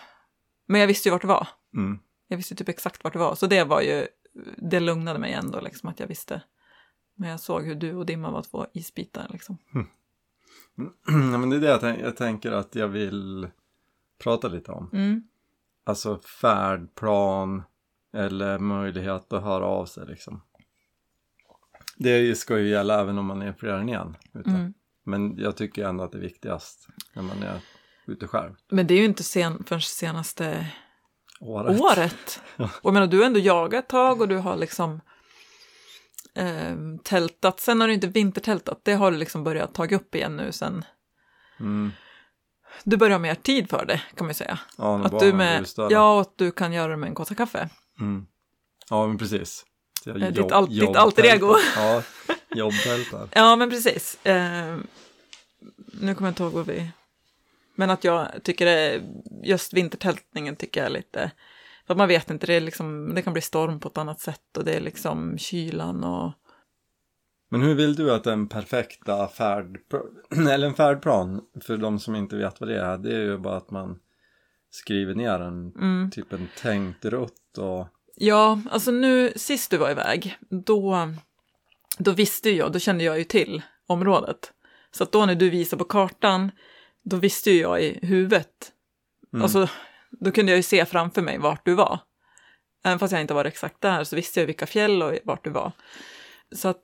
Men 0.65 0.81
jag 0.81 0.87
visste 0.87 1.09
ju 1.09 1.11
vart 1.11 1.21
det 1.21 1.27
var. 1.27 1.47
Mm. 1.75 1.99
Jag 2.27 2.37
visste 2.37 2.55
typ 2.55 2.69
exakt 2.69 3.03
vart 3.03 3.13
det 3.13 3.19
var, 3.19 3.35
så 3.35 3.47
det 3.47 3.63
var 3.63 3.81
ju, 3.81 4.07
det 4.57 4.79
lugnade 4.79 5.19
mig 5.19 5.33
ändå 5.33 5.61
liksom 5.61 5.89
att 5.89 5.99
jag 5.99 6.07
visste. 6.07 6.41
Men 7.15 7.29
jag 7.29 7.39
såg 7.39 7.63
hur 7.63 7.75
du 7.75 7.95
och 7.95 8.05
Dimma 8.05 8.31
var 8.31 8.41
två 8.41 8.65
isbitar 8.73 9.27
liksom. 9.29 9.57
ja, 11.07 11.37
men 11.37 11.49
det 11.49 11.55
är 11.55 11.59
det 11.59 11.67
jag, 11.67 11.81
tänk- 11.81 12.01
jag 12.01 12.17
tänker 12.17 12.51
att 12.51 12.75
jag 12.75 12.87
vill 12.87 13.47
prata 14.23 14.47
lite 14.47 14.71
om. 14.71 14.89
Mm. 14.93 15.23
Alltså 15.83 16.19
färdplan 16.41 17.63
eller 18.13 18.59
möjlighet 18.59 19.33
att 19.33 19.43
höra 19.43 19.65
av 19.65 19.85
sig 19.85 20.07
liksom. 20.07 20.41
Det 21.97 22.37
ska 22.37 22.59
ju 22.59 22.69
gälla 22.69 23.01
även 23.01 23.17
om 23.17 23.25
man 23.25 23.41
är 23.41 23.53
fler 23.53 23.73
än 23.73 23.89
en 23.89 24.17
ute. 24.33 24.49
Mm. 24.49 24.73
Men 25.05 25.37
jag 25.37 25.57
tycker 25.57 25.85
ändå 25.85 26.03
att 26.03 26.11
det 26.11 26.17
är 26.17 26.21
viktigast 26.21 26.87
när 27.13 27.23
man 27.23 27.43
är 27.43 27.59
ute 28.07 28.27
själv. 28.27 28.53
Men 28.71 28.87
det 28.87 28.93
är 28.93 28.97
ju 28.97 29.05
inte 29.05 29.23
sen, 29.23 29.63
förrän 29.63 29.81
senaste 29.81 30.67
Året. 31.39 31.81
året. 31.81 32.41
Och 32.55 32.69
jag 32.83 32.93
menar, 32.93 33.07
du 33.07 33.17
har 33.17 33.25
ändå 33.25 33.39
jagat 33.39 33.83
ett 33.83 33.89
tag 33.89 34.21
och 34.21 34.27
du 34.27 34.37
har 34.37 34.57
liksom 34.57 35.01
eh, 36.35 36.75
tältat. 37.03 37.59
Sen 37.59 37.81
har 37.81 37.87
du 37.87 37.93
inte 37.93 38.07
vintertältat, 38.07 38.81
det 38.83 38.93
har 38.93 39.11
du 39.11 39.17
liksom 39.17 39.43
börjat 39.43 39.73
ta 39.73 39.85
upp 39.87 40.15
igen 40.15 40.35
nu 40.37 40.51
sen. 40.51 40.85
Mm. 41.59 41.91
Du 42.83 42.97
börjar 42.97 43.11
ha 43.11 43.19
mer 43.19 43.35
tid 43.35 43.69
för 43.69 43.85
det, 43.85 43.97
kan 44.15 44.25
man 44.25 44.29
ju 44.29 44.33
säga. 44.33 44.59
Ja, 44.77 45.05
Att 45.05 45.19
du 45.19 45.33
med, 45.33 45.65
ja, 45.89 46.13
och 46.15 46.21
att 46.21 46.37
du 46.37 46.51
kan 46.51 46.73
göra 46.73 46.91
det 46.91 46.97
med 46.97 47.07
en 47.07 47.15
kossa 47.15 47.35
kaffe. 47.35 47.69
Mm. 47.99 48.25
Ja, 48.89 49.07
men 49.07 49.17
precis. 49.17 49.65
Jag 50.05 50.21
Eh, 50.21 50.31
ditt 50.31 50.51
al- 50.51 50.69
ditt 50.69 50.95
alter 50.95 51.25
ego. 51.25 51.55
Ja, 51.75 52.03
jobbtältar. 52.55 53.27
Ja, 53.33 53.55
men 53.55 53.69
precis. 53.69 54.25
Eh, 54.25 54.77
nu 56.01 56.15
kommer 56.15 56.27
jag 56.27 56.31
inte 56.31 56.43
ihåg 56.43 56.53
vad 56.53 56.65
vi... 56.65 56.91
Men 57.75 57.89
att 57.89 58.03
jag 58.03 58.27
tycker 58.43 58.65
det, 58.65 59.01
just 59.43 59.73
vintertältningen 59.73 60.55
tycker 60.55 60.79
jag 60.79 60.85
är 60.85 60.93
lite... 60.93 61.31
För 61.87 61.95
man 61.95 62.07
vet 62.07 62.29
inte, 62.29 62.47
det, 62.47 62.53
är 62.53 62.61
liksom, 62.61 63.15
det 63.15 63.21
kan 63.21 63.33
bli 63.33 63.41
storm 63.41 63.79
på 63.79 63.87
ett 63.87 63.97
annat 63.97 64.19
sätt 64.19 64.57
och 64.57 64.65
det 64.65 64.73
är 64.73 64.81
liksom 64.81 65.37
kylan 65.37 66.03
och... 66.03 66.31
Men 67.51 67.61
hur 67.61 67.75
vill 67.75 67.95
du 67.95 68.11
att 68.13 68.23
den 68.23 68.47
perfekta 68.47 69.27
färdplan, 69.27 70.47
eller 70.47 70.67
en 70.67 70.73
färdplan, 70.73 71.41
för 71.61 71.77
de 71.77 71.99
som 71.99 72.15
inte 72.15 72.35
vet 72.35 72.59
vad 72.59 72.69
det 72.69 72.79
är, 72.79 72.97
det 72.97 73.15
är 73.15 73.19
ju 73.19 73.37
bara 73.37 73.57
att 73.57 73.71
man 73.71 73.99
skriver 74.71 75.15
ner 75.15 75.39
en, 75.39 75.71
Mm. 75.75 76.11
typ 76.11 76.33
en 76.33 76.47
tänkt 76.57 77.05
rutt 77.05 77.57
och 77.57 77.87
Ja, 78.15 78.61
alltså 78.71 78.91
nu 78.91 79.33
sist 79.35 79.71
du 79.71 79.77
var 79.77 79.91
iväg, 79.91 80.37
då, 80.49 81.09
då 81.99 82.11
visste 82.11 82.49
jag, 82.49 82.71
då 82.71 82.79
kände 82.79 83.03
jag 83.03 83.17
ju 83.17 83.23
till 83.23 83.61
området. 83.87 84.53
Så 84.91 85.03
att 85.03 85.11
då 85.11 85.25
när 85.25 85.35
du 85.35 85.49
visade 85.49 85.77
på 85.77 85.89
kartan, 85.89 86.51
då 87.03 87.17
visste 87.17 87.51
ju 87.51 87.61
jag 87.61 87.83
i 87.83 87.99
huvudet. 88.01 88.71
Mm. 89.33 89.43
Alltså, 89.43 89.67
då 90.11 90.31
kunde 90.31 90.51
jag 90.51 90.57
ju 90.57 90.63
se 90.63 90.85
framför 90.85 91.21
mig 91.21 91.37
vart 91.37 91.65
du 91.65 91.73
var. 91.73 91.99
Även 92.83 92.99
fast 92.99 93.11
jag 93.11 93.21
inte 93.21 93.33
var 93.33 93.45
exakt 93.45 93.81
där 93.81 94.03
så 94.03 94.15
visste 94.15 94.39
jag 94.39 94.47
vilka 94.47 94.65
fjäll 94.65 95.03
och 95.03 95.13
vart 95.23 95.43
du 95.43 95.49
var. 95.49 95.71
Så 96.51 96.67
att 96.67 96.77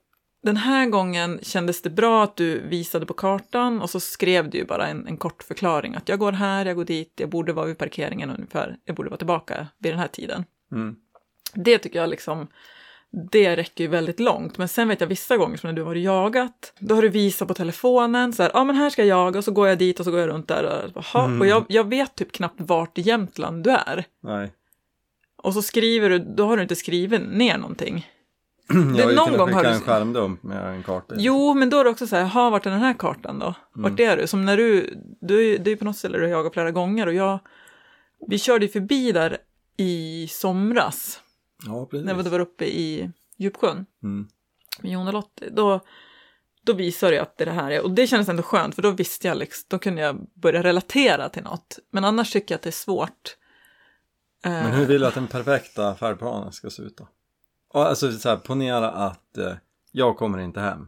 den 0.44 0.58
här 0.58 0.86
gången 0.86 1.40
kändes 1.42 1.82
det 1.82 1.90
bra 1.90 2.24
att 2.24 2.36
du 2.36 2.68
visade 2.68 3.06
på 3.06 3.14
kartan 3.14 3.82
och 3.82 3.90
så 3.90 4.00
skrev 4.00 4.50
du 4.50 4.58
ju 4.58 4.66
bara 4.66 4.88
en, 4.88 5.08
en 5.08 5.18
kort 5.18 5.44
förklaring 5.44 5.96
att 5.96 6.10
jag 6.10 6.20
går 6.20 6.32
här, 6.32 6.66
jag 6.66 6.76
går 6.76 6.86
dit, 6.86 7.14
jag 7.16 7.30
borde 7.30 7.54
vara 7.54 7.66
vid 7.66 7.78
parkeringen 7.78 8.30
ungefär, 8.30 8.78
jag 8.86 8.96
borde 8.96 9.10
vara 9.10 9.18
tillbaka 9.18 9.68
vid 9.78 9.92
den 9.92 10.00
här 10.00 10.08
tiden. 10.08 10.46
Mm. 10.72 10.96
Det 11.54 11.78
tycker 11.78 12.00
jag 12.00 12.10
liksom, 12.10 12.48
det 13.32 13.56
räcker 13.56 13.84
ju 13.84 13.88
väldigt 13.88 14.20
långt. 14.20 14.58
Men 14.58 14.68
sen 14.68 14.88
vet 14.88 15.02
jag 15.02 15.08
vissa 15.08 15.38
gånger 15.38 15.58
som 15.58 15.68
när 15.70 15.74
du 15.76 15.84
har 15.84 15.96
jagat, 15.96 16.74
då 16.80 16.96
har 16.96 17.02
du 17.02 17.10
visat 17.10 17.48
på 17.48 17.54
telefonen 17.54 18.34
så 18.34 18.44
här, 18.44 18.52
ja 18.54 18.60
ah, 18.60 18.64
men 18.64 18.76
här 18.76 18.90
ska 18.90 19.02
jag 19.06 19.20
jaga 19.20 19.38
och 19.38 19.44
så 19.44 19.52
går 19.52 19.68
jag 19.68 19.78
dit 19.78 20.00
och 20.00 20.06
så 20.06 20.12
går 20.12 20.20
jag 20.20 20.30
runt 20.30 20.48
där 20.48 20.92
och, 20.96 21.16
Mm. 21.16 21.42
och 21.42 21.48
jag, 21.48 21.66
jag 21.70 21.90
vet 21.90 22.16
typ 22.16 22.32
knappt 22.32 22.62
vart 22.62 22.98
i 22.98 23.02
Jämtland 23.02 23.64
du 23.64 23.70
är. 23.70 24.06
Nej. 24.24 24.52
Och 25.38 25.54
så 25.54 25.62
skriver 25.62 26.10
du, 26.10 26.20
då 26.20 26.46
har 26.46 26.58
du 26.58 26.64
inte 26.64 26.76
skrivit 26.76 27.22
ner 27.32 27.58
någonting. 27.58 28.08
Jag 28.98 29.04
har 29.04 29.10
ju 29.12 29.16
någon 29.16 29.38
gång 29.38 29.54
har 29.54 29.64
du- 29.64 29.70
en 29.70 29.82
skärmdump 29.82 30.44
med 30.44 30.68
en 30.76 30.84
karta. 30.84 31.16
Jo, 31.18 31.54
men 31.54 31.70
då 31.70 31.80
är 31.80 31.84
det 31.84 31.90
också 31.90 32.08
så 32.08 32.16
här, 32.16 32.24
ha 32.26 32.50
vart 32.50 32.66
är 32.66 32.70
den 32.70 32.80
här 32.80 32.94
kartan 32.94 33.40
då? 33.40 33.54
Vart 33.74 34.00
är 34.00 34.18
du? 34.18 34.28
Som 34.28 34.46
när 34.46 34.58
du, 34.58 34.94
du, 35.22 35.54
är- 35.54 35.60
du 35.60 35.72
är 35.72 35.76
på 35.76 35.86
något 35.86 35.98
ställe 35.98 36.18
du 36.18 36.24
har 36.24 36.32
jagat 36.32 36.54
flera 36.54 36.72
gånger 36.72 37.08
och 37.08 37.14
jag, 37.14 37.40
vi 38.28 38.40
körde 38.40 38.66
ju 38.66 38.72
förbi 38.72 39.12
där 39.12 39.38
i 39.78 40.28
somras, 40.32 41.20
Ja, 41.66 41.86
precis. 41.86 42.06
när 42.06 42.24
du 42.24 42.30
var 42.30 42.40
uppe 42.40 42.66
i 42.66 43.12
Djupsjön. 43.38 43.86
Mm. 44.04 44.28
med 44.82 44.92
Jon 44.92 45.08
och 45.08 45.14
Lottie, 45.14 45.50
då, 45.50 45.80
då 46.64 46.74
visar 46.74 47.12
det 47.12 47.20
att 47.20 47.38
det 47.38 47.46
det 47.46 47.52
här 47.52 47.72
är, 47.72 47.84
och 47.84 47.92
det 47.92 48.08
kändes 48.08 48.30
ändå 48.30 48.44
skönt 48.44 48.76
för 48.76 48.82
då 48.82 48.92
visste 48.92 49.28
jag 49.28 49.38
liksom, 49.38 49.66
då 49.70 49.80
kunde 49.80 50.02
jag 50.02 50.28
börja 50.34 50.64
relatera 50.64 51.30
till 51.30 51.44
något. 51.44 51.80
Men 51.92 52.06
annars 52.06 52.32
tycker 52.32 52.54
jag 52.54 52.58
att 52.58 52.64
det 52.64 52.70
är 52.70 52.72
svårt. 52.72 53.38
Eh, 54.46 54.52
Men 54.52 54.72
hur 54.72 54.86
vill 54.86 55.02
du 55.02 55.08
att 55.08 55.14
den 55.14 55.28
perfekta 55.28 55.96
färdplanen 55.96 56.52
ska 56.52 56.70
se 56.70 56.84
ut 56.84 56.98
då? 56.98 57.08
Alltså 57.80 58.12
så 58.12 58.30
här, 58.30 58.38
ponera 58.38 58.92
att 58.92 59.38
eh, 59.38 59.54
jag 59.92 60.18
kommer 60.18 60.38
inte 60.40 60.60
hem 60.60 60.88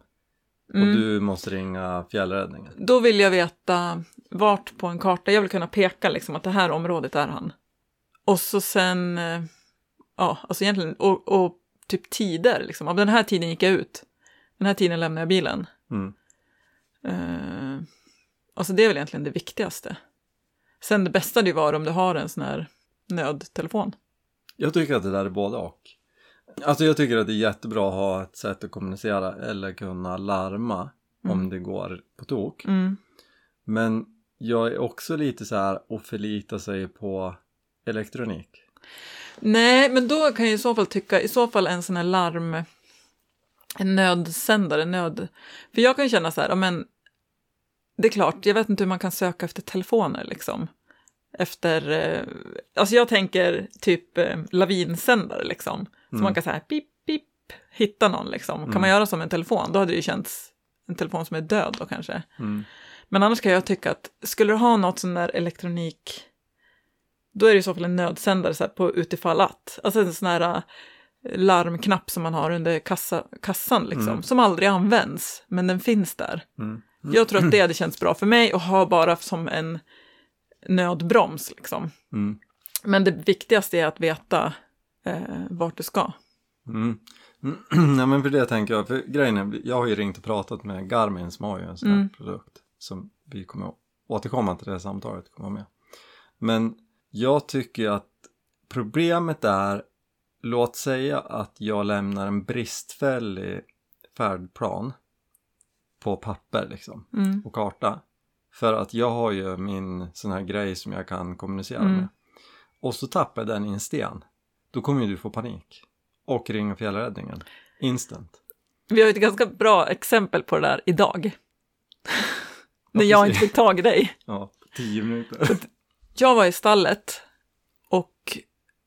och 0.70 0.76
mm, 0.76 0.96
du 0.96 1.20
måste 1.20 1.50
ringa 1.50 2.06
fjällräddningen. 2.12 2.74
Då 2.78 3.00
vill 3.00 3.20
jag 3.20 3.32
veta 3.32 4.04
vart 4.30 4.78
på 4.78 4.88
en 4.88 5.00
karta, 5.00 5.32
jag 5.32 5.42
vill 5.42 5.50
kunna 5.50 5.68
peka 5.68 6.10
liksom 6.10 6.36
att 6.36 6.44
det 6.44 6.50
här 6.50 6.72
området 6.72 7.16
är 7.16 7.28
han. 7.28 7.54
Och 8.26 8.40
så 8.40 8.62
sen, 8.62 9.18
eh, 9.18 9.42
ja, 10.18 10.38
alltså 10.50 10.64
egentligen, 10.64 10.94
och, 10.94 11.28
och 11.28 11.56
typ 11.88 12.10
tider 12.10 12.64
liksom, 12.68 12.88
av 12.88 12.96
den 12.96 13.10
här 13.10 13.24
tiden 13.24 13.50
gick 13.50 13.64
jag 13.64 13.72
ut. 13.72 14.04
Den 14.58 14.66
här 14.66 14.74
tiden 14.74 15.00
lämnade 15.00 15.22
jag 15.22 15.28
bilen. 15.28 15.66
Mm. 15.92 16.14
Eh, 17.04 17.84
alltså 18.54 18.74
det 18.74 18.84
är 18.84 18.88
väl 18.88 18.98
egentligen 18.98 19.24
det 19.24 19.32
viktigaste. 19.32 19.98
Sen 20.84 21.04
det 21.04 21.10
bästa 21.10 21.42
det 21.42 21.54
var 21.54 21.74
om 21.74 21.84
du 21.84 21.92
har 21.92 22.16
en 22.16 22.30
sån 22.30 22.44
här 22.44 22.68
nödtelefon. 23.10 23.96
Jag 24.56 24.74
tycker 24.74 24.96
att 24.96 25.04
det 25.04 25.12
där 25.12 25.26
är 25.26 25.30
både 25.30 25.58
och. 25.58 25.82
Alltså 26.64 26.86
jag 26.86 26.98
tycker 26.98 27.18
att 27.18 27.28
det 27.28 27.34
är 27.34 27.38
jättebra 27.38 27.88
att 27.88 27.94
ha 27.94 28.24
ett 28.24 28.36
sätt 28.36 28.64
att 28.64 28.72
kommunicera 28.72 29.36
eller 29.36 29.74
kunna 29.74 30.18
larma 30.18 30.90
om 31.24 31.50
det 31.50 31.60
går 31.60 32.02
på 32.18 32.26
tok. 32.26 32.66
Mm. 32.66 32.98
Men 33.64 34.06
jag 34.38 34.68
är 34.68 34.78
också 34.78 35.16
lite 35.16 35.46
så 35.46 35.56
här 35.56 35.80
att 35.90 36.08
förlita 36.08 36.60
sig 36.60 36.88
på 36.88 37.36
elektronik. 37.86 38.50
Nej, 39.40 39.90
men 39.90 40.08
då 40.08 40.32
kan 40.32 40.46
jag 40.46 40.54
i 40.54 40.58
så 40.58 40.76
fall 40.76 40.86
tycka, 40.86 41.22
i 41.22 41.28
så 41.28 41.48
fall 41.48 41.68
en 41.68 41.84
sån 41.84 41.98
här 41.98 42.04
larm, 42.04 42.64
en 43.80 43.96
nödsändare, 43.96 44.86
nöd... 44.86 45.28
För 45.76 45.82
jag 45.82 45.96
kan 45.96 46.10
känna 46.10 46.32
så 46.32 46.42
här, 46.42 46.56
men, 46.56 46.86
det 47.98 48.08
är 48.08 48.12
klart, 48.12 48.46
jag 48.46 48.54
vet 48.54 48.70
inte 48.70 48.84
hur 48.84 48.90
man 48.90 49.00
kan 49.00 49.12
söka 49.12 49.46
efter 49.46 49.62
telefoner 49.62 50.24
liksom. 50.24 50.68
Efter, 51.40 51.90
eh, 51.90 52.24
alltså 52.76 52.96
jag 52.96 53.08
tänker 53.08 53.68
typ 53.82 54.18
eh, 54.18 54.38
lavinsändare 54.52 55.44
liksom. 55.44 55.86
Så 56.10 56.16
man 56.16 56.34
kan 56.34 56.44
säga 56.44 56.60
pip, 56.60 56.86
pip, 57.08 57.24
hitta 57.72 58.08
någon 58.08 58.30
liksom. 58.30 58.72
Kan 58.72 58.82
man 58.82 58.90
göra 58.90 59.06
som 59.06 59.22
en 59.22 59.30
telefon, 59.30 59.72
då 59.72 59.80
hade 59.80 59.92
det 59.92 59.96
ju 59.96 60.02
känts 60.02 60.52
en 60.88 60.96
telefon 60.96 61.26
som 61.26 61.38
är 61.38 61.42
död 61.42 61.76
då 61.80 61.86
kanske. 61.86 62.24
Mm. 62.40 62.64
Men 63.10 63.24
annars 63.24 63.42
kan 63.42 63.52
jag 63.52 63.66
tycka 63.66 63.92
att 63.92 64.10
skulle 64.24 64.54
du 64.54 64.58
ha 64.58 64.78
något 64.78 65.00
sån 65.00 65.14
där 65.14 65.32
elektronik, 65.34 66.27
då 67.38 67.46
är 67.46 67.54
det 67.54 67.60
i 67.60 67.64
så 67.64 67.74
fall 67.74 67.86
en 67.86 67.96
nödsändare 67.96 68.54
så 68.54 68.64
här, 68.64 68.70
på 68.70 68.96
utifall 68.96 69.42
att. 69.42 69.80
Alltså 69.84 70.00
en 70.00 70.14
sån 70.14 70.28
här 70.28 70.42
äh, 70.42 70.62
larmknapp 71.36 72.10
som 72.10 72.24
man 72.24 72.34
har 72.34 72.52
under 72.52 72.80
kassa, 72.80 73.24
kassan 73.42 73.86
liksom, 73.86 74.24
som 74.24 74.40
aldrig 74.40 74.68
används, 74.68 75.44
men 75.48 75.68
den 75.68 75.80
finns 75.80 76.16
där. 76.16 76.44
Mm. 76.60 76.82
Jag 77.02 77.28
tror 77.28 77.46
att 77.46 77.52
det 77.52 77.60
hade 77.60 77.74
känts 77.74 78.00
bra 78.00 78.14
för 78.14 78.26
mig 78.26 78.52
att 78.52 78.62
ha 78.62 78.86
bara 78.86 79.16
som 79.16 79.48
en 79.48 79.80
nödbroms 80.68 81.52
liksom. 81.52 81.92
Mm. 82.14 82.40
Men 82.84 83.04
det 83.04 83.12
viktigaste 83.12 83.80
är 83.80 83.86
att 83.86 84.00
veta 84.00 84.54
eh, 85.06 85.22
vart 85.50 85.78
du 85.78 85.84
ska. 85.84 86.12
Mm. 86.68 87.00
Nej 87.98 88.06
men 88.08 88.24
för 88.24 88.30
det 88.30 88.46
tänker 88.46 88.74
jag, 88.74 88.88
för 88.88 89.04
grejen 89.08 89.38
är, 89.38 89.62
jag 89.64 89.76
har 89.76 89.88
ju 89.88 89.96
ringt 89.96 90.18
och 90.18 90.24
pratat 90.24 90.64
med 90.64 90.90
Garmin 90.90 91.32
som 91.32 91.46
har 91.46 91.60
ju 91.60 91.66
en 91.66 91.78
sån 91.78 91.90
här 91.90 91.96
Mm. 91.96 92.10
produkt 92.10 92.58
som 92.80 93.10
vi 93.32 93.46
kommer 93.46 93.72
återkomma 94.08 94.56
till 94.56 94.66
det 94.66 94.72
här 94.72 94.80
samtalet, 94.80 95.32
kommer 95.32 95.50
med. 95.50 95.66
Men 96.40 96.76
jag 97.10 97.48
tycker 97.48 97.84
ju 97.84 97.90
att 97.90 98.10
problemet 98.70 99.44
är, 99.44 99.84
låt 100.44 100.76
säga 100.76 101.20
att 101.20 101.56
jag 101.60 101.86
lämnar 101.86 102.28
en 102.28 102.44
bristfällig 102.44 103.62
färdplan 104.18 104.94
på 106.00 106.18
papper 106.18 106.68
liksom, 106.70 107.08
Mm. 107.14 107.42
och 107.46 107.54
karta. 107.54 108.00
För 108.54 108.74
att 108.74 108.94
jag 108.94 109.10
har 109.10 109.32
ju 109.32 109.58
min 109.58 110.08
sån 110.14 110.32
här 110.32 110.42
grej 110.42 110.76
som 110.76 110.92
jag 110.92 111.08
kan 111.08 111.38
kommunicera 111.38 111.80
Mm. 111.80 111.94
med. 111.96 112.08
Och 112.82 112.96
så 112.96 113.08
tappar 113.08 113.42
jag 113.42 113.48
den 113.48 113.66
i 113.66 113.70
en 113.70 113.80
sten. 113.80 114.24
Då 114.72 114.82
kommer 114.82 115.02
ju 115.02 115.08
du 115.08 115.18
få 115.18 115.30
panik. 115.30 115.84
Och 116.26 116.50
ringa 116.50 116.76
fjällräddningen. 116.76 117.44
Instant. 117.80 118.42
Vi 118.90 119.02
har 119.02 119.10
ett 119.10 119.16
ganska 119.22 119.46
bra 119.46 119.88
exempel 119.88 120.44
på 120.44 120.56
det 120.56 120.62
där 120.68 120.82
idag. 120.86 121.32
När 122.92 123.04
jag 123.06 123.28
inte 123.28 123.40
fick 123.40 123.54
tag 123.54 123.80
i 123.80 123.82
dig. 123.82 124.18
Ja, 124.26 124.52
tio 124.76 125.04
minuter. 125.04 125.58
Jag 126.20 126.36
var 126.36 126.46
i 126.46 126.52
stallet 126.52 127.22
och 127.90 128.38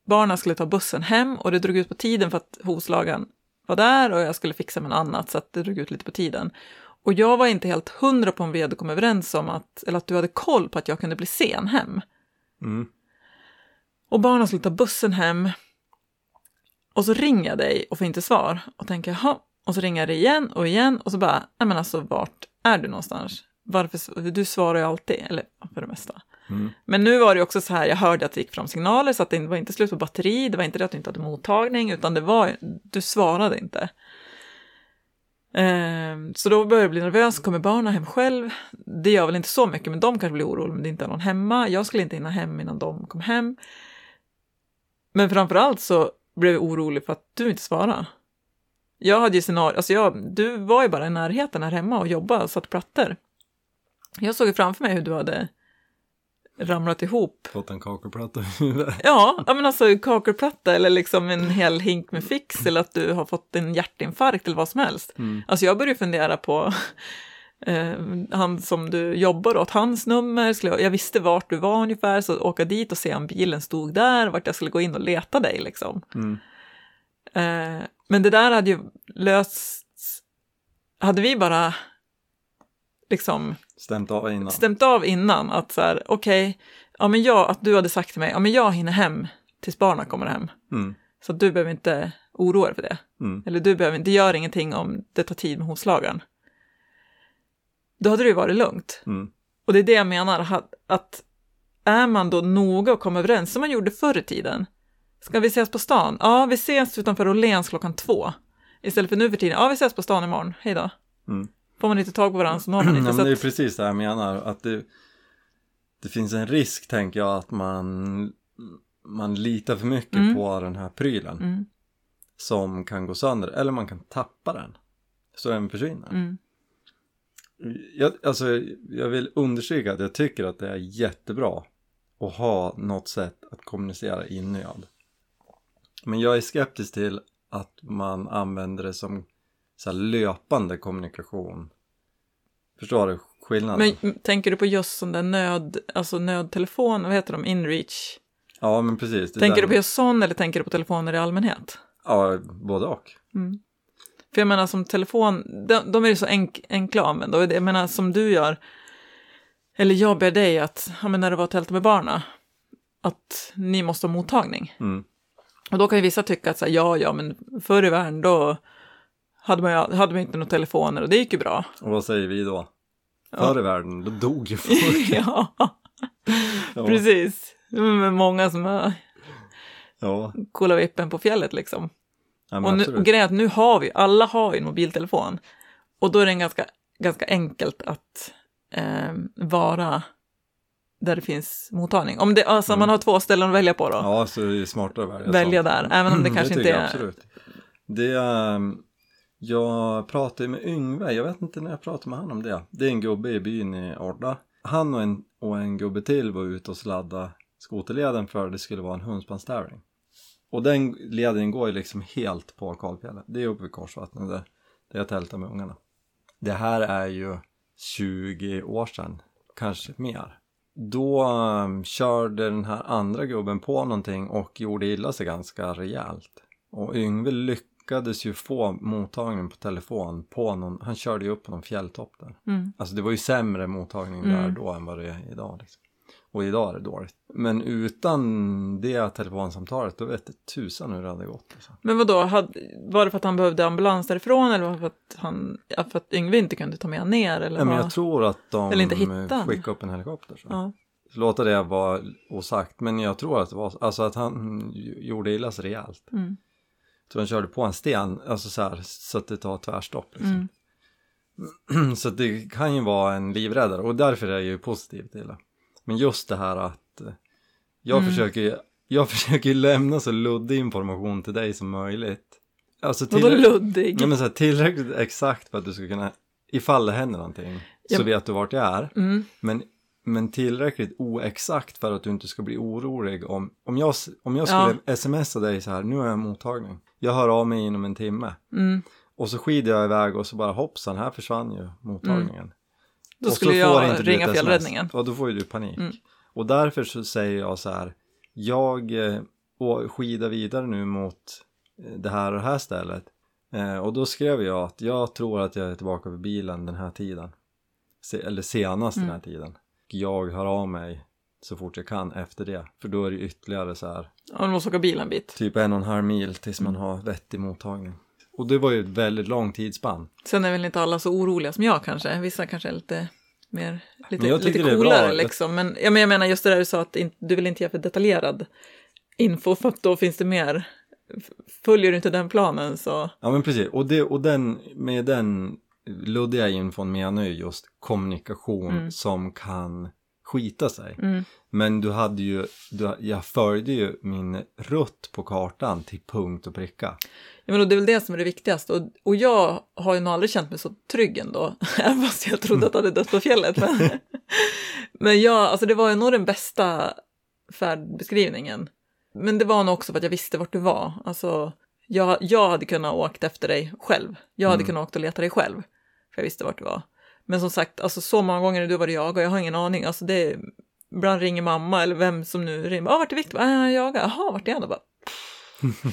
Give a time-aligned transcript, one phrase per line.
[0.06, 3.28] barnen skulle ta bussen hem och det drog ut på tiden för att hovslagaren
[3.66, 6.04] var där och jag skulle fixa med något annat så att det drog ut lite
[6.04, 6.50] på tiden.
[7.02, 9.98] Och jag var inte helt hundra på om vi hade kommit överens om att, eller
[9.98, 12.00] att du hade koll på att jag kunde bli sen hem.
[12.62, 12.88] Mm.
[14.10, 15.48] Och barnen skulle ta bussen hem.
[16.94, 18.60] Och så ringer jag dig och får inte svar.
[18.76, 19.38] Och tänker, jaha.
[19.66, 21.00] Och så ringer jag dig igen och igen.
[21.00, 23.44] Och så bara, nej men alltså vart är du någonstans?
[23.62, 26.22] Varför, du svarar ju alltid, eller för det mesta.
[26.50, 26.70] Mm.
[26.84, 29.22] Men nu var det också så här, jag hörde att det gick fram signaler så
[29.22, 31.20] att det var inte slut på batteri, det var inte det att du inte hade
[31.20, 33.88] mottagning, utan det var, du svarade inte.
[35.54, 38.50] Eh, så då började jag bli nervös, kommer barnen hem själv?
[39.02, 41.08] Det gör väl inte så mycket, men de kanske blir oroliga om det inte är
[41.08, 41.68] någon hemma.
[41.68, 43.56] Jag skulle inte hinna hem innan de kom hem.
[45.12, 48.06] Men framförallt så blev jag orolig för att du inte svarade.
[48.98, 52.08] Jag hade ju scenario, alltså jag, du var ju bara i närheten här hemma och
[52.08, 53.16] jobbade och satt plattor.
[54.20, 55.48] Jag såg ju framför mig hur du hade
[56.60, 57.48] ramlat ihop.
[57.52, 58.44] Fått en kakelplatta
[59.02, 63.24] ja men alltså kakelplatta eller liksom en hel hink med fix eller att du har
[63.24, 65.12] fått en hjärtinfarkt eller vad som helst.
[65.18, 65.42] Mm.
[65.48, 66.72] Alltså jag började fundera på
[67.66, 67.92] eh,
[68.30, 70.52] han som du jobbar åt, hans nummer.
[70.52, 73.60] Skulle jag, jag visste vart du var ungefär, så åka dit och se om bilen
[73.60, 76.02] stod där, vart jag skulle gå in och leta dig liksom.
[76.14, 76.38] Mm.
[77.34, 78.78] Eh, men det där hade ju
[79.14, 80.20] lösts,
[81.00, 81.74] hade vi bara
[83.10, 84.50] liksom Stämt av innan.
[84.50, 86.58] stämt av innan att så här, okej,
[86.98, 89.26] ja men jag, att du hade sagt till mig, ja men jag hinner hem
[89.60, 90.50] tills barnen kommer hem.
[90.72, 90.94] Mm.
[91.22, 92.98] Så du behöver inte oroa dig för det.
[93.20, 93.42] Mm.
[93.46, 96.22] Eller du behöver, det gör ingenting om det tar tid med hovslagaren.
[97.98, 99.02] Då hade det ju varit lugnt.
[99.06, 99.30] Mm.
[99.66, 101.22] Och det är det jag menar, att, att
[101.84, 104.66] är man då noga och kommer överens, som man gjorde förr i tiden,
[105.20, 106.16] Ska vi ses på stan?
[106.20, 108.32] Ja, vi ses utanför Åhléns klockan två.
[108.82, 110.90] Istället för nu för tiden, ja vi ses på stan imorgon, hej då.
[111.28, 111.48] Mm.
[111.80, 113.02] Får man inte tag på varandra så når man Ja, inte.
[113.04, 114.84] men så det är precis det jag menar, att det,
[116.02, 118.32] det finns en risk tänker jag att man,
[119.04, 120.34] man litar för mycket Mm.
[120.34, 121.64] på den här prylen mm,
[122.36, 124.76] som kan gå sönder eller man kan tappa den
[125.36, 126.08] så den försvinner.
[126.10, 126.38] mm,
[127.94, 128.46] Jag, alltså,
[128.88, 131.62] jag vill understryka att jag tycker att det är jättebra
[132.20, 134.86] att ha något sätt att kommunicera i nöd.
[136.04, 139.24] Men jag är skeptisk till att man använder det som
[139.80, 141.70] så löpande kommunikation.
[142.78, 143.96] Förstår du skillnaden?
[144.00, 148.18] Men tänker du på just sån där nöd, alltså nödtelefon, vad heter de, inreach?
[148.60, 149.32] Ja, men precis.
[149.32, 151.78] Tänker där- du på just sån eller tänker du på telefoner i allmänhet?
[152.04, 153.12] Ja, både och.
[153.34, 153.58] Mm.
[154.34, 157.54] För jag menar som telefon, de, de är ju så enk, enkla att använda.
[157.54, 158.58] Jag menar som du gör,
[159.76, 162.22] eller jag ber dig att, ja, men när du var och tältade med barna,
[163.02, 164.74] att ni måste ha mottagning.
[164.80, 165.04] Mm.
[165.70, 168.20] Och då kan ju vissa tycka att så här, ja, ja, men förr i världen
[168.20, 168.56] då
[169.50, 171.64] hade man, hade man inte några telefoner och det gick ju bra.
[171.80, 172.68] Och vad säger vi då?
[173.36, 175.08] Förr i världen, då dog ju folk.
[175.10, 175.54] ja,
[176.74, 177.54] precis.
[177.70, 178.92] Men många som har
[180.00, 181.90] Ja, coola vippen på fjället liksom.
[182.50, 185.38] ja Och, nu, och grejen är att nu har vi, alla har ju en mobiltelefon.
[186.00, 186.64] Och då är det ganska,
[186.98, 188.32] ganska enkelt att
[188.74, 190.02] eh, vara
[191.00, 192.18] där det finns mottagning.
[192.18, 192.80] Om det, alltså, Mm.
[192.80, 193.96] man har två ställen att välja på då.
[193.96, 195.90] Ja, så är det smartare att välja välja sånt.
[195.90, 196.84] där, även om det kanske tycker inte är...
[196.84, 197.18] Absolut.
[197.86, 198.78] Det är, ehm,
[199.42, 202.62] jag pratade med Yngve, jag vet inte när jag pratade med han om det.
[202.70, 204.36] Det är en gubbe i byn i Orda.
[204.62, 208.82] Han och en, och en gubbe till var ute och sladdade skoterleden för det skulle
[208.82, 209.80] vara en hundspanstävling.
[210.50, 213.24] Och den leden går ju liksom helt på kalfjället.
[213.26, 214.42] Det är uppe vid Korsvattnet där,
[214.92, 215.76] där jag tältar med ungarna.
[216.38, 217.36] Det här är ju
[217.76, 219.22] 20 år sedan,
[219.56, 220.38] kanske mer.
[220.74, 226.42] Då um, körde den här andra gubben på någonting och gjorde illa sig ganska rejält.
[226.72, 227.69] Och Yngve lyckades
[228.26, 232.36] ju få mottagning på telefon på någon, han körde ju upp på någon fjälltopp där.
[232.46, 232.72] Mm.
[232.76, 234.54] Alltså det var ju sämre mottagning där Mm.
[234.54, 235.82] då än vad det är idag liksom.
[236.32, 237.14] Och idag är det dåligt.
[237.34, 241.52] Men utan det telefonsamtalet, då vet det tusan hur det hade gått.
[241.54, 241.72] Alltså.
[241.82, 242.24] Men vad då
[242.88, 245.58] var det för att han behövde ambulans därifrån eller var det för att, han,
[245.90, 247.40] för att Yngve inte kunde ta med han ner?
[247.40, 248.96] Eller Nej, men jag tror att de Eller inte
[249.46, 250.36] skickade upp en helikopter.
[250.36, 250.46] Så.
[250.50, 250.72] ja.
[251.14, 252.00] Låta det vara
[252.30, 256.08] osagt, men jag tror att det var alltså att han gjorde illa sig rejält.
[256.12, 256.36] mm.
[257.12, 260.48] Så han körde på en sten, alltså så här, så att det tar tvärstopp liksom.
[261.70, 261.96] Mm.
[261.96, 265.36] Så det kan ju vara en livräddare och därför är jag ju positiv till det.
[265.84, 267.06] Men just det här att eh,
[267.82, 268.10] jag Mm.
[268.10, 272.26] försöker jag försöker lämna så luddig information till dig som möjligt.
[272.82, 274.00] Alltså Vadå tillrä- luddig?
[274.00, 276.12] ja, men så här, tillräckligt exakt för att du ska kunna,
[276.52, 278.02] ifall det händer någonting, så Ja.
[278.02, 278.90] vet du vart jag är.
[278.96, 279.24] Mm.
[279.40, 279.62] Men,
[280.04, 284.48] men tillräckligt oexakt för att du inte ska bli orolig om, om jag, om jag
[284.48, 284.72] Ja.
[284.94, 287.94] skulle smsa dig så här, nu har jag mottagning, jag hör av mig inom en
[287.94, 288.34] timme.
[288.52, 288.82] Mm.
[289.16, 292.52] Och så skidar jag iväg och så bara hoppsan, här försvann ju mottagningen.
[293.18, 294.88] Då Och skulle jag inte ringa fjällräddningen.
[294.92, 295.76] Ja, då får ju du panik.
[295.78, 295.92] Mm.
[296.32, 297.94] Och därför så säger jag så här,
[298.32, 299.20] jag eh,
[299.58, 301.16] å- skidar vidare nu mot
[301.84, 303.04] eh, det här och det här stället.
[303.52, 306.74] Eh, och då skrev jag att jag tror att jag är tillbaka vid bilen den
[306.74, 307.30] här tiden.
[308.02, 309.20] Se, eller senast den här Mm.
[309.20, 309.58] tiden.
[309.94, 311.04] Jag hör av mig
[311.42, 312.64] så fort jag kan efter det.
[312.82, 315.34] För då är det ytterligare så här, Ja, du måste åka bil en bit.
[315.36, 317.92] typ en och en halv mil tills man har vettig mottagning.
[318.32, 320.08] Och det var ju ett väldigt långt tidsspann.
[320.24, 322.20] Sen är väl inte alla så oroliga som jag kanske.
[322.20, 323.08] Vissa kanske är lite
[323.50, 325.54] mer, lite, Men lite coolare liksom.
[325.54, 327.68] Men, ja, men jag menar just det där du sa att du vill inte ge
[327.68, 328.46] för detaljerad
[329.16, 330.68] info för att då finns det mer.
[331.64, 333.10] Följer du inte den planen så.
[333.20, 335.56] Ja men precis, och, det, och den, med den
[336.06, 338.90] luddiga infon menar ju just kommunikation Mm.
[338.90, 339.88] som kan
[340.24, 340.94] skita sig.
[341.02, 341.24] Mm.
[341.50, 346.54] Men du hade ju, du, jag följde ju min rutt på kartan till punkt och
[346.54, 346.96] pricka.
[347.44, 348.72] Ja, men det är väl det som är det viktigaste.
[348.72, 351.54] Och, och jag har ju nog aldrig känt mig så trygg ändå.
[351.78, 353.56] Även fast jag trodde att jag hade dött på fjället.
[353.56, 353.90] Men,
[355.00, 356.94] men jag, alltså det var ju nog den bästa
[357.52, 358.68] färdbeskrivningen.
[359.14, 360.92] Men det var nog också för att jag visste vart du var.
[361.04, 361.52] Alltså,
[361.86, 364.14] jag, jag hade kunnat åkt efter dig själv.
[364.34, 364.66] Jag hade Mm.
[364.66, 365.62] kunnat åkt och leta dig själv.
[366.14, 366.82] För jag visste vart det var.
[367.26, 369.38] Men som sagt, alltså så många gånger har du var det jag och jag har
[369.38, 369.84] ingen aning.
[369.84, 370.36] Alltså det,
[370.96, 372.90] ibland ringer mamma eller vem som nu ringer.
[372.90, 373.40] Ja, vart är Viktor?
[373.40, 374.00] Ah, jag jagar.
[374.00, 374.68] Jaha, vart är han då?
[374.68, 374.80] Bara,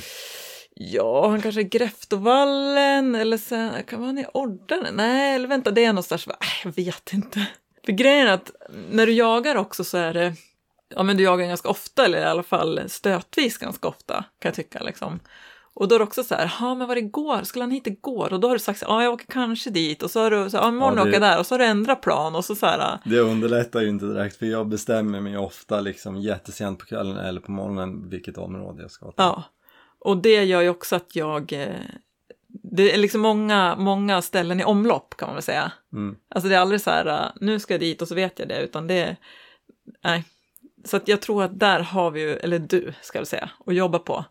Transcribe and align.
Ja, 0.80 1.30
han 1.30 1.41
kanske 1.41 1.62
är 1.62 1.63
Gräftovallen 1.63 3.15
eller 3.15 3.38
sen, 3.38 3.84
kan 3.84 3.99
vara 3.99 4.08
han 4.08 4.17
i 4.17 4.25
Ordane? 4.34 4.91
Nej, 4.91 5.36
eller 5.36 5.47
vänta, 5.47 5.71
det 5.71 5.86
är 5.86 5.93
någonstans. 5.93 6.25
Bara, 6.25 6.38
äh, 6.41 6.47
Jag 6.63 6.75
vet 6.75 7.13
inte. 7.13 7.45
För 7.86 7.91
grejen 7.91 8.27
är 8.27 8.32
att 8.32 8.51
när 8.89 9.06
du 9.06 9.13
jagar 9.13 9.56
också 9.56 9.84
så 9.84 9.97
är 9.97 10.13
det, 10.13 10.34
ja 10.95 11.03
men 11.03 11.17
du 11.17 11.23
jagar 11.23 11.47
ganska 11.47 11.69
ofta 11.69 12.06
eller 12.06 12.19
i 12.19 12.23
alla 12.23 12.43
fall 12.43 12.82
stötvis 12.88 13.58
ganska 13.58 13.88
ofta 13.88 14.15
kan 14.39 14.49
jag 14.49 14.53
tycka 14.56 14.80
liksom. 14.80 15.19
Och 15.79 15.87
då 15.87 15.95
är 15.95 15.99
det 15.99 16.03
också 16.05 16.23
så 16.23 16.35
här, 16.35 16.53
ja 16.59 16.75
men 16.75 16.87
var 16.87 16.95
det 16.95 17.01
igår? 17.01 17.43
Skulle 17.43 17.63
han 17.63 17.71
hit 17.71 17.87
igår? 17.87 18.33
Och 18.33 18.39
då 18.39 18.47
har 18.47 18.55
du 18.55 18.59
sagt, 18.59 18.81
ja 18.87 19.03
jag 19.03 19.13
åker 19.13 19.25
kanske 19.25 19.69
dit 19.69 20.03
och 20.03 20.11
så 20.11 20.19
har 20.19 20.31
du, 20.31 20.49
så, 20.49 20.57
ja 20.57 20.67
imorgon 20.69 20.97
Ja, 20.97 21.03
det- 21.03 21.09
åker 21.09 21.21
jag 21.21 21.21
där 21.31 21.39
och 21.39 21.45
så 21.45 21.53
har 21.53 21.59
du 21.59 21.65
ändrat 21.65 22.01
plan 22.01 22.35
och 22.35 22.45
så 22.45 22.55
så 22.55 22.65
här, 22.65 22.99
Det 23.05 23.19
underlättar 23.19 23.81
ju 23.81 23.89
inte 23.89 24.05
direkt 24.05 24.37
för 24.37 24.45
jag 24.45 24.67
bestämmer 24.67 25.21
mig 25.21 25.37
ofta 25.37 25.81
liksom 25.81 26.17
jättesent 26.17 26.79
på 26.79 26.85
kvällen 26.85 27.17
eller 27.17 27.41
på 27.41 27.51
morgonen 27.51 28.09
vilket 28.09 28.37
område 28.37 28.81
jag 28.81 28.91
ska 28.91 29.05
till. 29.05 29.13
ja. 29.17 29.43
Och 29.99 30.17
det 30.17 30.43
gör 30.43 30.61
ju 30.61 30.69
också 30.69 30.95
att 30.95 31.15
jag, 31.15 31.53
eh, 31.53 31.67
det 32.47 32.93
är 32.93 32.97
liksom 32.97 33.21
många, 33.21 33.75
många 33.75 34.21
ställen 34.21 34.59
i 34.59 34.63
omlopp 34.63 35.17
kan 35.17 35.27
man 35.27 35.35
väl 35.35 35.43
säga. 35.43 35.71
Mm. 35.93 36.15
Alltså 36.29 36.49
det 36.49 36.55
är 36.55 36.59
aldrig 36.59 36.81
så 36.81 36.89
här, 36.89 37.05
äh, 37.05 37.31
nu 37.41 37.59
ska 37.59 37.73
jag 37.73 37.81
dit 37.81 38.01
och 38.01 38.07
så 38.07 38.15
vet 38.15 38.39
jag 38.39 38.47
det, 38.47 38.61
utan 38.61 38.87
det, 38.87 39.15
nej. 40.03 40.23
Så 40.85 40.97
att 40.97 41.07
jag 41.07 41.21
tror 41.21 41.43
att 41.43 41.59
där 41.59 41.79
har 41.79 42.11
vi 42.11 42.21
ju, 42.21 42.33
eller 42.37 42.59
du 42.59 42.93
ska 43.01 43.17
jag 43.17 43.27
säga, 43.27 43.49
att 43.65 43.75
jobba 43.75 43.99
på. 43.99 44.25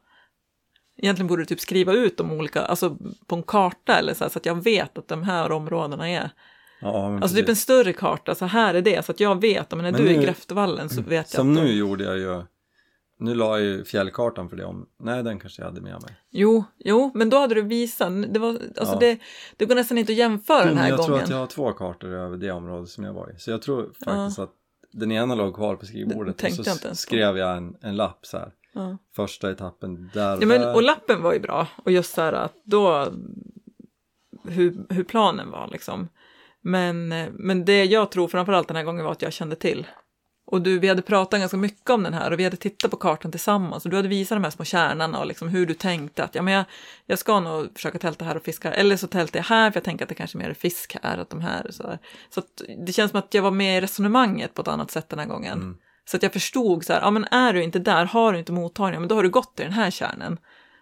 Egentligen 0.98 1.26
borde 1.26 1.42
du 1.42 1.46
typ 1.46 1.60
skriva 1.60 1.92
ut 1.92 2.16
de 2.16 2.32
olika, 2.32 2.62
alltså 2.62 2.96
på 3.26 3.36
en 3.36 3.42
karta 3.42 3.98
eller 3.98 4.14
så 4.14 4.24
här, 4.24 4.28
så 4.30 4.38
att 4.38 4.46
jag 4.46 4.64
vet 4.64 4.98
att 4.98 5.08
de 5.08 5.22
här 5.22 5.52
områdena 5.52 6.10
är. 6.10 6.30
Ja, 6.80 7.14
Alltså 7.16 7.28
typ 7.36 7.38
en 7.42 7.46
precis. 7.46 7.62
större 7.62 7.92
karta, 7.92 8.34
så 8.34 8.44
här 8.44 8.74
är 8.74 8.82
det, 8.82 9.04
så 9.04 9.12
att 9.12 9.20
jag 9.20 9.40
vet, 9.40 9.70
men 9.70 9.78
när 9.78 9.92
Men 9.92 10.00
du 10.00 10.06
är 10.08 10.12
i 10.12 10.16
nu- 10.16 10.22
Gräftevallen 10.22 10.88
så 10.88 11.00
vet 11.02 11.10
jag 11.10 11.28
Som 11.28 11.50
att 11.50 11.56
de- 11.56 11.62
nu 11.64 11.72
gjorde 11.72 12.04
jag 12.04 12.18
ju 12.18 12.42
Nu 13.18 13.34
la 13.34 13.58
jag 13.58 13.66
ju 13.66 13.84
fjällkartan 13.84 14.48
för 14.48 14.56
det 14.56 14.64
om 14.64 14.86
Nej 15.02 15.22
den 15.22 15.38
kanske 15.40 15.62
jag 15.62 15.68
hade 15.68 15.80
med 15.80 16.02
mig 16.02 16.16
Jo, 16.30 16.64
jo, 16.78 17.10
men 17.14 17.30
då 17.30 17.38
hade 17.38 17.54
du 17.54 17.62
visat, 17.62 18.12
det 18.32 18.38
var, 18.38 18.48
alltså 18.48 18.94
Ja. 18.94 18.98
det, 19.00 19.18
det 19.56 19.64
går 19.64 19.74
nästan 19.74 19.98
inte 19.98 20.12
att 20.12 20.18
jämföra 20.18 20.62
Jo, 20.62 20.68
den 20.68 20.78
här 20.78 20.88
jag 20.88 20.98
gången. 20.98 21.08
tror 21.12 21.22
att 21.22 21.30
jag 21.30 21.36
har 21.36 21.46
två 21.46 21.72
kartor 21.72 22.08
över 22.14 22.36
det 22.36 22.50
området 22.50 22.88
som 22.88 23.04
jag 23.04 23.12
var 23.12 23.30
i 23.36 23.38
Så 23.38 23.50
jag 23.50 23.62
tror 23.62 23.92
faktiskt 24.04 24.38
att 24.38 24.50
Den 24.92 25.12
ena 25.12 25.34
låg 25.34 25.54
kvar 25.54 25.76
på 25.76 25.86
skrivbordet 25.86 26.42
och 26.44 26.50
så 26.52 26.62
jag 26.84 26.96
skrev 26.96 27.38
jag 27.38 27.56
en, 27.56 27.76
en 27.80 27.96
lapp 27.96 28.26
så 28.26 28.38
här 28.38 28.52
Ja. 28.76 28.98
Första 29.16 29.50
etappen 29.50 30.10
där 30.14 30.38
Ja, 30.40 30.46
men, 30.46 30.74
och 30.74 30.82
lappen 30.82 31.22
var 31.22 31.32
ju 31.32 31.40
bra. 31.40 31.66
Och 31.84 31.92
just 31.92 32.14
så 32.14 32.20
här 32.20 32.32
att 32.32 32.54
då, 32.64 33.08
hur, 34.44 34.86
hur 34.88 35.04
planen 35.04 35.50
var 35.50 35.68
liksom. 35.68 36.08
Men, 36.62 37.08
men 37.32 37.64
det 37.64 37.84
jag 37.84 38.10
tror 38.10 38.28
framförallt 38.28 38.68
den 38.68 38.76
här 38.76 38.84
gången 38.84 39.04
var 39.04 39.12
att 39.12 39.22
jag 39.22 39.32
kände 39.32 39.56
till. 39.56 39.86
Och 40.46 40.62
du, 40.62 40.78
vi 40.78 40.88
hade 40.88 41.02
pratat 41.02 41.40
ganska 41.40 41.56
mycket 41.56 41.90
om 41.90 42.02
den 42.02 42.14
här 42.14 42.30
och 42.32 42.38
vi 42.38 42.44
hade 42.44 42.56
tittat 42.56 42.90
på 42.90 42.96
kartan 42.96 43.30
tillsammans 43.30 43.84
och 43.84 43.90
du 43.90 43.96
hade 43.96 44.08
visat 44.08 44.36
de 44.36 44.44
här 44.44 44.50
små 44.50 44.64
kärnorna 44.64 45.18
och 45.18 45.26
liksom 45.26 45.48
hur 45.48 45.66
du 45.66 45.74
tänkte 45.74 46.24
att 46.24 46.34
ja, 46.34 46.42
men 46.42 46.54
jag, 46.54 46.64
jag 47.06 47.18
ska 47.18 47.40
nog 47.40 47.68
försöka 47.74 47.98
tälta 47.98 48.24
här 48.24 48.36
och 48.36 48.42
fiska. 48.42 48.72
Eller 48.72 48.96
så 48.96 49.06
tältar 49.06 49.38
jag 49.38 49.44
här 49.44 49.70
för 49.70 49.76
jag 49.76 49.84
tänker 49.84 50.04
att 50.04 50.08
det 50.08 50.14
kanske 50.14 50.38
mer 50.38 50.50
är 50.50 50.54
fisk 50.54 50.96
här. 51.02 51.18
Att 51.18 51.30
de 51.30 51.40
här 51.40 51.66
så, 51.70 51.86
här. 51.86 51.98
så 52.30 52.40
att 52.40 52.62
det 52.86 52.92
känns 52.92 53.10
som 53.10 53.18
att 53.18 53.34
jag 53.34 53.42
var 53.42 53.50
med 53.50 53.78
i 53.78 53.80
resonemanget 53.80 54.54
på 54.54 54.62
ett 54.62 54.68
annat 54.68 54.90
sätt 54.90 55.08
den 55.08 55.18
här 55.18 55.26
gången. 55.26 55.58
Mm. 55.58 55.76
Så 56.08 56.16
att 56.16 56.22
jag 56.22 56.32
förstod 56.32 56.84
så 56.84 56.92
här, 56.92 57.00
ja 57.00 57.10
men 57.10 57.24
är 57.24 57.52
du 57.52 57.62
inte 57.62 57.78
där, 57.78 58.04
har 58.04 58.32
du 58.32 58.38
inte 58.38 58.52
mottagningen, 58.52 59.02
men 59.02 59.08
då 59.08 59.14
har 59.14 59.22
du 59.22 59.30
gått 59.30 59.56
till 59.56 59.64
den 59.64 59.74
här 59.74 59.90
kärnan. 59.90 60.38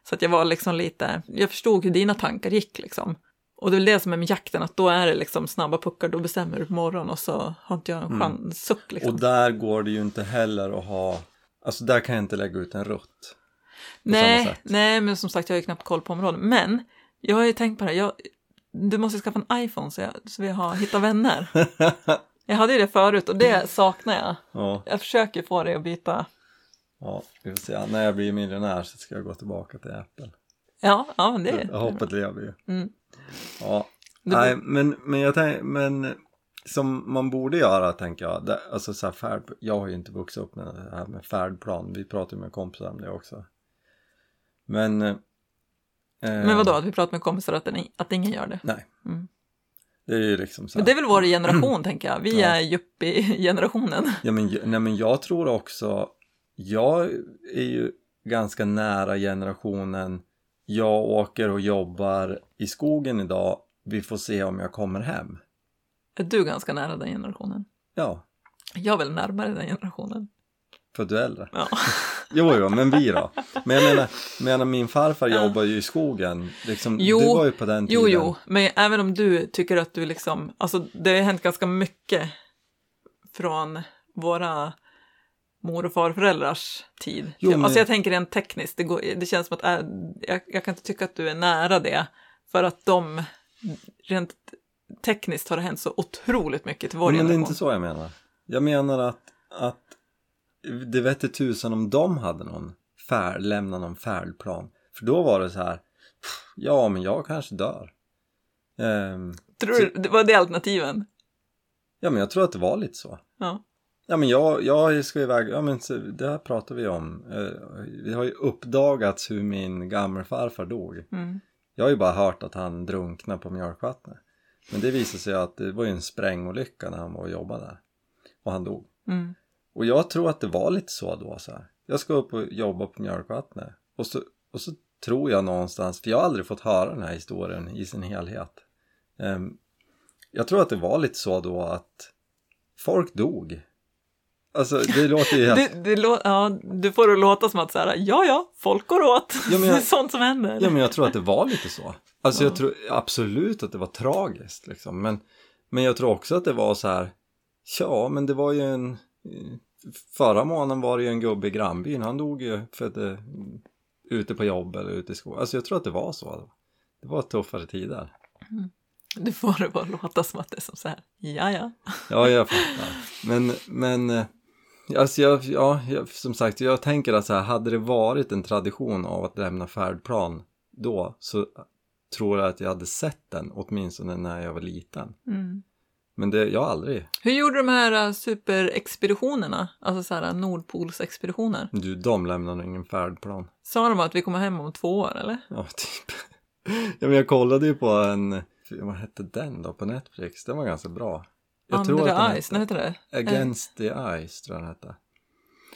Så 0.09 0.15
att 0.15 0.23
jag 0.23 0.29
var 0.29 0.45
liksom 0.45 0.75
lite, 0.75 1.23
jag 1.27 1.51
förstod 1.51 1.85
hur 1.85 1.91
dina 1.91 2.15
tankar 2.15 2.51
gick 2.51 2.79
liksom. 2.79 3.17
Och 3.57 3.71
det 3.71 3.75
är 3.75 3.79
väl 3.79 3.85
det 3.85 4.01
som 4.01 4.13
är 4.13 4.17
med 4.17 4.31
jakten, 4.31 4.63
att 4.63 4.77
då 4.77 4.89
är 4.89 5.07
det 5.07 5.15
liksom 5.15 5.49
snabba 5.49 5.79
puckar, 5.79 6.09
då 6.09 6.19
bestämmer 6.19 6.59
du 6.59 6.67
på 6.67 6.73
morgonen 6.73 7.11
och 7.11 7.19
så 7.19 7.55
har 7.61 7.77
inte 7.77 7.93
jag 7.93 8.03
en 8.03 8.21
chans, 8.21 8.65
suck 8.65 8.93
liksom. 8.93 9.09
Mm. 9.09 9.15
Och 9.15 9.21
där 9.21 9.51
går 9.51 9.83
det 9.83 9.91
ju 9.91 10.01
inte 10.01 10.23
heller 10.23 10.79
att 10.79 10.85
ha 10.85 11.19
Alltså 11.65 11.85
där 11.85 12.01
kan 12.01 12.15
jag 12.15 12.25
inte 12.25 12.37
lägga 12.37 12.59
ut 12.59 12.75
en 12.75 12.85
rutt 12.85 13.37
nej, 14.03 14.57
nej, 14.63 15.01
men 15.01 15.17
som 15.17 15.31
sagt 15.31 15.49
jag 15.49 15.55
har 15.55 15.61
ju 15.61 15.65
knappt 15.65 15.85
koll 15.85 16.01
på 16.01 16.13
området. 16.13 16.41
Men 16.41 16.85
jag 17.21 17.37
har 17.37 17.45
ju 17.45 17.53
tänkt 17.53 17.79
på 17.79 17.85
det, 17.85 17.93
jag, 17.93 18.13
du 18.73 18.99
måste 18.99 19.21
skaffa 19.21 19.41
en 19.49 19.59
iPhone 19.59 19.91
så, 19.91 20.01
jag, 20.01 20.13
så 20.31 20.43
vi 20.43 20.49
har 20.49 20.75
hittat 20.75 21.03
vänner. 21.03 21.49
jag 22.47 22.57
hade 22.57 22.73
ju 22.73 22.79
det 22.79 22.87
förut 22.89 23.29
och 23.29 23.37
det 23.37 23.71
saknar 23.71 24.15
jag. 24.15 24.37
Ja, 24.53 24.83
Jag 24.87 25.01
försöker 25.01 25.43
få 25.43 25.63
dig 25.63 25.75
att 25.75 25.83
byta. 25.83 26.27
ja, 27.01 27.23
vi 27.43 27.51
får 27.51 27.57
se. 27.57 27.87
När 27.87 28.05
jag 28.05 28.17
blir 28.17 28.33
miljonär 28.33 28.83
så 28.83 28.99
ska 28.99 29.15
jag 29.15 29.25
gå 29.25 29.35
tillbaka 29.35 29.79
till 29.79 29.91
Apple. 29.93 30.31
Ja, 30.81 31.07
ja 31.17 31.33
men 31.33 31.43
det 31.45 31.77
Hoppet 31.77 32.13
lever 32.13 32.41
ju. 32.43 32.53
Mm. 32.75 32.89
Ja, 33.61 33.87
Det 34.23 34.37
nej, 34.37 34.57
men, 34.57 34.97
men 35.05 35.21
jag 35.21 35.35
tänker, 35.35 35.63
men 35.63 36.15
som 36.67 37.13
man 37.13 37.31
borde 37.31 37.57
göra 37.59 37.93
tänker 37.93 38.25
jag, 38.25 38.47
det, 38.47 38.61
alltså 38.73 38.95
så 38.95 39.07
här 39.07 39.13
färd, 39.13 39.43
jag 39.61 39.81
har 39.81 39.87
ju 39.87 39.95
inte 39.95 40.13
vuxit 40.13 40.43
upp 40.43 40.55
med 40.55 40.67
det 40.67 40.91
här 40.97 41.07
med 41.07 41.25
färdplan, 41.27 41.93
vi 41.93 42.05
pratar 42.05 42.37
ju 42.37 42.41
med 42.41 42.53
kompisar 42.53 42.91
om 42.91 43.01
det 43.01 43.11
också. 43.11 43.45
Men... 44.67 45.03
Eh, 45.03 45.15
Men 46.21 46.57
vadå, 46.57 46.73
att 46.73 46.85
vi 46.85 46.93
pratar 46.93 47.13
med 47.13 47.21
kompisar 47.21 47.53
att, 47.53 47.65
den, 47.65 47.77
att 47.97 48.13
ingen 48.13 48.33
gör 48.33 48.47
det? 48.47 48.61
Nej. 48.63 48.87
Mm. 49.07 49.29
Det 50.07 50.15
är 50.33 50.37
liksom 50.39 50.69
så 50.69 50.79
Men 50.79 50.83
här. 50.83 50.87
det 50.87 50.93
är 50.93 51.03
väl 51.03 51.11
vår 51.11 51.23
generation, 51.23 51.83
tänker 51.85 52.09
jag. 52.09 52.21
Vi 52.21 52.41
Ja. 52.41 52.49
är 52.49 52.61
yuppie-generationen. 52.63 54.11
Ja, 54.23 54.33
men, 54.33 54.59
nej, 54.65 54.81
men 54.81 54.97
jag 54.97 55.23
tror 55.23 55.49
också, 55.49 56.09
jag 56.55 57.05
är 57.55 57.63
ju 57.63 57.93
ganska 58.25 58.65
nära 58.65 59.17
generationen, 59.19 60.23
jag 60.67 61.03
åker 61.05 61.51
och 61.51 61.61
jobbar 61.61 62.41
i 62.59 62.67
skogen 62.67 63.21
idag, 63.21 63.59
vi 63.85 64.03
får 64.03 64.17
se 64.17 64.43
om 64.45 64.59
jag 64.59 64.73
kommer 64.73 65.01
hem. 65.01 65.39
Är 66.19 66.25
du 66.25 66.45
ganska 66.45 66.73
nära 66.73 66.97
den 66.97 67.09
generationen? 67.09 67.65
Ja, 67.95 68.27
Jag 68.75 68.93
är 68.95 68.99
väl 68.99 69.13
närmare 69.13 69.49
den 69.49 69.67
generationen. 69.67 70.29
För 70.97 71.05
du 71.05 71.19
är 71.19 71.25
äldre. 71.25 71.49
Ja. 71.53 71.69
Jo, 72.37 72.53
jo, 72.59 72.69
men 72.69 72.91
vi 72.91 73.11
då? 73.11 73.31
Men 73.65 73.77
jag 73.77 73.85
menar, 73.95 74.09
menar 74.41 74.65
min 74.65 74.89
farfar 74.89 75.29
jobbar 75.29 75.63
ju 75.63 75.77
i 75.77 75.83
skogen. 75.83 76.51
Liksom, 76.67 76.97
Jo, 77.01 77.21
du 77.21 77.27
var 77.27 77.45
ju 77.45 77.53
på 77.53 77.65
den 77.67 77.87
tiden. 77.87 78.03
Jo, 78.03 78.09
jo, 78.09 78.37
men 78.45 78.71
även 78.77 79.01
om 79.01 79.15
du 79.15 79.47
tycker 79.47 79.77
att 79.77 79.95
du 79.95 80.07
liksom, 80.07 80.53
alltså 80.59 80.87
det 80.93 81.11
har 81.17 81.23
hänt 81.23 81.43
ganska 81.43 81.67
mycket 81.67 82.31
från 83.37 83.81
våra 84.15 84.73
mor 85.63 85.87
och 85.87 85.93
farföräldrars 85.93 86.85
tid. 87.01 87.33
Jo, 87.39 87.51
men- 87.51 87.65
Alltså 87.65 87.79
jag 87.79 87.87
tänker 87.87 88.11
rent 88.11 88.31
tekniskt, 88.31 88.77
det, 88.77 88.85
går, 88.85 89.01
det 89.17 89.27
känns 89.27 89.47
som 89.47 89.57
att 89.61 89.65
äh, 89.65 89.87
jag, 90.21 90.41
jag 90.47 90.65
kan 90.65 90.73
inte 90.73 90.83
tycka 90.83 91.05
att 91.05 91.17
du 91.17 91.29
är 91.29 91.35
nära 91.35 91.81
det. 91.81 92.07
För 92.53 92.65
att 92.65 92.85
de, 92.85 93.23
rent 94.09 94.31
tekniskt 95.05 95.49
har 95.49 95.57
det 95.57 95.63
hänt 95.63 95.81
så 95.81 95.95
otroligt 95.97 96.65
mycket 96.65 96.91
till 96.91 96.99
vår 96.99 97.07
men 97.07 97.15
det 97.15 97.19
är 97.21 97.23
generation. 97.23 97.41
inte 97.43 97.55
så 97.55 97.73
jag 97.73 97.81
menar. 97.81 98.11
Jag 98.47 98.63
menar 98.63 98.99
att, 98.99 99.21
att 99.51 99.81
det 100.87 101.01
vette 101.01 101.29
tusan 101.29 101.73
om 101.73 101.91
de 101.91 102.19
hade 102.19 102.45
någon 102.45 102.73
färd, 103.09 103.41
lämna 103.43 103.79
någon 103.79 103.97
färdplan. 103.97 104.71
För 104.99 105.07
då 105.07 105.23
var 105.23 105.41
det 105.41 105.51
så 105.51 105.59
här, 105.59 105.77
"Pff, 105.77 106.53
ja 106.57 106.89
men 106.89 107.03
jag 107.03 107.27
kanske 107.27 107.55
dör. 107.55 107.93
Ehm, 108.79 109.35
Tror 109.61 109.73
du, 109.73 109.93
det 109.95 110.09
var 110.09 110.25
det 110.25 110.35
alternativen? 110.35 111.05
ja 112.01 112.11
men 112.11 112.21
jag 112.21 112.31
tror 112.31 112.45
att 112.45 112.53
det 112.53 112.59
var 112.59 112.77
lite 112.77 112.95
så. 112.95 113.19
Ja. 113.39 113.65
Ja 114.07 114.17
men 114.17 114.29
jag, 114.29 114.63
jag 114.63 115.05
ska 115.05 115.21
iväg, 115.21 115.49
ja 115.49 115.63
men 115.63 115.81
så, 115.81 115.97
det 115.97 116.29
här 116.29 116.39
pratar 116.39 116.75
vi 116.75 116.87
om. 116.87 117.25
Eh, 117.33 117.87
vi 118.05 118.13
har 118.13 118.25
ju 118.25 118.31
uppdagats 118.31 119.31
hur 119.31 119.43
min 119.43 119.89
gammelfarfar 119.89 120.67
dog. 120.67 121.05
Mm. 121.13 121.41
Jag 121.75 121.85
har 121.85 121.91
ju 121.91 121.97
bara 121.97 122.13
hört 122.13 122.43
att 122.43 122.55
han 122.55 122.87
drunknade 122.87 123.41
på 123.41 123.51
mjölkvattnet. 123.51 124.19
Men 124.73 124.81
det 124.81 124.91
visade 124.91 125.19
sig 125.19 125.35
att 125.35 125.57
det 125.57 125.73
var 125.73 125.85
ju 125.85 125.91
en 125.91 126.03
sprängolycka 126.03 126.91
när 126.91 126.99
han 126.99 127.13
var 127.13 127.21
och 127.21 127.31
jobbade 127.31 127.65
där. 127.65 127.81
Och 128.45 128.53
han 128.53 128.65
dog. 128.65 128.87
Mm. 129.09 129.35
Och 129.75 129.85
jag 129.87 130.11
tror 130.11 130.31
att 130.31 130.41
det 130.41 130.47
var 130.47 130.71
lite 130.71 130.93
så 130.93 131.17
då 131.17 131.37
så 131.39 131.51
här. 131.53 131.67
Jag 131.87 132.01
ska 132.01 132.13
upp 132.15 132.33
och 132.33 132.45
jobba 132.53 132.87
på 132.87 133.03
mjölkvattnet. 133.03 133.69
Och 133.97 134.07
så, 134.07 134.21
och 134.53 134.61
så 134.61 134.73
tror 135.05 135.31
jag 135.31 135.45
någonstans, 135.45 136.01
för 136.01 136.11
jag 136.11 136.19
har 136.19 136.25
aldrig 136.25 136.47
fått 136.47 136.61
höra 136.61 136.91
den 136.95 137.03
här 137.03 137.15
historien 137.15 137.69
i 137.77 137.87
sin 137.87 138.03
helhet. 138.03 138.53
Ehm, 139.19 139.57
jag 140.31 140.49
tror 140.49 140.61
att 140.63 140.69
det 140.69 140.77
var 140.77 140.99
lite 140.99 141.19
så 141.19 141.41
då 141.41 141.61
att 141.63 142.13
folk 142.79 143.15
dog. 143.15 143.61
Alltså 144.55 144.79
det 144.79 145.09
låter 145.09 145.37
ju 145.37 145.47
helt... 145.47 145.73
Det, 145.73 145.83
det 145.95 145.97
lå- 146.03 146.21
ja, 146.25 146.59
du 146.63 146.93
får 146.93 147.09
det 147.09 147.17
låta 147.17 147.49
som 147.49 147.61
att 147.61 147.73
så 147.73 147.79
här, 147.79 147.95
ja, 147.99 148.25
ja, 148.25 148.53
folk 148.57 148.87
går 148.87 149.03
åt. 149.03 149.35
Ja, 149.51 149.53
jag- 149.53 149.61
det 149.63 149.69
är 149.77 149.81
sånt 149.81 150.11
som 150.11 150.21
händer. 150.21 150.59
Ja 150.63 150.71
men 150.71 150.83
jag 150.83 150.93
tror 150.93 151.07
att 151.07 151.13
det 151.13 151.21
var 151.21 151.47
lite 151.47 151.69
så. 151.69 151.95
Alltså 152.23 152.43
Ja. 152.43 152.49
jag 152.49 152.57
tror 152.57 152.75
absolut 152.91 153.63
att 153.63 153.73
det 153.73 153.79
var 153.79 153.87
tragiskt 153.87 154.67
liksom. 154.67 155.03
Men, 155.03 155.21
men 155.71 155.85
jag 155.85 155.97
tror 155.97 156.11
också 156.11 156.35
att 156.37 156.45
det 156.45 156.53
var 156.53 156.75
så 156.75 156.89
här. 156.89 157.13
Ja 157.79 158.09
men 158.09 158.27
det 158.27 158.35
var 158.35 158.53
ju 158.53 158.61
en. 158.61 158.97
Förra 160.17 160.45
månaden 160.45 160.81
var 160.81 160.99
det 160.99 161.05
ju 161.05 161.11
en 161.11 161.21
gubbe 161.21 161.47
i 161.47 161.51
grannbyn. 161.51 162.03
Han 162.03 162.17
dog 162.17 162.43
ju 162.43 162.61
för 162.73 162.87
att 162.87 162.95
det, 162.95 163.19
ute 164.11 164.35
på 164.35 164.45
jobb 164.45 164.77
eller 164.77 164.91
ute 164.91 165.13
i 165.13 165.15
skolan. 165.15 165.41
Alltså 165.41 165.57
jag 165.57 165.65
tror 165.65 165.79
att 165.79 165.85
det 165.85 165.91
var 165.91 166.13
så. 166.13 166.51
Det 167.03 167.09
var 167.09 167.23
tuffare 167.23 167.67
tider. 167.67 168.13
Du 169.17 169.33
får 169.33 169.59
det 169.59 169.69
bara 169.69 169.85
låta 170.03 170.25
som 170.25 170.41
att 170.41 170.51
det 170.51 170.57
är 170.57 170.61
som 170.61 170.77
så 170.77 170.89
här, 170.89 171.01
ja, 171.19 171.53
ja. 171.53 171.71
Ja 172.11 172.29
jag 172.29 172.49
fattar. 172.49 172.89
Men, 173.27 173.53
men 173.69 174.11
eh, 174.11 174.25
alltså 174.97 175.23
jag, 175.23 175.45
ja, 175.45 175.81
jag, 175.89 176.09
som 176.09 176.35
sagt 176.35 176.61
jag 176.61 176.83
tänker 176.83 177.13
att 177.13 177.27
så 177.27 177.35
här, 177.35 177.43
hade 177.43 177.71
det 177.71 177.79
varit 177.79 178.33
en 178.33 178.43
tradition 178.43 179.07
av 179.07 179.25
att 179.25 179.39
lämna 179.39 179.67
färdplan 179.67 180.43
då 180.71 181.17
så 181.19 181.47
tror 182.17 182.39
jag 182.39 182.49
att 182.49 182.61
jag 182.61 182.69
hade 182.69 182.87
sett 182.87 183.31
den 183.31 183.51
åtminstone 183.53 184.17
när 184.17 184.43
jag 184.43 184.55
var 184.55 184.61
liten. 184.61 185.15
Mm. 185.27 185.63
Men 186.17 186.31
det, 186.31 186.49
jag 186.49 186.61
har 186.61 186.71
aldrig. 186.71 187.09
Hur 187.23 187.33
gjorde 187.33 187.57
de 187.57 187.69
här 187.69 188.07
äh, 188.07 188.13
superexpeditionerna, 188.13 189.69
alltså 189.81 190.03
så 190.03 190.15
här 190.15 190.33
Nordpolsexpeditioner? 190.33 191.69
Du, 191.73 191.95
de 191.95 192.27
lämnar 192.27 192.55
nog 192.55 192.67
ingen 192.67 192.85
färdplan. 192.85 193.49
Sa 193.63 193.89
de 193.89 194.01
att 194.01 194.15
vi 194.15 194.23
kommer 194.23 194.39
hem 194.39 194.61
om 194.61 194.73
två 194.73 194.99
år, 194.99 195.17
eller? 195.17 195.39
Ja, 195.49 195.67
typ. 195.77 196.17
ja, 196.99 197.09
men 197.09 197.17
jag 197.17 197.27
kollade 197.27 197.67
ju 197.67 197.75
på 197.75 197.89
en, 197.89 198.43
vad 198.71 198.95
hette 198.95 199.23
den 199.23 199.63
då 199.63 199.73
på 199.73 199.85
Netflix? 199.85 200.45
Den 200.45 200.57
var 200.57 200.65
ganska 200.65 200.89
bra. 200.89 201.25
Jag 201.67 201.81
Under 201.91 202.09
att 202.09 202.35
the 202.35 202.43
Ice, 202.43 202.53
nej, 202.53 202.61
hette 202.61 202.75
heter 202.75 202.95
det? 203.11 203.19
Against 203.19 203.77
the 203.77 203.93
Ice 204.29 204.43
tror 204.43 204.57
jag 204.57 204.63
den 204.63 204.69
hette. 204.69 204.97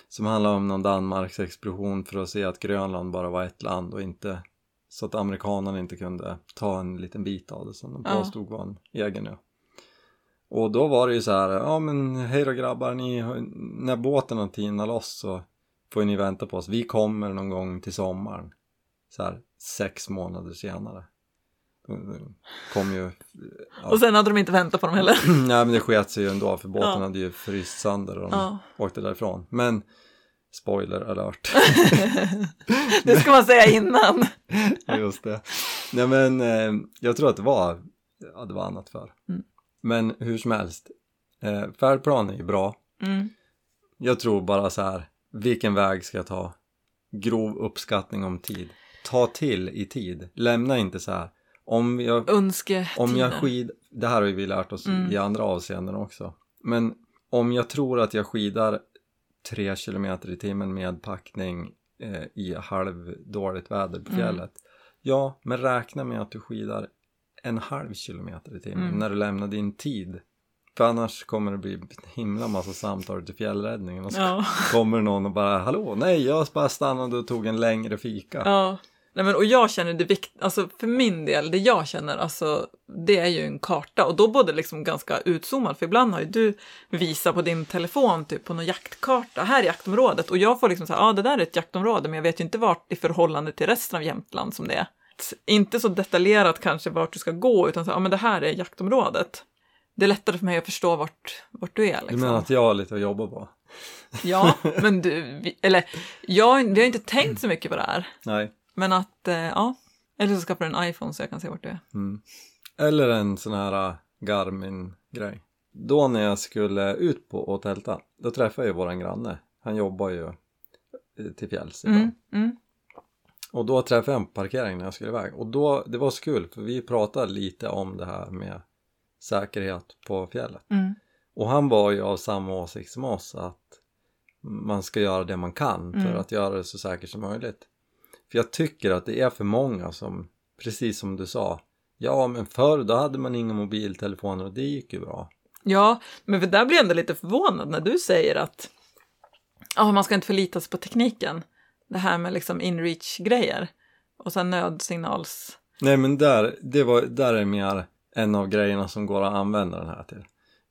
Som 0.09 0.27
handlar 0.27 0.55
om 0.55 0.69
någon 0.69 0.83
Danmarks 0.83 1.41
expedition 1.41 2.05
för 2.05 2.19
att 2.23 2.29
se 2.29 2.45
att 2.45 2.59
Grönland 2.59 3.11
bara 3.11 3.31
var 3.31 3.45
ett 3.45 3.63
land 3.63 3.95
och 3.95 4.03
inte 4.03 4.43
så 4.89 5.07
att 5.07 5.15
amerikanerna 5.15 5.79
inte 5.79 5.97
kunde 5.97 6.39
ta 6.55 6.81
en 6.81 6.97
liten 6.97 7.25
bit 7.25 7.53
av 7.53 7.67
det 7.67 7.75
som 7.75 7.93
de 7.93 8.03
Ja. 8.07 8.15
påstod 8.15 8.49
var 8.51 8.63
en 8.63 8.79
egen 8.93 9.27
ö. 9.27 9.37
Och 10.51 10.71
då 10.71 10.87
var 10.87 11.09
det 11.09 11.15
ju 11.15 11.23
så 11.23 11.33
här, 11.33 11.51
ja 11.51 11.79
men 11.79 12.17
hej 12.17 12.45
då 12.45 12.53
grabbar, 12.53 12.95
ni, 12.95 13.23
när 13.79 13.97
båten 13.97 14.39
har 14.39 14.49
tinat 14.49 14.89
loss 14.89 15.19
så 15.19 15.43
får 15.93 16.05
ni 16.05 16.17
vänta 16.17 16.47
på 16.47 16.57
oss. 16.57 16.69
Vi 16.69 16.83
kommer 16.83 17.29
någon 17.29 17.49
gång 17.51 17.81
till 17.81 17.93
sommaren. 17.93 18.51
Så 19.11 19.23
här 19.23 19.39
sex 19.63 20.09
månader 20.09 20.53
senare. 20.53 21.05
Kom 22.73 22.93
ju, 22.95 23.11
ja. 23.83 23.89
Och 23.91 23.99
sen 24.01 24.15
hade 24.15 24.31
de 24.31 24.39
inte 24.39 24.53
väntat 24.53 24.81
på 24.81 24.87
dem 24.87 24.97
heller. 24.97 25.17
nej 25.27 25.65
men 25.65 25.73
det 25.73 25.81
sket 25.81 26.11
sig 26.11 26.23
ju 26.25 26.31
ändå 26.31 26.57
för 26.57 26.69
båten 26.69 26.89
Ja. 26.91 26.99
hade 26.99 27.19
ju 27.19 27.31
fryst 27.31 27.79
sönder 27.79 28.19
och 28.19 28.31
de 28.31 28.39
Ja. 28.39 28.59
åkte 28.77 29.01
därifrån. 29.01 29.47
Men 29.51 29.83
spoiler 30.53 31.01
alert. 31.01 31.55
Det 33.05 33.17
ska 33.17 33.31
man 33.31 33.45
säga 33.45 33.67
innan. 33.67 34.25
Just 34.99 35.23
det. 35.23 35.41
Nej 35.93 36.07
men 36.07 36.41
eh, 36.41 36.73
jag 37.01 37.17
tror 37.17 37.29
att 37.29 37.37
det 37.37 37.43
var, 37.43 37.83
ja 38.35 38.45
det 38.45 38.55
var 38.55 38.65
annat 38.65 38.89
för. 38.89 39.13
Mm. 39.29 39.43
Men 39.81 40.15
hur 40.19 40.39
som 40.39 40.51
helst, 40.51 40.91
eh, 41.43 41.73
färdplanen 41.81 42.35
är 42.35 42.39
ju 42.39 42.45
bra. 42.45 42.75
Mm. 43.03 43.29
Jag 43.99 44.21
tror 44.21 44.41
bara 44.41 44.71
så 44.71 44.83
här, 44.83 45.09
vilken 45.33 45.75
väg 45.75 46.05
ska 46.05 46.17
jag 46.19 46.27
ta? 46.27 46.55
Grov 47.11 47.59
uppskattning 47.59 48.25
om 48.25 48.39
tid. 48.39 48.69
Ta 49.05 49.27
till 49.27 49.69
i 49.69 49.87
tid. 49.87 50.29
Lämna 50.35 50.79
inte 50.79 51.01
så 51.01 51.13
här. 51.13 51.31
Om 51.65 52.01
jag, 52.01 52.31
om 52.97 53.17
jag 53.17 53.33
skid, 53.33 53.71
det 53.91 54.07
här 54.07 54.23
har 54.23 54.29
vi 54.29 54.47
lärt 54.47 54.73
oss 54.73 54.87
Mm. 54.87 55.13
i 55.13 55.17
andra 55.17 55.43
avseenden 55.43 55.95
också. 55.95 56.35
Men 56.65 56.95
om 57.31 57.53
jag 57.53 57.69
tror 57.71 58.01
att 58.01 58.15
jag 58.15 58.27
skidar 58.27 58.81
tre 59.51 59.77
kilometer 59.77 60.31
i 60.31 60.37
timmen 60.37 60.75
med 60.75 61.03
packning 61.03 61.71
eh, 62.03 62.23
i 62.35 62.55
halvdåligt 62.55 63.71
väder 63.71 64.01
på 64.01 64.13
Mm. 64.13 64.17
fjället. 64.17 64.53
Ja, 65.03 65.41
men 65.45 65.59
räkna 65.59 66.05
med 66.05 66.21
att 66.21 66.31
du 66.31 66.41
skidar 66.41 66.89
en 67.49 67.59
halv 67.59 67.95
kilometer 67.95 68.57
i 68.57 68.61
timmen 68.61 68.87
Mm. 68.87 68.99
när 68.99 69.11
du 69.11 69.17
lämnar 69.17 69.47
din 69.47 69.77
tid. 69.77 70.21
För 70.77 70.85
annars 70.85 71.25
kommer 71.25 71.53
det 71.53 71.59
bli 71.59 71.75
en 71.75 71.89
himla 72.15 72.49
massa 72.49 72.73
samtal 72.73 73.23
till 73.23 73.35
fjällräddningen 73.35 74.05
och 74.05 74.13
så 74.13 74.21
Ja. 74.21 74.45
kommer 74.73 75.01
någon 75.01 75.27
och 75.27 75.33
bara 75.33 75.59
hallå, 75.59 75.95
nej 75.97 76.27
jag 76.27 76.47
bara 76.55 76.69
stannade 76.69 77.17
och 77.17 77.27
tog 77.27 77.47
en 77.47 77.61
längre 77.61 77.99
fika. 77.99 78.43
Ja. 78.45 78.77
Nej, 79.15 79.25
men, 79.25 79.35
och 79.35 79.45
jag 79.45 79.71
känner 79.71 79.95
det 79.95 80.05
vikt, 80.05 80.33
alltså 80.41 80.69
för 80.81 80.87
min 80.87 81.25
del, 81.25 81.51
det 81.51 81.59
jag 81.59 81.89
känner, 81.89 82.17
alltså 82.17 82.67
det 83.07 83.19
är 83.19 83.27
ju 83.27 83.41
en 83.47 83.59
karta 83.59 84.05
och 84.07 84.17
då 84.17 84.29
både 84.29 84.53
liksom 84.53 84.85
ganska 84.85 85.19
utzoomad, 85.21 85.79
för 85.79 85.87
ibland 85.87 86.13
har 86.13 86.21
ju 86.21 86.27
du 86.27 86.55
visat 86.91 87.35
på 87.35 87.43
din 87.43 87.65
telefon 87.65 88.25
typ 88.25 88.45
på 88.45 88.55
någon 88.55 88.67
jaktkarta, 88.67 89.43
här 89.45 89.63
är 89.63 89.67
jaktområdet 89.67 90.31
och 90.31 90.39
jag 90.39 90.61
får 90.61 90.69
liksom 90.69 90.87
säga, 90.87 90.97
ja 90.99 91.09
ah, 91.09 91.13
det 91.13 91.23
där 91.23 91.39
är 91.39 91.43
ett 91.43 91.57
jaktområde 91.57 92.09
men 92.09 92.17
jag 92.17 92.23
vet 92.23 92.41
ju 92.41 92.45
inte 92.45 92.59
vart 92.59 92.93
i 92.93 92.97
förhållande 92.97 93.53
till 93.53 93.67
resten 93.67 93.97
av 93.97 94.03
Jämtland 94.03 94.55
som 94.55 94.69
det 94.69 94.75
är. 94.75 94.87
Inte 95.47 95.81
så 95.81 95.89
detaljerat 95.89 96.61
kanske 96.61 96.91
vart 96.91 97.13
du 97.13 97.19
ska 97.19 97.31
gå 97.33 97.69
utan 97.69 97.85
så, 97.85 97.91
ja 97.91 97.99
men 97.99 98.11
det 98.11 98.17
här 98.17 98.43
är 98.43 98.53
jaktområdet. 98.53 99.45
Det 99.97 100.05
är 100.05 100.09
lättare 100.09 100.39
för 100.39 100.45
mig 100.45 100.59
att 100.59 100.65
förstå 100.65 100.97
vart, 100.97 101.43
vart 101.51 101.77
du 101.77 101.89
är. 101.89 102.01
Du 102.01 102.07
Liksom. 102.07 102.21
menar 102.21 102.39
att 102.39 102.51
jag 102.51 102.63
har 102.63 102.75
lite 102.75 102.95
att 102.95 103.01
jobba 103.01 103.27
på? 103.27 103.49
Ja, 104.25 104.55
men 104.83 105.03
du, 105.03 105.41
vi, 105.43 105.59
eller 105.63 105.85
jag, 106.23 106.65
vi 106.75 106.81
har 106.81 106.87
inte 106.87 106.99
tänkt 106.99 107.41
så 107.41 107.49
mycket 107.49 107.71
på 107.71 107.77
det 107.77 107.83
här. 107.83 108.07
Nej. 108.25 108.53
Men 108.75 108.93
att, 108.93 109.29
eh, 109.29 109.35
ja. 109.37 109.75
Eller 110.19 110.35
så 110.37 110.41
skaffar 110.47 110.65
du 110.69 110.77
en 110.77 110.89
iPhone 110.89 111.13
så 111.13 111.23
jag 111.23 111.31
kan 111.31 111.41
se 111.41 111.49
vart 111.49 111.63
du 111.63 111.69
är. 111.69 111.79
Mm. 111.95 112.21
Eller 112.79 113.09
en 113.09 113.37
sån 113.37 113.53
här 113.53 113.89
äh, 113.89 113.95
Garmin-grej. 114.21 115.41
Då 115.73 116.09
när 116.09 116.23
jag 116.23 116.39
skulle 116.39 116.95
ut 116.95 117.29
på 117.29 117.39
och 117.39 117.63
tälta, 117.63 118.01
då 118.23 118.31
träffade 118.31 118.69
jag 118.69 118.75
våran 118.75 118.99
granne. 118.99 119.39
Han 119.65 119.77
jobbar 119.77 120.09
ju 120.09 120.25
eh, 120.27 121.33
till 121.37 121.49
fjälls 121.49 121.85
ibland. 121.85 122.01
Mm, 122.03 122.15
mm, 122.33 122.57
Och 123.53 123.67
då 123.67 123.83
träffade 123.83 124.11
jag 124.13 124.15
honom 124.15 124.27
på 124.27 124.33
parkeringen 124.33 124.79
när 124.79 124.85
jag 124.85 124.95
skulle 124.95 125.11
iväg. 125.11 125.35
Och 125.35 125.47
då, 125.47 125.85
det 125.87 125.99
var 125.99 126.11
så 126.11 126.23
kul 126.23 126.49
för 126.55 126.63
vi 126.63 126.83
pratade 126.83 127.33
lite 127.33 127.69
om 127.69 127.97
det 127.97 128.05
här 128.07 128.31
med 128.31 128.61
säkerhet 129.23 129.85
på 130.07 130.27
fjället. 130.27 130.71
mm. 130.71 130.95
Och 131.35 131.49
han 131.49 131.69
var 131.69 131.91
ju 131.91 132.03
av 132.03 132.17
samma 132.17 132.55
åsikt 132.55 132.91
som 132.91 133.05
oss 133.05 133.35
att 133.35 133.59
man 134.41 134.83
ska 134.83 135.01
göra 135.01 135.25
det 135.25 135.37
man 135.37 135.53
kan 135.53 135.93
för 135.93 136.01
Mm. 136.01 136.19
att 136.21 136.33
göra 136.33 136.55
det 136.55 136.65
så 136.65 136.79
säkert 136.79 137.11
som 137.11 137.21
möjligt. 137.21 137.65
För 138.31 138.39
jag 138.39 138.51
tycker 138.51 138.91
att 138.91 139.07
det 139.07 139.21
är 139.21 139.31
för 139.31 139.45
många 139.45 139.93
som, 139.93 140.29
precis 140.63 140.99
som 140.99 141.17
du 141.17 141.27
sa, 141.27 141.61
ja 141.99 142.27
men 142.27 142.47
förr 142.47 142.83
då 142.85 142.95
hade 142.95 143.19
man 143.19 143.35
inga 143.35 143.55
mobiltelefoner 143.55 144.45
och 144.45 144.53
det 144.53 144.63
gick 144.63 144.93
ju 144.93 145.01
bra. 145.01 145.31
Ja, 145.63 146.01
men 146.25 146.41
för 146.41 146.47
där 146.47 146.65
blir 146.65 146.77
jag 146.77 146.83
ändå 146.83 146.95
lite 146.95 147.15
förvånad 147.15 147.69
när 147.69 147.81
du 147.81 147.99
säger 147.99 148.35
att 148.35 148.71
ja, 149.77 149.93
man 149.93 150.05
ska 150.05 150.15
inte 150.15 150.27
förlita 150.27 150.61
sig 150.61 150.71
på 150.71 150.77
tekniken. 150.77 151.43
Det 151.89 151.99
här 151.99 152.19
med 152.19 152.33
liksom 152.33 152.61
inreach-grejer. 152.61 153.69
Och 154.17 154.33
sen 154.33 154.51
nödsignals... 154.51 155.59
Nej 155.81 155.97
men 155.97 156.19
där, 156.19 156.57
det 156.63 156.83
var, 156.85 157.03
där 157.03 157.35
är 157.35 157.45
mer 157.45 157.87
en 158.17 158.35
av 158.35 158.49
grejerna 158.49 158.89
som 158.89 159.07
går 159.07 159.23
att 159.23 159.35
använda 159.35 159.79
den 159.79 159.89
här 159.89 160.03
till. 160.03 160.25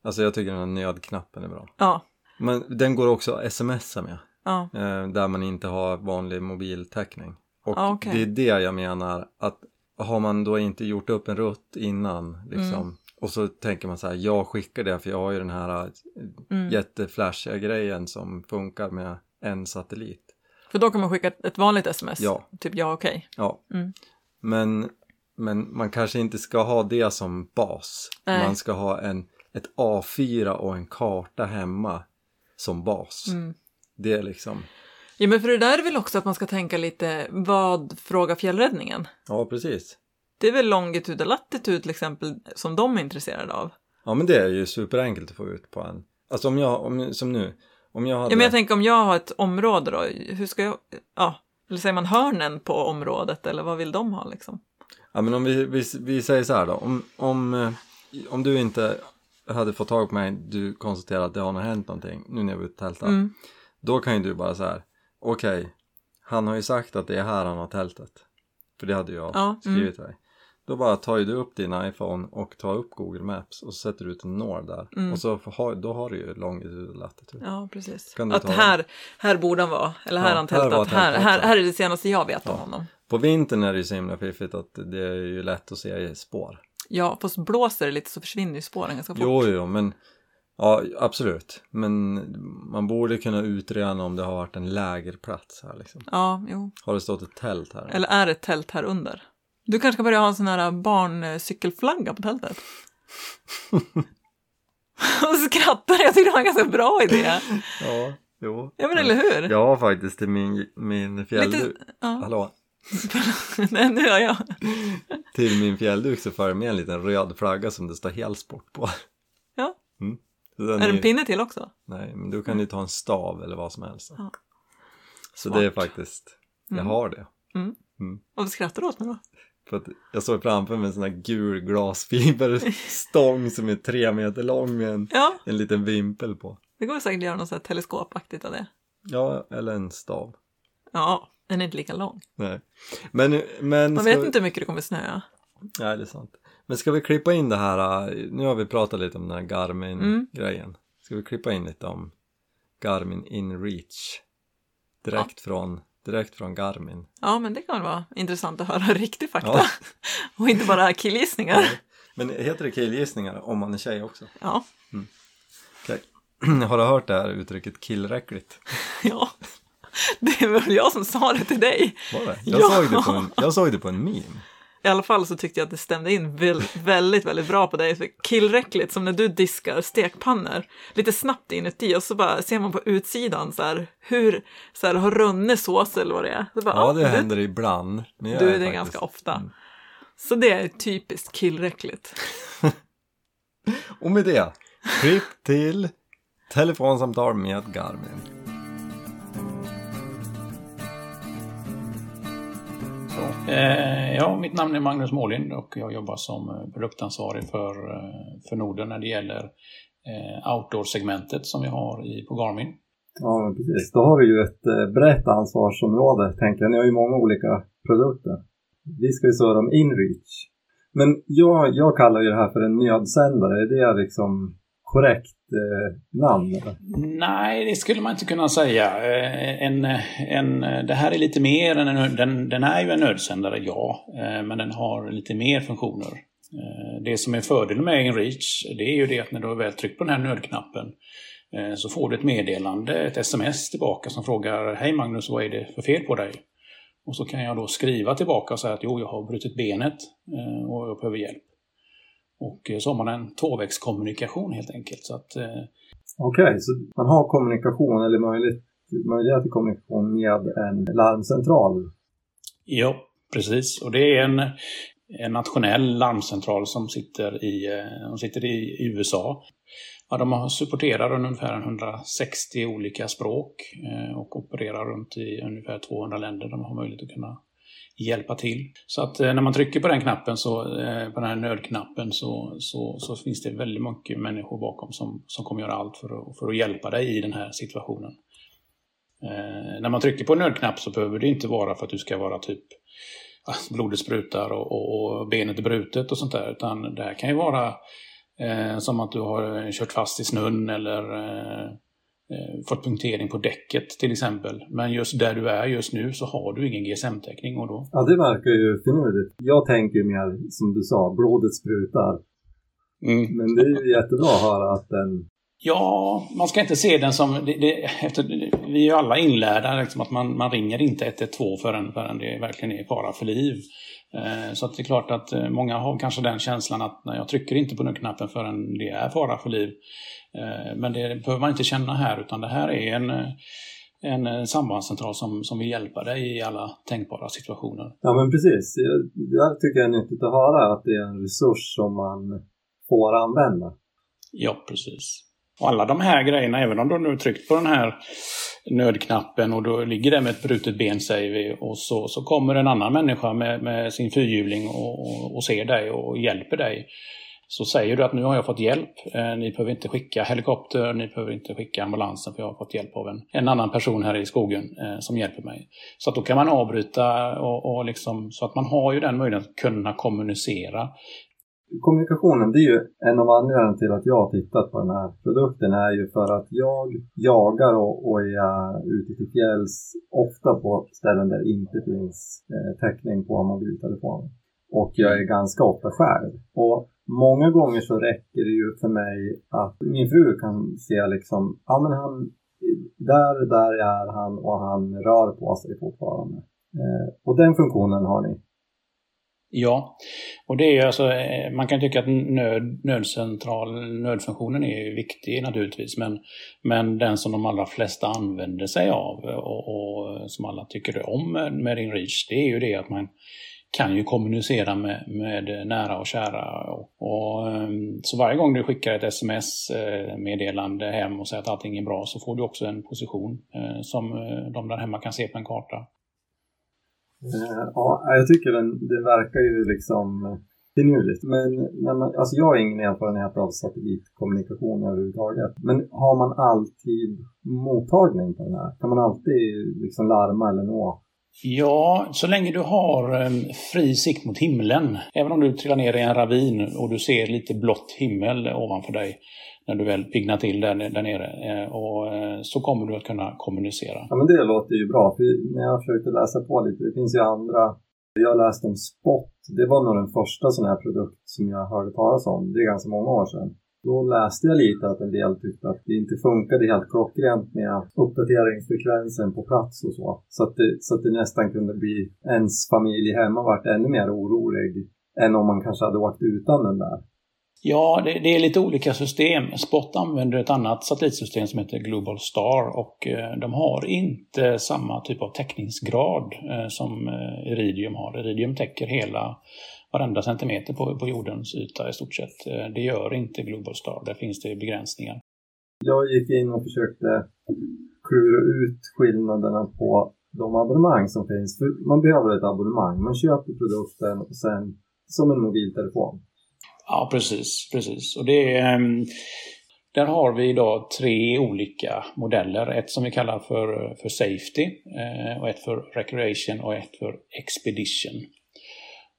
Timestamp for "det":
8.13-8.21, 8.25-8.61, 14.83-14.99, 26.83-27.11, 33.97-34.13, 35.47-35.57, 40.39-40.47, 44.27-44.35, 61.33-61.39, 67.07-67.19, 68.87-68.95, 81.63-81.73, 83.73-83.77, 84.73-84.99, 87.85-87.91, 94.15-94.23, 96.93-97.01, 98.25-98.31, 106.25-106.31, 117.87-117.95, 120.87-120.95, 125.59-125.65, 127.09-127.27, 136.79-136.85, 138.51-138.67, 144.61-144.65, 145.97-146.03, 147.49-147.55, 157.53-157.61, 162.63-162.71, 167.07-167.13, 170.19-170.41, 171.33-171.43, 172.25-172.39, 172.91-173.01, 173.71-173.79, 175.71-175.77, 186.23-186.29, 186.93-186.99, 188.45-188.51, 190.35-190.49, 194.25-194.53, 208.99-209.07, 222.29-222.41, 223.73-224.01, 227.65-227.75, 230.59-230.93, 237.03-237.17, 238.77-238.83, 239.07-239.19, 245.49-245.67, 263.91-264.17, 283.43-283.57, 291.19-291.27, 296.95-297.03, 308.03-308.17, 313.55-313.61, 317.45-317.53, 317.53-317.83, 322.17-322.39, 324.77-324.81, 328.77-328.89, 330.93-331.23, 332.41-332.47, 339.31-339.39, 340.83-340.91, 372.51-372.59, 381.43-381.49, 388.47-388.55, 400.57-400.77, 412.29-412.35, 412.59-412.75, 428.91-429.01, 454.27-454.43, 456.87-456.93, 459.57-459.67, 462.53-462.59, 465.85-465.95, 470.55-470.77, 471.03-471.19, 478.05-478.19, 478.19-478.35, 492.75-492.81, 494.43-494.55, 508.25-508.53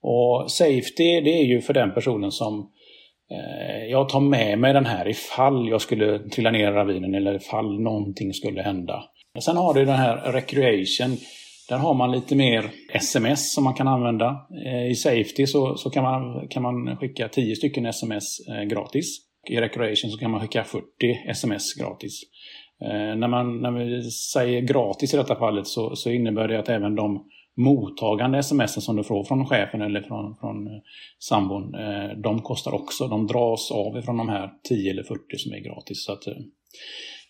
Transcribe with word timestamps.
Och 0.03 0.51
Safety, 0.51 1.21
det 1.21 1.41
är 1.41 1.45
ju 1.45 1.61
för 1.61 1.75
den 1.75 1.95
personen 1.95 2.33
som 2.33 2.71
eh, 3.31 3.85
jag 3.91 4.09
tar 4.09 4.21
med 4.21 4.59
mig 4.59 4.73
den 4.73 4.87
här 4.87 5.09
ifall 5.09 5.69
jag 5.69 5.81
skulle 5.81 6.19
trilla 6.19 6.51
ner 6.51 6.69
i 6.69 6.75
ravinen 6.75 7.15
eller 7.15 7.35
ifall 7.35 7.81
någonting 7.81 8.33
skulle 8.33 8.63
hända. 8.63 9.05
Sen 9.41 9.57
har 9.57 9.75
du 9.75 9.85
den 9.85 9.97
här 9.97 10.33
Recreation 10.33 11.17
där 11.69 11.79
har 11.79 11.95
man 11.95 12.13
lite 12.13 12.37
mer 12.37 12.71
sms 12.93 13.55
som 13.55 13.65
man 13.65 13.75
kan 13.75 13.89
använda. 13.89 14.47
Eh, 14.67 14.91
I 14.91 14.95
Safety 14.95 15.47
så, 15.47 15.77
så 15.77 15.91
kan, 15.91 16.03
man, 16.03 16.49
kan 16.49 16.63
man 16.63 16.97
skicka 16.97 17.29
10 17.29 17.57
stycken 17.57 17.87
sms 17.87 18.49
eh, 18.49 18.63
gratis. 18.63 19.19
I 19.49 19.57
Recreation 19.61 20.11
så 20.11 20.19
kan 20.19 20.31
man 20.31 20.41
skicka 20.41 20.65
40 20.65 20.85
sms 21.29 21.75
gratis. 21.75 22.21
Eh, 22.83 23.17
när, 23.17 23.29
man, 23.29 23.61
när 23.63 23.71
vi 23.71 24.11
säger 24.11 24.61
gratis 24.61 25.15
i 25.15 25.17
detta 25.17 25.37
fallet 25.37 25.67
så, 25.67 25.97
så 25.97 26.11
innebär 26.11 26.49
det 26.49 26.59
att 26.59 26.69
även 26.69 26.95
de 26.95 27.25
mottagande 27.59 28.39
sms 28.39 28.85
som 28.85 28.97
du 28.97 29.05
får 29.05 29.25
från 29.25 29.47
chefen 29.47 29.83
eller 29.83 30.03
från, 30.03 30.37
från 30.37 30.67
eh, 30.67 30.81
sambon, 31.19 31.75
eh, 31.75 32.19
de 32.23 32.43
kostar 32.43 32.75
också. 32.75 33.09
De 33.09 33.27
dras 33.27 33.71
av 33.71 33.99
ifrån 33.99 34.17
de 34.17 34.29
här 34.29 34.51
10 34.69 34.91
eller 34.91 35.03
40 35.03 35.21
som 35.37 35.53
är 35.53 35.59
gratis. 35.59 36.05
Så 36.05 36.13
att, 36.13 36.27
eh, 36.27 36.37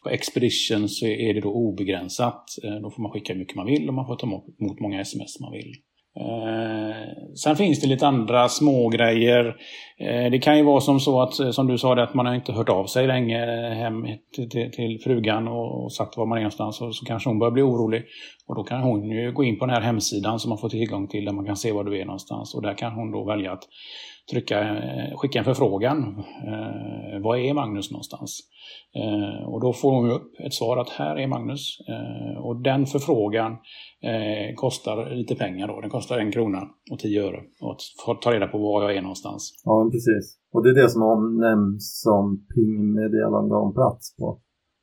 på 0.03 0.11
Expedition 0.11 0.89
så 0.89 1.07
är 1.07 1.35
det 1.35 1.41
då 1.41 1.53
obegränsat. 1.53 2.45
Då 2.83 2.91
får 2.91 3.03
man 3.03 3.13
skicka 3.13 3.33
hur 3.33 3.41
mycket 3.41 3.57
man 3.57 3.67
vill 3.67 3.89
och 3.89 3.95
man 3.95 4.07
får 4.07 4.17
ta 4.17 4.27
emot 4.27 4.81
många 4.81 5.01
sms 5.01 5.41
man 5.41 5.53
vill. 5.53 5.73
Eh, 6.21 6.97
sen 7.35 7.57
finns 7.57 7.81
det 7.81 7.87
lite 7.87 8.07
andra 8.07 8.49
små 8.49 8.89
grejer. 8.89 9.57
Eh, 9.99 10.31
det 10.31 10.39
kan 10.39 10.57
ju 10.57 10.65
vara 10.65 10.81
som 10.81 11.01
så 11.01 11.23
att, 11.23 11.41
eh, 11.41 11.51
som 11.51 11.67
du 11.67 11.79
sa, 11.79 12.03
att 12.03 12.15
man 12.15 12.27
har 12.27 12.35
inte 12.35 12.53
hört 12.53 12.69
av 12.69 12.87
sig 12.87 13.07
länge 13.07 13.69
eh, 13.69 13.73
hem 13.73 14.07
till, 14.35 14.51
till, 14.51 14.71
till 14.71 15.01
frugan 15.05 15.49
och, 15.49 15.93
sagt 15.93 16.17
var 16.17 16.27
man 16.27 16.39
är 16.39 16.43
någonstans. 16.43 16.81
Och 16.81 16.97
så 16.97 17.05
kanske 17.05 17.29
hon 17.29 17.39
börjar 17.39 17.53
bli 17.53 17.63
orolig. 17.63 18.05
Och 18.47 18.55
då 18.55 18.65
kan 18.65 18.83
hon 18.83 19.11
ju 19.11 19.33
gå 19.33 19.45
in 19.45 19.59
på 19.59 19.67
den 19.67 19.75
här 19.75 19.83
hemsidan 19.83 20.39
som 20.39 20.49
man 20.49 20.59
får 20.59 20.69
tillgång 20.69 21.09
till 21.09 21.25
där 21.25 21.33
man 21.33 21.47
kan 21.47 21.57
se 21.57 21.73
var 21.73 21.85
du 21.85 22.01
är 22.01 22.05
någonstans. 22.05 22.55
Och 22.55 22.63
där 22.63 22.75
kan 22.75 22.93
hon 22.93 23.11
då 23.11 23.25
välja 23.25 23.53
att 23.53 23.63
trycka, 24.31 24.59
skicka 25.17 25.39
en 25.39 25.45
förfrågan. 25.45 25.99
Eh, 26.51 27.23
var 27.23 27.37
är 27.37 27.55
Magnus 27.55 27.91
någonstans? 27.91 28.41
Eh, 29.03 29.49
och 29.49 29.61
då 29.61 29.73
får 29.73 29.93
hon 29.93 30.11
upp 30.11 30.33
ett 30.47 30.55
svar 30.55 30.77
att 30.77 30.89
här 30.89 31.17
är 31.17 31.27
Magnus. 31.27 31.79
Eh, 31.89 32.45
och 32.47 32.63
den 32.63 32.87
förfrågan 32.87 33.53
eh, 34.03 34.55
kostar 34.57 35.15
lite 35.15 35.35
pengar 35.35 35.69
då. 35.69 35.81
Den 35.81 35.91
kostar 35.91 36.19
en 36.19 36.33
krona 36.33 36.63
och 36.93 36.99
tio 36.99 37.23
öre. 37.23 37.41
att 38.07 38.23
ta 38.23 38.33
reda 38.33 38.47
på 38.47 38.59
var 38.59 38.83
jag 38.83 38.97
är 38.97 39.03
någonstans. 39.03 39.43
Ja, 39.65 39.89
precis. 39.93 40.39
Och 40.53 40.63
det 40.63 40.71
är 40.71 40.75
det 40.83 40.91
som 40.91 41.03
omnämns 41.03 42.01
som 42.03 42.47
pingmeddelande 42.55 43.55
om 43.55 43.75
plats 43.75 44.17
på 44.17 44.41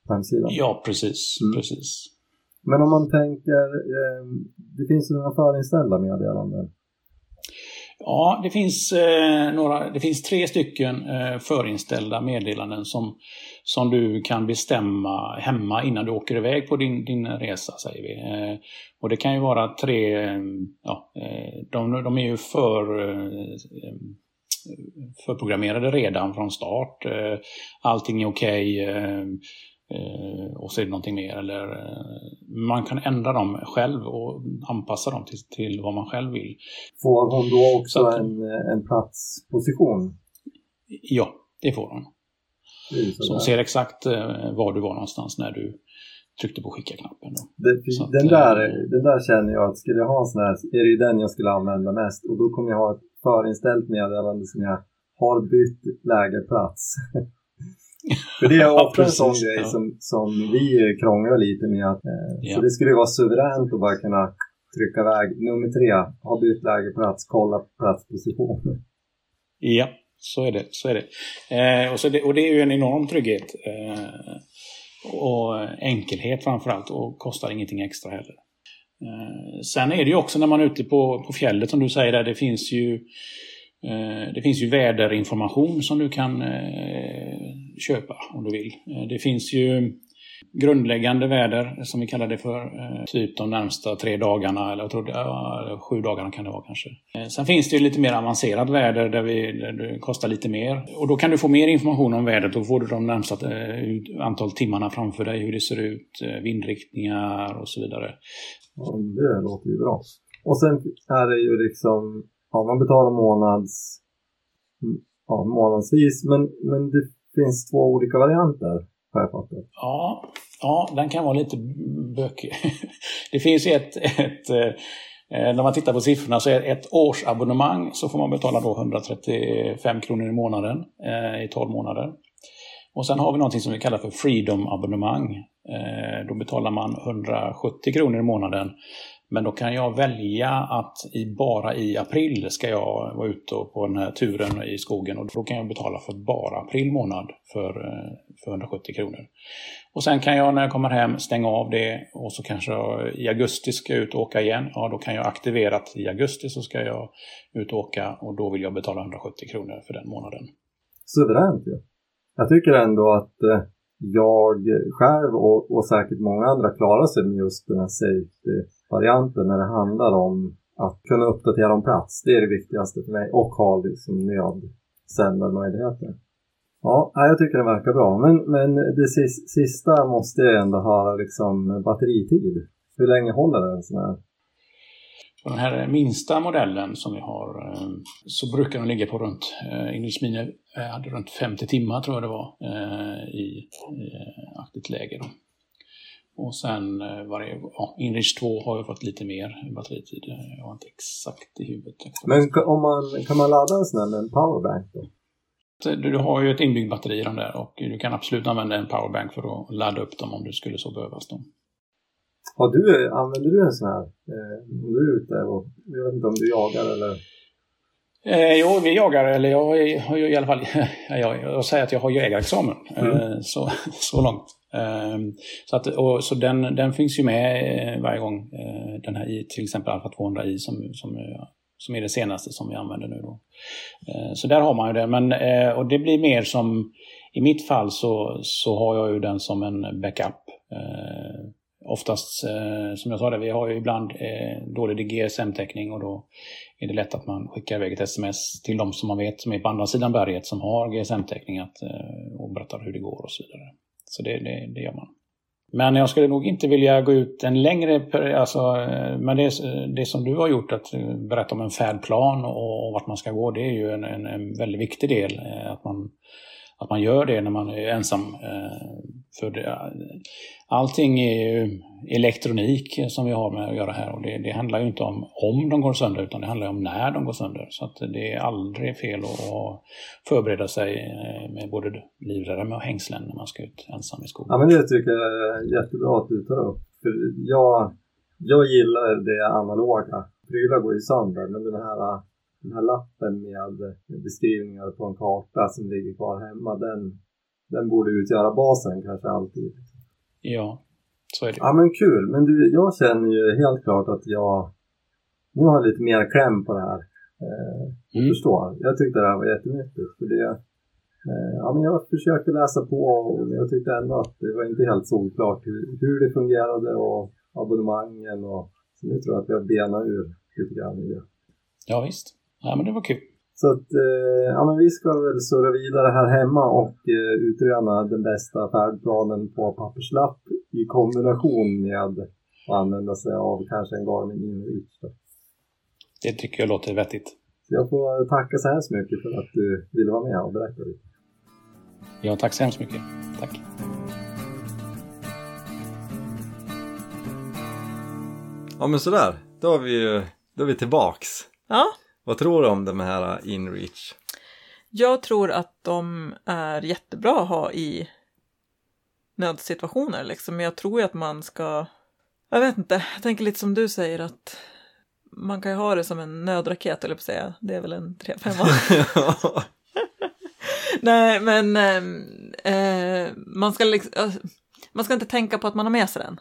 hemsidan? 0.09 0.49
Ja, 0.51 0.81
precis. 0.85 1.37
Mm. 1.41 1.55
precis. 1.55 2.15
Men 2.69 2.81
om 2.81 2.89
man 2.89 3.05
tänker, 3.19 3.65
eh, 3.95 4.23
det 4.77 4.85
finns 4.91 5.09
några 5.09 5.31
förinställda 5.35 5.99
meddelanden. 5.99 6.65
Ja, 7.99 8.39
det 8.43 8.49
finns, 8.49 8.91
eh, 8.91 9.53
några, 9.53 9.89
det 9.89 9.99
finns 9.99 10.21
tre 10.21 10.47
stycken 10.47 11.09
eh, 11.09 11.39
förinställda 11.39 12.21
meddelanden 12.21 12.85
som, 12.85 13.17
som 13.63 13.89
du 13.89 14.21
kan 14.21 14.47
bestämma 14.47 15.39
hemma 15.39 15.83
innan 15.83 16.05
du 16.05 16.11
åker 16.11 16.35
iväg 16.35 16.67
på 16.67 16.77
din, 16.77 17.05
din 17.05 17.27
resa, 17.27 17.73
säger 17.77 18.01
vi. 18.01 18.13
Eh, 18.13 18.57
och 19.01 19.09
det 19.09 19.17
kan 19.17 19.33
ju 19.33 19.39
vara 19.39 19.67
tre, 19.67 20.11
ja, 20.83 21.11
eh, 21.21 21.53
de, 21.71 22.03
de 22.03 22.17
är 22.17 22.25
ju 22.25 22.37
för 22.37 23.09
eh, 23.09 23.47
förprogrammerade 25.25 25.91
redan 25.91 26.33
från 26.33 26.51
start. 26.51 27.05
Eh, 27.05 27.39
allting 27.81 28.21
är 28.21 28.27
okej. 28.27 28.83
Okay, 28.83 29.25
och 30.55 30.71
så 30.71 30.81
är 30.81 30.85
det 30.85 30.91
någonting 30.91 31.15
mer. 31.15 31.35
Eller, 31.37 31.63
eh, 31.63 32.67
man 32.69 32.83
kan 32.83 32.97
ändra 32.97 33.33
dem 33.33 33.59
själv 33.63 34.01
och 34.01 34.43
anpassa 34.69 35.11
dem 35.11 35.25
till, 35.25 35.39
till 35.57 35.81
vad 35.83 35.93
man 35.93 36.05
själv 36.05 36.31
vill. 36.31 36.55
Får 37.03 37.21
hon 37.35 37.49
då 37.49 37.79
också 37.79 37.99
att, 38.05 38.19
en, 38.19 38.43
en 38.73 38.83
platsposition? 38.87 40.17
Ja, 41.01 41.27
det 41.61 41.71
får 41.71 41.89
hon. 41.89 42.03
Så 43.19 43.33
hon 43.33 43.41
ser 43.41 43.57
exakt 43.57 44.05
eh, 44.05 44.53
var 44.59 44.73
du 44.73 44.81
var 44.81 44.93
någonstans 44.93 45.37
när 45.39 45.51
du 45.51 45.79
tryckte 46.41 46.61
på 46.61 46.69
skicka-knappen. 46.71 47.33
Den, 48.17 48.27
där, 48.27 48.55
den 48.93 49.03
där 49.09 49.19
känner 49.29 49.51
jag 49.53 49.63
att 49.69 49.77
skulle 49.77 49.99
jag 50.03 50.07
ha 50.15 50.21
en 50.21 50.31
sån 50.33 50.41
här, 50.45 50.55
är 50.77 50.83
det 50.85 50.91
ju 50.95 50.99
den 51.07 51.19
jag 51.19 51.31
skulle 51.31 51.49
använda 51.59 51.91
mest. 51.91 52.21
Och 52.29 52.37
då 52.41 52.45
kommer 52.49 52.69
jag 52.73 52.79
ha 52.85 52.91
ett 52.95 53.05
förinställt 53.23 53.87
meddelande 53.89 54.45
som 54.51 54.61
jag 54.69 54.77
har 55.21 55.37
bytt 55.53 55.81
lägerplats. 56.13 56.81
För 58.39 58.47
det 58.49 58.57
är 58.65 58.71
ofta 58.85 59.03
en 59.03 59.17
sån 59.21 59.35
grej 59.43 59.61
som, 59.73 59.83
som 59.99 60.27
vi 60.55 60.65
krånglar 61.01 61.37
lite 61.47 61.65
med. 61.75 61.85
Att, 61.91 62.05
eh, 62.13 62.31
ja. 62.41 62.55
Så 62.55 62.61
det 62.61 62.71
skulle 62.75 62.93
vara 63.01 63.15
suveränt 63.19 63.73
att 63.73 63.83
bara 63.85 63.97
kunna 64.05 64.23
trycka 64.75 64.99
iväg. 65.05 65.27
Nummer 65.47 65.69
tre, 65.77 65.89
ha 66.27 66.33
bytt 66.43 66.63
lägerplats, 66.69 67.21
kolla 67.35 67.57
platsposition. 67.79 68.61
Ja, 69.59 69.87
så 70.17 70.45
är 70.47 70.51
det. 70.51 70.65
Så 70.71 70.85
är 70.89 70.95
det. 70.99 71.05
Eh, 71.57 71.93
och, 71.93 71.99
så 71.99 72.09
det 72.09 72.21
och 72.23 72.33
det 72.33 72.43
är 72.49 72.53
ju 72.55 72.61
en 72.61 72.71
enorm 72.71 73.07
trygghet. 73.07 73.49
Eh, 73.69 74.35
och 75.13 75.49
enkelhet 75.79 76.43
framför 76.43 76.69
allt 76.69 76.89
och 76.89 77.19
kostar 77.19 77.51
ingenting 77.51 77.81
extra 77.81 78.11
heller. 78.11 78.35
Eh, 79.05 79.59
sen 79.73 79.91
är 79.91 80.03
det 80.05 80.11
ju 80.13 80.15
också 80.15 80.39
när 80.39 80.47
man 80.47 80.61
är 80.61 80.65
ute 80.65 80.83
på, 80.83 81.23
på 81.27 81.33
fjället 81.33 81.69
som 81.69 81.79
du 81.79 81.89
säger 81.89 82.11
där, 82.11 82.23
det 82.23 82.35
finns 82.35 82.73
ju 82.73 82.99
Eh, 83.87 84.33
det 84.33 84.41
finns 84.41 84.61
ju 84.61 84.69
väderinformation 84.69 85.83
som 85.83 85.99
du 85.99 86.09
kan 86.09 86.41
eh, 86.41 87.37
köpa 87.79 88.15
om 88.33 88.43
du 88.43 88.51
vill. 88.51 88.71
Eh, 88.87 89.07
det 89.09 89.19
finns 89.19 89.53
ju 89.53 89.93
grundläggande 90.61 91.27
väder 91.27 91.83
som 91.83 91.99
vi 91.99 92.07
kallar 92.07 92.27
det 92.27 92.37
för. 92.37 92.61
Eh, 92.65 93.03
typ 93.05 93.37
de 93.37 93.49
närmsta 93.49 93.95
tre 93.95 94.17
dagarna 94.17 94.71
eller 94.71 94.83
jag 94.83 94.91
tror 94.91 95.09
ja, 95.09 95.79
sju 95.89 96.01
dagarna 96.01 96.31
kan 96.31 96.43
det 96.43 96.51
vara 96.51 96.65
kanske. 96.65 96.89
Eh, 97.15 97.27
sen 97.27 97.45
finns 97.45 97.69
det 97.69 97.75
ju 97.75 97.83
lite 97.83 97.99
mer 97.99 98.13
avancerat 98.13 98.69
väder 98.69 99.09
där, 99.09 99.21
vi, 99.21 99.59
där 99.59 99.71
det 99.71 99.99
kostar 99.99 100.27
lite 100.27 100.49
mer. 100.49 100.83
Och 100.99 101.07
då 101.07 101.15
kan 101.15 101.31
du 101.31 101.37
få 101.37 101.47
mer 101.47 101.67
information 101.67 102.13
om 102.13 102.25
vädret. 102.25 102.53
Då 102.53 102.63
får 102.63 102.79
du 102.79 102.85
de 102.85 103.05
närmsta 103.05 103.35
antal 104.19 104.51
timmarna 104.51 104.89
framför 104.89 105.25
dig, 105.25 105.39
hur 105.39 105.51
det 105.51 105.61
ser 105.61 105.79
ut, 105.79 106.11
vindriktningar 106.43 107.61
och 107.61 107.69
så 107.69 107.81
vidare. 107.81 108.13
Ja, 108.75 108.97
det 108.97 109.41
låter 109.41 109.69
ju 109.69 109.77
bra. 109.77 110.01
Och 110.43 110.59
sen 110.59 110.75
är 111.19 111.25
det 111.31 111.39
ju 111.47 111.63
liksom 111.67 112.23
ja, 112.55 112.63
man 112.69 112.79
betalar 112.83 113.11
månads, 113.25 113.73
ja, 115.27 115.37
månadsvis. 115.59 116.15
Men, 116.31 116.41
men 116.69 116.81
det 116.93 117.03
finns 117.35 117.69
två 117.71 117.77
olika 117.77 118.17
varianter 118.17 118.75
har 119.13 119.21
jag 119.21 119.31
fattat. 119.31 119.65
Ja, 119.81 120.23
ja, 120.61 120.89
den 120.95 121.09
kan 121.09 121.23
vara 121.23 121.33
lite 121.33 121.57
bökig. 122.15 122.51
Det 123.31 123.39
finns 123.39 123.67
ett, 123.67 123.97
ett 123.97 124.49
eh, 124.49 125.55
när 125.55 125.63
man 125.63 125.73
tittar 125.73 125.93
på 125.93 126.01
siffrorna 126.01 126.39
så 126.39 126.49
är 126.49 126.61
ett 126.61 126.93
årsabonnemang 126.93 127.89
så 127.93 128.09
får 128.09 128.19
man 128.19 128.29
betala 128.29 128.59
då 128.59 128.77
135 128.77 130.01
kronor 130.01 130.29
i 130.29 130.31
månaden 130.31 130.77
eh, 131.05 131.43
i 131.43 131.47
12 131.51 131.71
månader. 131.71 132.13
Och 132.95 133.05
sen 133.07 133.19
har 133.19 133.31
vi 133.31 133.37
någonting 133.37 133.61
som 133.61 133.73
vi 133.73 133.79
kallar 133.79 133.97
för 133.97 134.09
Freedom-abonnemang. 134.09 135.35
Eh, 135.69 136.27
då 136.27 136.35
betalar 136.35 136.71
man 136.71 136.95
170 137.07 137.93
kronor 137.93 138.19
i 138.19 138.23
månaden 138.23 138.71
men 139.29 139.43
då 139.43 139.51
kan 139.51 139.73
jag 139.73 139.97
välja 139.97 140.49
att 140.49 140.97
i, 141.13 141.35
bara 141.35 141.75
i 141.75 141.97
april 141.97 142.47
ska 142.49 142.69
jag 142.69 143.15
vara 143.15 143.27
ute 143.27 143.55
på 143.73 143.87
den 143.87 143.97
här 143.97 144.11
turen 144.11 144.63
i 144.63 144.77
skogen 144.77 145.17
och 145.17 145.29
då 145.33 145.43
kan 145.43 145.57
jag 145.57 145.67
betala 145.67 145.99
för 145.99 146.13
bara 146.13 146.61
april 146.61 146.91
månad 146.91 147.31
för, 147.53 147.69
eh, 147.69 148.11
för 148.43 148.51
170 148.51 148.95
kronor. 148.95 149.19
Och 149.93 150.03
sen 150.03 150.19
kan 150.19 150.37
jag 150.37 150.55
när 150.55 150.61
jag 150.61 150.71
kommer 150.71 150.89
hem 150.89 151.19
stänga 151.19 151.47
av 151.47 151.69
det 151.69 152.07
och 152.13 152.33
så 152.33 152.43
kanske 152.43 152.71
jag 152.71 153.15
i 153.15 153.27
augusti 153.27 153.71
ska 153.71 153.95
ut 153.95 154.15
och 154.15 154.21
åka 154.21 154.41
igen. 154.41 154.65
Ja, 154.73 154.89
då 154.91 154.97
kan 154.97 155.15
jag 155.15 155.27
aktivera 155.27 155.75
att 155.75 155.97
i 155.97 156.07
augusti 156.07 156.49
så 156.49 156.61
ska 156.61 156.81
jag 156.81 157.09
ut 157.53 157.73
och 157.73 157.79
åka 157.79 158.17
och 158.21 158.35
då 158.35 158.49
vill 158.49 158.61
jag 158.61 158.73
betala 158.73 159.01
170 159.01 159.47
kronor 159.51 159.81
för 159.87 159.93
den 159.93 160.07
månaden. 160.09 160.43
Suveränt 161.05 161.67
ju. 161.67 161.71
Ja. 161.71 161.79
Jag 162.35 162.49
tycker 162.49 162.71
ändå 162.71 163.13
att 163.13 163.37
eh, 163.51 163.61
jag 163.97 164.55
själv 164.99 165.35
och, 165.35 165.71
och 165.75 165.85
säkert 165.87 166.19
många 166.19 166.45
andra 166.45 166.69
klarar 166.79 167.07
sig 167.13 167.23
med 167.23 167.37
just 167.43 167.67
den 167.67 167.79
här 167.79 167.87
safety 167.87 168.57
varianten 168.89 169.47
när 169.47 169.57
det 169.57 169.69
handlar 169.79 170.11
om 170.27 170.57
att 170.85 170.97
kunna 171.09 171.25
uppdatera 171.25 171.73
om 171.73 171.83
plats. 171.83 172.23
Det 172.25 172.31
är 172.37 172.41
det 172.41 172.55
viktigaste 172.57 172.99
för 173.05 173.11
mig 173.11 173.29
och 173.39 173.51
ha 173.61 173.71
liksom 173.89 174.13
nödsändarmöjligheter. 174.29 176.11
Ja, 176.81 177.11
jag 177.13 177.37
tycker 177.37 177.57
det 177.57 177.73
verkar 177.75 177.93
bra. 177.93 178.09
Men, 178.25 178.35
men 178.55 178.69
det 178.99 179.07
sista 179.59 180.07
måste 180.07 180.41
jag 180.41 180.61
ändå 180.61 180.77
ha 180.77 181.15
liksom 181.15 181.81
batteritid. 181.85 182.55
Hur 182.97 183.07
länge 183.07 183.31
håller 183.31 183.75
en 183.75 183.83
sån 183.83 184.01
här? 184.01 184.15
På 185.43 185.49
den 185.49 185.59
här 185.59 185.87
minsta 185.87 186.39
modellen 186.39 186.95
som 186.95 187.13
vi 187.13 187.19
har 187.19 187.49
eh, 187.67 187.89
så 188.25 188.55
brukar 188.55 188.79
den 188.79 188.87
ligga 188.87 189.05
på 189.05 189.17
runt, 189.17 189.43
eh, 189.71 189.91
Mini 190.21 190.53
eh, 190.77 190.83
hade 190.83 191.09
runt 191.09 191.29
50 191.29 191.67
timmar 191.67 192.01
tror 192.01 192.15
jag 192.15 192.23
det 192.23 192.27
var 192.27 192.47
eh, 192.69 193.23
i, 193.43 193.45
i 194.01 194.05
aktivt 194.63 194.89
läge. 194.89 195.17
Då. 195.21 195.25
Och 196.37 196.55
sen 196.55 196.99
varje, 197.33 197.53
ja, 197.77 197.95
Inrich 197.99 198.35
2 198.39 198.63
har 198.65 198.77
ju 198.77 198.83
fått 198.83 199.03
lite 199.03 199.25
mer 199.25 199.73
batteritid. 199.75 200.23
Jag 200.57 200.65
har 200.65 200.73
inte 200.73 200.87
exakt 200.87 201.59
i 201.59 201.63
huvudet. 201.71 201.95
Men 202.27 202.39
om 202.73 202.81
man, 202.81 203.23
kan 203.27 203.37
man 203.37 203.49
ladda 203.49 203.75
en 203.79 203.85
sån 203.85 203.99
här 203.99 204.09
med 204.11 204.19
en 204.19 204.31
powerbank 204.37 204.85
då? 204.93 205.01
Du, 205.83 205.95
du 205.95 206.17
har 206.17 206.41
ju 206.43 206.51
ett 206.51 206.59
inbyggt 206.59 206.89
batteri 206.89 207.19
i 207.19 207.23
den 207.23 207.35
där 207.35 207.57
och 207.61 207.73
du 207.77 207.97
kan 207.97 208.13
absolut 208.13 208.47
använda 208.47 208.75
en 208.75 208.87
powerbank 208.87 209.33
för 209.33 209.41
att 209.41 209.75
ladda 209.75 210.01
upp 210.01 210.17
dem 210.17 210.33
om 210.33 210.43
du 210.43 210.53
skulle 210.53 210.77
så 210.77 210.91
behövas. 210.91 211.27
Dem. 211.27 211.43
Har 212.55 212.69
du, 212.75 213.09
använder 213.21 213.49
du 213.51 213.65
en 213.65 213.71
sån 213.71 213.87
här 213.87 214.03
eh, 214.33 214.57
om 214.71 214.93
du 214.93 214.99
är 215.03 215.09
ute 215.17 215.35
och 215.53 215.65
jag 215.85 216.03
vet 216.05 216.13
inte 216.17 216.27
om 216.27 216.37
du 216.41 216.49
jagar 216.49 216.85
eller? 216.93 217.34
Eh, 218.27 218.53
jo, 218.59 218.79
vi 218.83 218.95
jagar, 218.95 219.25
eller 219.25 219.49
jag 219.49 219.65
har 219.99 220.17
ju 220.17 220.29
i 220.29 220.35
alla 220.35 220.47
fall, 220.47 220.61
jag, 221.09 221.41
jag 221.41 221.65
säger 221.65 221.83
att 221.83 221.91
jag 221.91 221.99
har 221.99 222.09
jägarexamen. 222.09 222.75
Mm. 222.95 223.11
Eh, 223.11 223.37
så, 223.41 223.71
så 223.91 224.21
långt. 224.21 224.45
Eh, 224.73 225.17
så 225.65 225.75
att, 225.75 225.87
och, 225.87 226.23
så 226.23 226.35
den, 226.35 226.61
den 226.61 226.93
finns 226.93 227.19
ju 227.19 227.23
med 227.23 227.95
eh, 227.95 228.01
varje 228.01 228.19
gång. 228.19 228.39
Eh, 228.39 229.01
den 229.03 229.15
här 229.15 229.29
i, 229.29 229.45
till 229.49 229.63
exempel 229.63 229.93
Alfa 229.93 230.09
200i 230.09 230.57
som, 230.57 230.75
som, 230.93 231.17
som 231.77 231.95
är 231.95 232.01
det 232.01 232.09
senaste 232.09 232.51
som 232.51 232.69
vi 232.69 232.75
använder 232.75 233.07
nu. 233.07 233.21
Då. 233.21 233.39
Så 234.35 234.47
där 234.47 234.61
har 234.61 234.73
man 234.73 234.87
ju 234.87 234.93
det. 234.93 235.07
Men, 235.07 235.23
och 235.77 235.87
det 235.87 235.99
blir 235.99 236.19
mer 236.19 236.41
som, 236.41 236.91
i 237.33 237.41
mitt 237.41 237.67
fall 237.67 237.91
så, 237.91 238.39
så 238.41 238.79
har 238.79 238.95
jag 238.95 239.13
ju 239.13 239.19
den 239.19 239.39
som 239.39 239.63
en 239.63 240.01
backup 240.01 240.35
oftast, 241.85 242.43
eh, 242.43 242.95
som 242.95 243.11
jag 243.11 243.19
sa, 243.19 243.29
det, 243.29 243.37
vi 243.37 243.49
har 243.49 243.69
ju 243.69 243.77
ibland 243.77 244.11
eh, 244.11 244.67
dålig 244.75 245.09
GSM-täckning 245.09 245.91
och 245.91 245.99
då 245.99 246.25
är 246.79 246.87
det 246.87 246.93
lätt 246.93 247.15
att 247.15 247.27
man 247.27 247.47
skickar 247.47 247.75
iväg 247.75 247.93
ett 247.93 248.01
sms 248.01 248.61
till 248.61 248.77
de 248.77 248.93
som 248.93 249.07
man 249.07 249.17
vet 249.17 249.41
som 249.41 249.53
är 249.53 249.59
på 249.59 249.69
andra 249.69 249.85
sidan 249.85 250.11
berget 250.11 250.45
som 250.45 250.61
har 250.61 250.89
GSM-täckning 250.89 251.57
eh, 251.57 251.65
och 252.39 252.53
berättar 252.53 252.79
hur 252.79 252.93
det 252.93 252.99
går 252.99 253.23
och 253.23 253.31
så 253.31 253.43
vidare. 253.43 253.69
Så 254.05 254.23
det, 254.23 254.39
det, 254.39 254.73
det 254.73 254.81
gör 254.81 254.93
man. 254.93 255.07
Men 255.73 255.95
jag 255.95 256.09
skulle 256.09 256.27
nog 256.27 256.45
inte 256.45 256.67
vilja 256.67 257.01
gå 257.01 257.13
ut 257.13 257.43
en 257.43 257.61
längre, 257.61 258.01
alltså, 258.39 258.59
eh, 258.59 259.17
men 259.17 259.37
det, 259.37 259.51
det 259.95 260.05
som 260.05 260.23
du 260.23 260.35
har 260.35 260.47
gjort, 260.47 260.71
att 260.71 260.91
berätta 261.29 261.55
om 261.55 261.61
en 261.61 261.69
färdplan 261.69 262.45
och, 262.45 262.87
och 262.87 262.93
vart 262.93 263.07
man 263.07 263.17
ska 263.17 263.31
gå, 263.31 263.51
det 263.51 263.61
är 263.61 263.71
ju 263.71 263.91
en, 263.91 264.03
en, 264.03 264.25
en 264.25 264.53
väldigt 264.57 264.81
viktig 264.81 265.09
del. 265.09 265.39
Eh, 265.39 265.71
att 265.71 265.83
man 265.83 266.11
att 266.77 266.89
man 266.89 267.01
gör 267.01 267.25
det 267.25 267.41
när 267.41 267.51
man 267.51 267.69
är 267.69 267.87
ensam. 267.87 268.21
Eh, 268.21 268.95
för 269.39 269.49
det, 269.51 269.79
allting 270.67 271.19
är 271.19 271.49
ju 271.49 271.81
elektronik 272.17 272.87
som 273.09 273.25
vi 273.25 273.31
har 273.31 273.51
med 273.51 273.69
att 273.69 273.75
göra 273.75 273.91
här 273.91 274.15
och 274.15 274.21
det, 274.21 274.37
det, 274.37 274.51
handlar 274.51 274.79
ju 274.79 274.87
inte 274.87 275.03
om 275.03 275.17
om 275.49 275.69
de 275.69 275.81
går 275.81 275.93
sönder 275.93 276.23
utan 276.23 276.41
det 276.41 276.47
handlar 276.47 276.67
om 276.67 276.83
när 276.83 277.11
de 277.11 277.25
går 277.25 277.33
sönder. 277.33 277.67
Så 277.69 277.85
att 277.85 277.97
det 278.13 278.33
är 278.33 278.39
aldrig 278.39 278.97
fel 278.97 279.19
att 279.19 279.81
förbereda 280.29 280.67
sig 280.67 280.91
eh, 280.95 281.53
med 281.53 281.69
både 281.69 281.87
livrem 282.19 282.71
och 282.71 282.81
hängslen 282.81 283.23
när 283.27 283.35
man 283.35 283.47
ska 283.47 283.63
ut 283.63 283.85
ensam 283.93 284.23
i 284.25 284.27
skogen. 284.27 284.49
Ja 284.51 284.57
men 284.57 284.69
det 284.69 284.87
tycker 284.87 285.11
jag 285.11 285.31
är 285.49 285.61
jättebra 285.77 286.11
att 286.17 286.29
du 286.29 286.37
tar 286.49 286.59
upp. 286.69 286.81
För 287.01 287.11
jag, 287.53 287.75
jag 288.51 288.63
gillar 288.75 289.07
det 289.29 289.41
analoga. 289.61 290.17
Prylar 290.49 290.79
går 290.83 290.93
ju 290.93 291.01
sönder 291.11 291.45
men 291.51 291.63
den 291.63 291.81
här 291.87 291.99
den 292.65 292.73
här 292.77 292.85
lappen 292.93 293.33
med 293.47 293.73
beskrivningar 294.27 294.91
på 294.97 295.05
en 295.05 295.15
karta 295.15 295.63
som 295.69 295.83
ligger 295.93 296.13
kvar 296.19 296.35
hemma, 296.47 296.71
den, 296.87 297.19
den 297.67 297.89
borde 297.89 298.11
utgöra 298.11 298.55
basen 298.61 299.01
kanske 299.01 299.27
alltid. 299.29 299.71
Ja, 300.41 300.67
så 301.33 301.45
är 301.45 301.51
det. 301.51 301.57
Ja 301.57 301.73
men 301.73 301.89
kul, 302.01 302.23
men 302.33 302.45
du, 302.45 302.73
jag 302.73 302.95
känner 302.95 303.29
ju 303.37 303.43
helt 303.63 303.83
klart 303.83 304.07
att 304.07 304.25
jag 304.25 304.71
nu 305.57 305.63
har 305.63 305.87
lite 305.87 306.03
mer 306.03 306.31
kläm 306.33 306.65
på 306.65 306.73
det 306.73 306.85
här. 306.89 307.01
Eh, 307.45 307.85
mm. 308.17 308.27
Förstår. 308.31 308.77
Jag 308.79 308.97
tyckte 308.97 309.19
det 309.19 309.27
här 309.31 309.37
var 309.41 309.53
jättenyttigt. 309.55 310.11
För 310.17 310.25
det, 310.33 310.45
eh, 311.29 311.53
ja, 311.63 311.73
men 311.73 311.83
jag 311.83 311.97
försökte 312.09 312.51
läsa 312.51 312.81
på 312.85 312.99
och 313.05 313.55
jag 313.59 313.69
tyckte 313.69 313.91
ändå 314.01 314.15
att 314.23 314.35
det 314.39 314.53
var 314.57 314.65
inte 314.71 314.83
helt 314.91 315.07
solklart 315.07 315.61
hur, 315.67 315.81
hur 316.01 316.19
det 316.23 316.33
fungerade 316.39 316.95
och 316.95 317.33
abonnemangen 317.61 318.43
och 318.43 318.71
så 318.95 319.07
nu 319.07 319.19
tror 319.19 319.35
jag 319.35 319.41
att 319.41 319.49
vi 319.49 319.53
har 319.53 319.65
benat 319.73 320.07
ur 320.07 320.25
lite 320.57 320.75
grann 320.75 320.99
i 320.99 321.07
det. 321.13 321.23
Ja 321.87 322.01
visst. 322.01 322.27
Ja, 322.65 322.75
men 322.75 322.85
det 322.85 322.91
var 322.91 323.05
kul. 323.11 323.21
Så 323.61 323.65
att, 323.73 323.87
eh, 324.03 324.45
ja 324.55 324.61
men 324.67 324.77
vi 324.83 324.89
ska 324.97 325.09
väl 325.25 325.39
surra 325.49 325.71
vidare 325.79 326.09
här 326.17 326.27
hemma 326.37 326.65
och 326.81 326.97
eh, 327.17 327.33
utröna 327.49 327.95
den 328.13 328.23
bästa 328.31 328.59
färdplanen 328.73 329.41
på 329.55 329.63
papperslapp 329.81 330.41
i 330.79 330.81
kombination 330.97 331.69
med 331.85 331.99
att 332.05 332.17
använda 332.81 333.15
sig 333.15 333.33
av 333.33 333.57
kanske 333.71 333.93
en 333.97 334.05
Garmin 334.09 334.43
InReach. 334.49 334.95
Det 336.23 336.33
tycker 336.41 336.57
jag 336.63 336.69
låter 336.69 336.93
vettigt. 336.93 337.27
Så 337.65 337.69
jag 337.79 337.89
får 337.89 338.29
tacka 338.35 338.57
så 338.57 338.67
hemskt 338.69 338.91
mycket 338.91 339.17
för 339.23 339.31
att 339.39 339.51
du 339.53 339.65
ville 339.91 340.11
vara 340.11 340.23
med 340.29 340.39
och 340.45 340.53
berätta 340.53 340.81
lite. 340.89 341.05
Ja, 342.21 342.35
tack 342.35 342.53
så 342.53 342.63
hemskt 342.63 342.79
mycket. 342.79 343.01
Tack. 343.39 343.53
Ja 348.79 348.87
men 348.87 348.99
sådär, 348.99 349.33
då 349.61 349.73
är 349.73 349.79
vi, 349.79 350.21
då 350.55 350.63
är 350.63 350.67
vi 350.67 350.75
tillbaks. 350.75 351.27
Ja. 351.69 351.85
Vad 352.27 352.37
tror 352.37 352.61
du 352.61 352.67
om 352.67 352.85
de 352.85 352.99
här 352.99 353.47
InReach? 353.47 354.13
Jag 354.89 355.21
tror 355.21 355.51
att 355.51 355.73
de 355.81 356.33
är 356.45 356.81
jättebra 356.81 357.41
att 357.41 357.49
ha 357.49 357.71
i 357.71 358.09
nödsituationer 359.35 360.23
liksom. 360.23 360.55
Men 360.55 360.63
jag 360.63 360.75
tror 360.75 360.99
ju 360.99 361.05
att 361.05 361.13
man 361.13 361.43
ska, 361.43 361.85
jag 362.49 362.59
vet 362.59 362.77
inte, 362.77 363.05
jag 363.13 363.23
tänker 363.23 363.43
lite 363.43 363.59
som 363.59 363.73
du 363.73 363.89
säger 363.89 364.19
att 364.19 364.57
man 365.31 365.61
kan 365.61 365.71
ju 365.71 365.77
ha 365.77 365.95
det 365.95 366.03
som 366.03 366.19
en 366.19 366.45
nödraket 366.45 367.03
eller 367.03 367.15
på 367.15 367.19
att 367.19 367.23
säga. 367.23 367.53
Det 367.59 367.75
är 367.75 367.81
väl 367.81 367.93
en 367.93 368.15
3-5 368.15 369.61
Nej, 371.01 371.39
men 371.39 371.77
eh, 372.63 373.33
man, 373.35 373.73
ska 373.73 373.83
liksom, 373.83 374.11
eh, 374.15 374.31
man 374.91 375.05
ska 375.05 375.13
inte 375.13 375.25
tänka 375.25 375.57
på 375.57 375.67
att 375.67 375.75
man 375.75 375.85
har 375.85 375.91
med 375.91 376.09
sig 376.09 376.23
den. 376.23 376.39